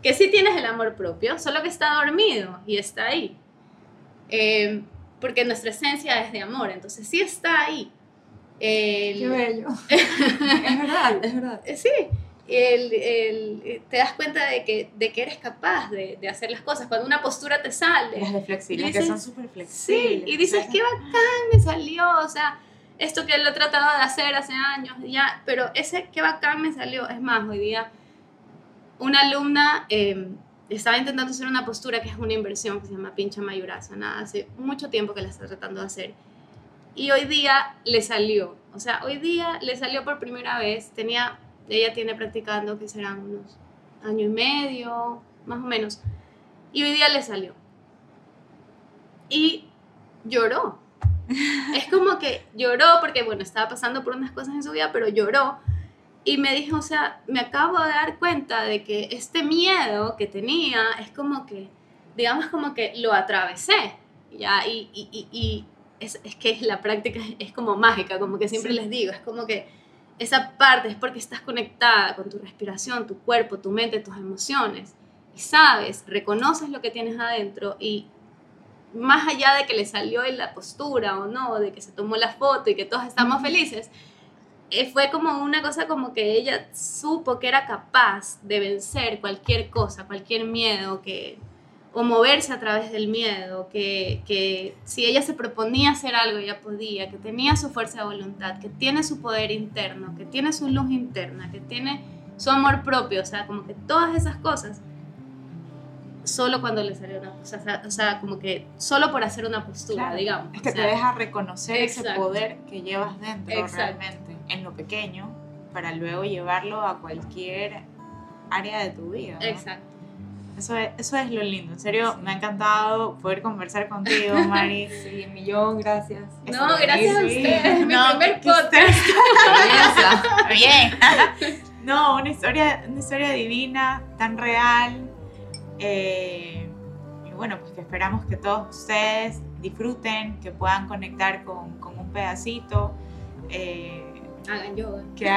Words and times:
Que 0.02 0.14
sí 0.14 0.30
tienes 0.30 0.56
el 0.56 0.64
amor 0.64 0.94
propio, 0.96 1.38
solo 1.38 1.62
que 1.62 1.68
está 1.68 1.92
dormido 1.94 2.60
y 2.66 2.78
está 2.78 3.08
ahí. 3.08 3.36
Eh, 4.30 4.82
porque 5.20 5.44
nuestra 5.44 5.70
esencia 5.70 6.20
es 6.22 6.32
de 6.32 6.40
amor, 6.40 6.70
entonces 6.70 7.06
sí 7.06 7.20
está 7.20 7.66
ahí. 7.66 7.92
El- 8.61 9.18
qué 9.18 9.28
bello. 9.28 9.68
es 9.88 10.78
verdad, 10.78 11.24
es 11.24 11.34
verdad. 11.34 11.61
Sí, 11.76 11.90
el, 12.48 12.92
el- 12.92 13.82
te 13.90 13.98
das 13.98 14.12
cuenta 14.14 14.44
de 14.46 14.64
que, 14.64 14.90
de 14.96 15.12
que 15.12 15.22
eres 15.22 15.36
capaz 15.38 15.90
de, 15.90 16.18
de 16.20 16.28
hacer 16.28 16.50
las 16.50 16.62
cosas. 16.62 16.86
Cuando 16.86 17.06
una 17.06 17.22
postura 17.22 17.61
te 17.62 17.68
Las 17.68 17.76
sale, 17.76 18.18
de 18.18 18.42
flexibles 18.42 18.92
que 18.96 19.02
son 19.06 19.20
súper 19.20 19.44
sí, 19.46 19.50
flexibles. 19.52 20.22
y 20.28 20.36
dices, 20.36 20.66
qué 20.72 20.80
bacán 20.82 21.12
me 21.52 21.61
salió, 21.61 22.04
o 22.24 22.28
sea, 22.28 22.59
esto 22.98 23.26
que 23.26 23.38
lo 23.38 23.50
he 23.50 23.52
tratado 23.52 23.96
de 23.98 24.02
hacer 24.04 24.34
hace 24.34 24.52
años, 24.54 24.96
ya, 25.06 25.42
pero 25.46 25.70
ese 25.74 26.09
qué 26.12 26.20
bacán 26.22 26.61
me 26.62 26.72
salió. 26.72 27.09
Es 27.09 27.20
más, 27.20 27.46
hoy 27.48 27.59
día 27.59 27.90
una 28.98 29.20
alumna 29.20 29.86
eh, 29.90 30.26
estaba 30.68 30.98
intentando 30.98 31.30
hacer 31.30 31.46
una 31.46 31.64
postura 31.64 32.02
que 32.02 32.09
es 32.09 32.16
una 32.16 32.32
inversión 32.32 32.80
que 32.80 32.86
se 32.86 32.92
llama 32.92 33.14
pincha 33.14 33.40
mayurasana, 33.40 34.18
hace 34.18 34.48
mucho 34.59 34.90
tiempo 34.90 35.14
que 35.14 35.22
la 35.22 35.28
está 35.28 35.46
tratando 35.46 35.80
de 35.80 35.86
hacer. 35.86 36.14
Y 36.99 37.12
hoy 37.12 37.26
día 37.26 37.76
le 37.84 38.03
salió, 38.03 38.57
o 38.74 38.80
sea, 38.80 39.03
hoy 39.05 39.18
día 39.18 39.61
le 39.62 39.76
salió 39.76 40.03
por 40.03 40.18
primera 40.18 40.59
vez, 40.59 40.90
tenía, 40.90 41.38
ella 41.68 41.92
tiene 41.92 42.16
practicando 42.16 42.76
que 42.76 42.88
serán 42.88 43.20
unos 43.20 43.57
año 44.05 44.26
y 44.26 44.28
medio, 44.28 45.22
más 45.46 45.59
o 45.59 45.66
menos, 45.66 46.01
y 46.72 46.82
hoy 46.82 46.90
día 46.90 47.09
le 47.09 47.22
salió. 47.22 47.55
Y 49.28 49.66
lloró. 50.24 50.80
Es 51.76 51.86
como 51.88 52.18
que 52.18 52.44
lloró 52.57 52.86
porque, 53.01 53.22
bueno, 53.22 53.42
estaba 53.42 53.68
pasando 53.68 54.03
por 54.03 54.16
unas 54.16 54.32
cosas 54.32 54.55
en 54.55 54.64
su 54.64 54.72
vida, 54.72 54.90
pero 54.92 55.07
lloró. 55.07 55.59
Y 56.24 56.38
me 56.38 56.53
dijo, 56.53 56.78
o 56.78 56.82
sea, 56.82 57.20
me 57.28 57.38
acabo 57.38 57.78
de 57.78 57.90
dar 57.90 58.18
cuenta 58.18 58.64
de 58.64 58.82
que 58.82 59.11
este 59.12 59.44
miedo 59.44 60.16
que 60.16 60.26
tenía 60.26 60.82
es 61.01 61.12
como 61.12 61.46
que, 61.46 61.68
digamos, 62.16 62.46
como 62.46 62.74
que 62.74 62.94
lo 62.96 63.12
atravesé. 63.12 63.94
¿ya? 64.36 64.66
Y, 64.66 64.90
y, 64.92 65.09
y, 65.12 65.28
y 65.30 65.64
es, 66.01 66.20
es 66.24 66.36
que 66.36 66.59
la 66.62 66.80
práctica 66.80 67.20
es 67.38 67.53
como 67.53 67.76
mágica, 67.76 68.18
como 68.18 68.38
que 68.38 68.49
siempre 68.49 68.72
Sí. 68.72 68.76
les 68.78 68.90
digo, 68.90 69.12
es 69.12 69.20
como 69.20 69.46
que 69.46 69.68
esa 70.18 70.57
parte 70.59 70.88
es 70.88 70.96
porque 70.96 71.18
estás 71.18 71.40
conectada 71.40 72.16
con 72.16 72.28
tu 72.28 72.38
respiración, 72.38 73.07
tu 73.07 73.18
cuerpo, 73.18 73.59
tu 73.59 73.70
mente, 73.70 74.01
tus 74.01 74.16
emociones. 74.16 74.94
Y 75.36 75.38
sabes, 75.38 76.03
reconoces 76.09 76.70
lo 76.70 76.80
que 76.80 76.90
tienes 76.90 77.18
adentro 77.20 77.76
y 77.78 78.07
más 78.94 79.28
allá 79.28 79.55
de 79.55 79.66
que 79.66 79.74
le 79.74 79.84
salió 79.84 80.24
en 80.24 80.38
la 80.38 80.55
postura 80.55 81.18
o 81.18 81.26
no, 81.26 81.61
de 81.61 81.72
que 81.72 81.80
se 81.80 81.92
tomó 81.92 82.16
la 82.16 82.32
foto 82.32 82.70
y 82.70 82.74
que 82.74 82.84
todos 82.84 83.05
estamos 83.05 83.40
felices, 83.42 83.90
eh, 84.70 84.90
fue 84.90 85.11
como 85.11 85.38
una 85.42 85.62
cosa 85.62 85.86
como 85.86 86.12
que 86.12 86.32
ella 86.32 86.68
supo 86.74 87.38
que 87.38 87.49
era 87.49 87.66
capaz 87.66 88.38
de 88.42 88.59
vencer 88.61 89.20
cualquier 89.20 89.70
cosa, 89.70 90.07
cualquier 90.07 90.44
miedo, 90.46 91.01
que, 91.01 91.38
o 91.93 92.03
moverse 92.03 92.53
a 92.53 92.61
través 92.61 92.93
del 92.93 93.09
miedo, 93.09 93.68
que, 93.70 94.22
que 94.26 94.76
si 94.84 95.05
ella 95.05 95.22
se 95.22 95.34
proponía 95.34 95.91
hacer 95.91 96.14
algo, 96.14 96.39
ella 96.39 96.61
podía, 96.61 97.11
que 97.11 97.16
tenía 97.16 97.57
su 97.57 97.70
fuerza 97.70 98.01
de 98.01 98.05
voluntad, 98.05 98.59
que 98.61 98.68
tiene 98.68 99.03
su 99.03 99.20
poder 99.20 99.51
interno, 99.51 100.14
que 100.16 100.24
tiene 100.24 100.53
su 100.53 100.68
luz 100.68 100.91
interna, 100.91 101.51
que 101.51 101.61
tiene 101.61 102.03
su 102.36 102.51
amor 102.51 102.82
propio, 102.82 103.22
o 103.22 103.24
sea, 103.24 103.47
como 103.47 103.66
que 103.66 103.74
todas 103.74 104.14
esas 104.16 104.36
cosas, 104.36 104.80
solo 106.24 106.61
cuando 106.61 106.82
le 106.82 106.95
salió 106.95 107.20
una 107.20 107.32
o 107.32 107.45
sea, 107.45 107.82
o 107.84 107.91
sea, 107.91 108.20
como 108.20 108.39
que 108.39 108.66
solo 108.76 109.11
por 109.11 109.24
hacer 109.24 109.47
una 109.47 109.64
postura, 109.64 110.05
Claro, 110.05 110.18
digamos. 110.18 110.55
Es 110.55 110.62
que 110.62 110.68
o 110.68 110.72
sea, 110.72 110.84
te 110.84 110.91
deja 110.91 111.12
reconocer 111.12 111.76
ese 111.76 112.03
poder 112.14 112.59
que 112.68 112.82
llevas 112.82 113.18
dentro 113.20 113.59
Exacto. 113.59 113.99
realmente, 113.99 114.36
en 114.49 114.62
lo 114.62 114.72
pequeño, 114.72 115.30
para 115.72 115.93
luego 115.95 116.24
llevarlo 116.24 116.82
a 116.82 117.01
cualquier 117.01 117.82
área 118.51 118.78
de 118.80 118.91
tu 118.91 119.11
vida. 119.11 119.39
¿no? 119.41 119.47
Exacto. 119.47 119.88
Eso 120.59 120.76
es, 120.76 120.90
eso 120.98 121.16
es 121.16 121.30
lo 121.30 121.42
lindo. 121.42 121.72
En 121.72 121.80
serio, 121.80 122.16
me 122.22 122.32
ha 122.32 122.34
encantado 122.34 123.16
poder 123.18 123.40
conversar 123.42 123.88
contigo, 123.88 124.34
Mari. 124.34 124.88
Sí, 125.02 125.24
un 125.26 125.32
millón, 125.34 125.78
gracias. 125.78 126.22
No, 126.46 126.66
gracias 126.82 127.16
a 127.16 127.20
Sí. 127.20 127.26
ustedes, 127.26 127.64
es 127.64 127.86
mi 127.86 127.94
No, 127.94 128.09
primer 128.18 128.40
podcast. 128.40 128.98
Bien. 130.50 130.98
No, 131.84 132.16
una 132.16 132.28
historia, 132.28 132.84
una 132.86 132.98
historia 132.98 133.30
divina, 133.30 134.02
tan 134.18 134.36
real. 134.36 135.09
eh, 135.78 136.68
y 137.24 137.30
bueno, 137.32 137.59
pues 137.61 137.72
que 137.72 137.80
esperamos 137.80 138.26
que 138.26 138.36
todos 138.36 138.76
ustedes 138.76 139.40
disfruten, 139.62 140.38
que 140.40 140.50
puedan 140.50 140.86
conectar 140.86 141.44
con, 141.44 141.78
con 141.78 141.98
un 141.98 142.11
pedacito. 142.12 142.92
eh, 143.48 144.04
hagan 144.50 144.76
yoga. 144.76 145.02
Que, 145.16 145.28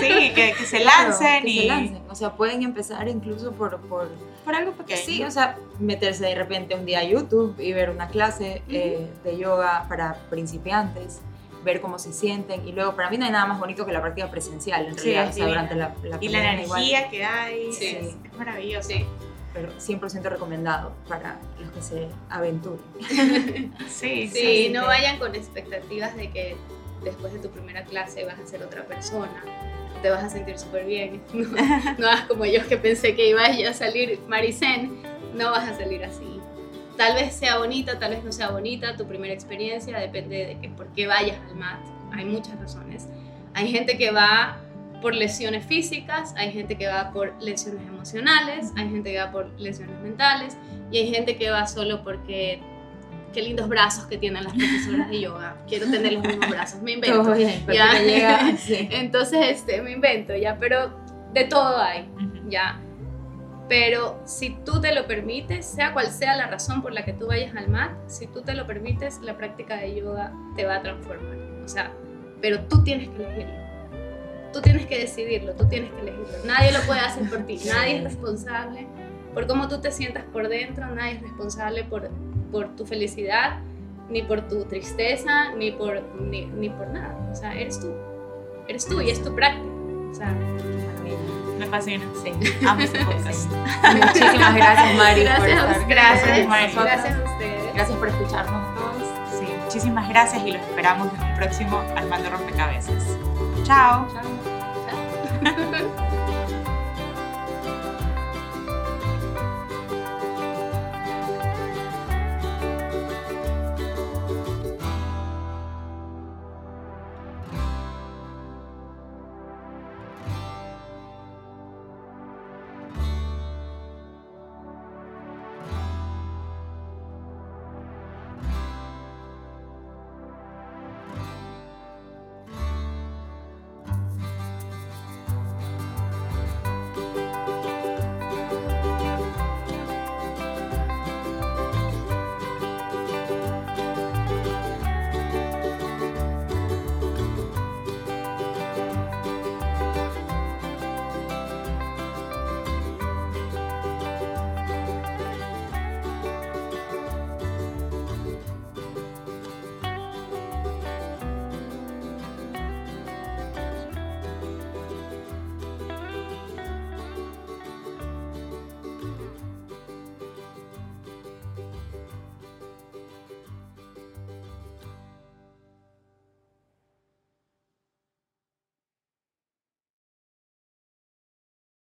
sí, 0.00 0.32
que, 0.34 0.54
que 0.56 0.64
se 0.64 0.84
lancen 0.84 1.42
Claro, 1.42 1.42
que 1.44 1.50
y 1.50 1.58
se 1.60 1.66
lancen. 1.66 2.02
O 2.08 2.14
sea, 2.14 2.32
pueden 2.36 2.62
empezar 2.62 3.08
incluso 3.08 3.50
por, 3.52 3.78
por 3.88 4.08
por 4.46 4.54
algo 4.54 4.72
pequeño. 4.72 5.00
sí, 5.04 5.22
o 5.24 5.30
sea, 5.30 5.58
meterse 5.78 6.24
de 6.24 6.34
repente 6.34 6.74
un 6.74 6.86
día 6.86 7.00
a 7.00 7.04
YouTube 7.04 7.54
y 7.60 7.72
ver 7.74 7.90
una 7.90 8.08
clase 8.08 8.62
eh, 8.68 9.06
de 9.24 9.36
yoga 9.36 9.84
para 9.88 10.14
principiantes, 10.30 11.20
ver 11.64 11.80
cómo 11.80 11.98
se 11.98 12.12
sienten 12.12 12.66
y 12.66 12.72
luego 12.72 12.94
para 12.96 13.10
mí 13.10 13.18
no 13.18 13.26
hay 13.26 13.32
nada 13.32 13.44
más 13.46 13.58
bonito 13.60 13.84
que 13.84 13.92
la 13.92 14.00
práctica 14.00 14.30
presencial 14.30 14.86
en 14.86 14.94
Sí, 14.98 15.10
realidad, 15.12 15.24
es 15.24 15.30
o 15.30 15.38
sea, 15.38 15.46
durante 15.48 15.74
la, 15.74 15.94
la 16.04 16.16
y 16.20 16.28
la 16.28 16.38
pandemia 16.38 16.62
igual, 16.62 16.80
energía 16.80 17.10
que 17.10 17.24
hay 17.24 17.72
Sí. 17.72 17.86
es, 17.86 18.06
es 18.24 18.32
maravilloso. 18.38 18.88
Sí. 18.88 19.04
pero 19.52 19.72
100% 19.78 20.22
recomendado 20.22 20.92
para 21.08 21.38
los 21.58 21.70
que 21.72 21.82
se 21.82 22.08
aventuren. 22.30 22.78
Sí, 23.88 24.28
Sí, 24.28 24.68
no 24.72 24.82
sí. 24.82 24.86
vayan 24.86 25.18
con 25.18 25.34
expectativas 25.34 26.14
de 26.16 26.30
que 26.30 26.56
después 27.02 27.32
de 27.32 27.40
tu 27.40 27.48
primera 27.50 27.84
clase 27.84 28.24
vas 28.24 28.38
a 28.38 28.46
ser 28.46 28.62
otra 28.62 28.84
persona, 28.84 29.42
te 30.02 30.10
vas 30.10 30.24
a 30.24 30.30
sentir 30.30 30.58
súper 30.58 30.84
bien. 30.84 31.22
No, 31.32 31.44
no 31.98 32.08
hagas 32.08 32.26
como 32.26 32.44
yo 32.44 32.66
que 32.66 32.76
pensé 32.76 33.14
que 33.14 33.28
iba 33.28 33.42
a 33.44 33.74
salir 33.74 34.20
Maricén, 34.28 35.02
no 35.34 35.50
vas 35.50 35.68
a 35.68 35.76
salir 35.76 36.04
así. 36.04 36.40
Tal 36.96 37.14
vez 37.14 37.34
sea 37.34 37.58
bonita, 37.58 37.98
tal 37.98 38.12
vez 38.12 38.24
no 38.24 38.32
sea 38.32 38.50
bonita, 38.50 38.96
tu 38.96 39.06
primera 39.06 39.34
experiencia 39.34 39.98
depende 39.98 40.46
de 40.46 40.58
que 40.60 40.68
por 40.70 40.86
qué 40.94 41.06
vayas 41.06 41.38
al 41.48 41.56
mat. 41.56 41.80
Hay 42.12 42.24
muchas 42.24 42.58
razones. 42.58 43.06
Hay 43.52 43.70
gente 43.70 43.98
que 43.98 44.10
va 44.10 44.58
por 45.02 45.14
lesiones 45.14 45.64
físicas, 45.64 46.34
hay 46.36 46.52
gente 46.52 46.76
que 46.76 46.86
va 46.86 47.12
por 47.12 47.34
lesiones 47.40 47.86
emocionales, 47.86 48.72
hay 48.76 48.88
gente 48.88 49.12
que 49.12 49.18
va 49.18 49.30
por 49.30 49.48
lesiones 49.60 50.00
mentales 50.00 50.56
y 50.90 50.98
hay 50.98 51.12
gente 51.12 51.36
que 51.36 51.50
va 51.50 51.66
solo 51.66 52.02
porque 52.02 52.60
qué 53.36 53.42
lindos 53.42 53.68
brazos 53.68 54.06
que 54.06 54.16
tienen 54.16 54.44
las 54.44 54.54
profesoras 54.54 55.10
de 55.10 55.20
yoga. 55.20 55.58
Quiero 55.68 55.90
tener 55.90 56.14
los 56.14 56.22
mismos 56.22 56.48
brazos, 56.48 56.80
me 56.80 56.92
invento. 56.92 57.22
Todo 57.22 57.34
bien, 57.34 57.66
Ya. 57.70 57.92
llega, 58.00 58.56
sí. 58.56 58.88
Entonces, 58.90 59.38
este, 59.50 59.82
me 59.82 59.92
invento, 59.92 60.34
ya, 60.34 60.56
pero 60.58 60.90
de 61.34 61.44
todo 61.44 61.76
hay, 61.76 62.08
ya. 62.48 62.80
Pero 63.68 64.22
si 64.24 64.56
tú 64.64 64.80
te 64.80 64.94
lo 64.94 65.06
permites, 65.06 65.66
sea 65.66 65.92
cual 65.92 66.06
sea 66.06 66.34
la 66.34 66.46
razón 66.46 66.80
por 66.80 66.94
la 66.94 67.04
que 67.04 67.12
tú 67.12 67.26
vayas 67.26 67.54
al 67.54 67.68
mat, 67.68 67.90
si 68.06 68.26
tú 68.26 68.40
te 68.40 68.54
lo 68.54 68.66
permites, 68.66 69.20
la 69.20 69.36
práctica 69.36 69.76
de 69.76 69.94
yoga 69.94 70.32
te 70.56 70.64
va 70.64 70.76
a 70.76 70.82
transformar. 70.82 71.36
O 71.62 71.68
sea, 71.68 71.92
pero 72.40 72.60
tú 72.60 72.82
tienes 72.84 73.10
que 73.10 73.16
elegirlo. 73.16 73.66
Tú 74.50 74.62
tienes 74.62 74.86
que 74.86 74.98
decidirlo, 74.98 75.52
tú 75.52 75.68
tienes 75.68 75.92
que 75.92 76.00
elegirlo. 76.00 76.38
Nadie 76.46 76.72
lo 76.72 76.80
puede 76.86 77.00
hacer 77.00 77.28
por 77.28 77.44
ti, 77.44 77.60
nadie 77.66 77.98
es 77.98 78.04
responsable 78.04 78.86
por 79.36 79.46
cómo 79.46 79.68
tú 79.68 79.82
te 79.82 79.92
sientas 79.92 80.24
por 80.32 80.48
dentro, 80.48 80.86
nadie 80.94 81.16
es 81.16 81.20
responsable 81.20 81.84
por, 81.84 82.08
por 82.56 82.74
tu 82.74 82.86
felicidad, 82.86 83.58
ni 84.08 84.22
por 84.22 84.48
tu 84.48 84.64
tristeza, 84.64 85.52
ni 85.58 85.72
por, 85.72 86.02
ni, 86.18 86.46
ni 86.46 86.70
por 86.70 86.88
nada. 86.88 87.14
O 87.30 87.34
sea, 87.34 87.52
eres 87.52 87.78
tú. 87.78 87.92
Eres 88.66 88.86
tú 88.86 88.98
y 89.02 89.10
es 89.10 89.22
tu 89.22 89.34
práctica. 89.34 89.68
O 90.10 90.14
sea, 90.14 90.34
Me 91.58 91.66
fascina. 91.66 92.02
Sí. 92.24 92.32
Amo 92.66 92.80
este 92.80 93.04
podcast. 93.04 93.50
Muchísimas 93.52 94.54
gracias, 94.54 94.96
Mari, 94.96 95.20
por 95.20 95.24
gracias 95.24 95.42
a 95.42 95.48
estar 95.48 95.68
ustedes. 95.68 95.88
Gracias, 95.88 96.48
Mari. 96.48 96.72
Gracias 96.72 97.14
a 97.14 97.30
ustedes. 97.30 97.74
Gracias 97.74 97.98
por 97.98 98.08
escucharnos 98.08 98.74
todos. 98.74 99.08
Sí, 99.38 99.46
muchísimas 99.62 100.08
gracias 100.08 100.42
y 100.46 100.52
los 100.52 100.62
esperamos 100.62 101.12
en 101.12 101.22
el 101.26 101.36
próximo 101.36 101.84
Armando 101.94 102.30
Rompecabezas. 102.30 103.18
Chao. 103.64 104.08
Chao. 104.10 104.22
Chao. 105.44 106.06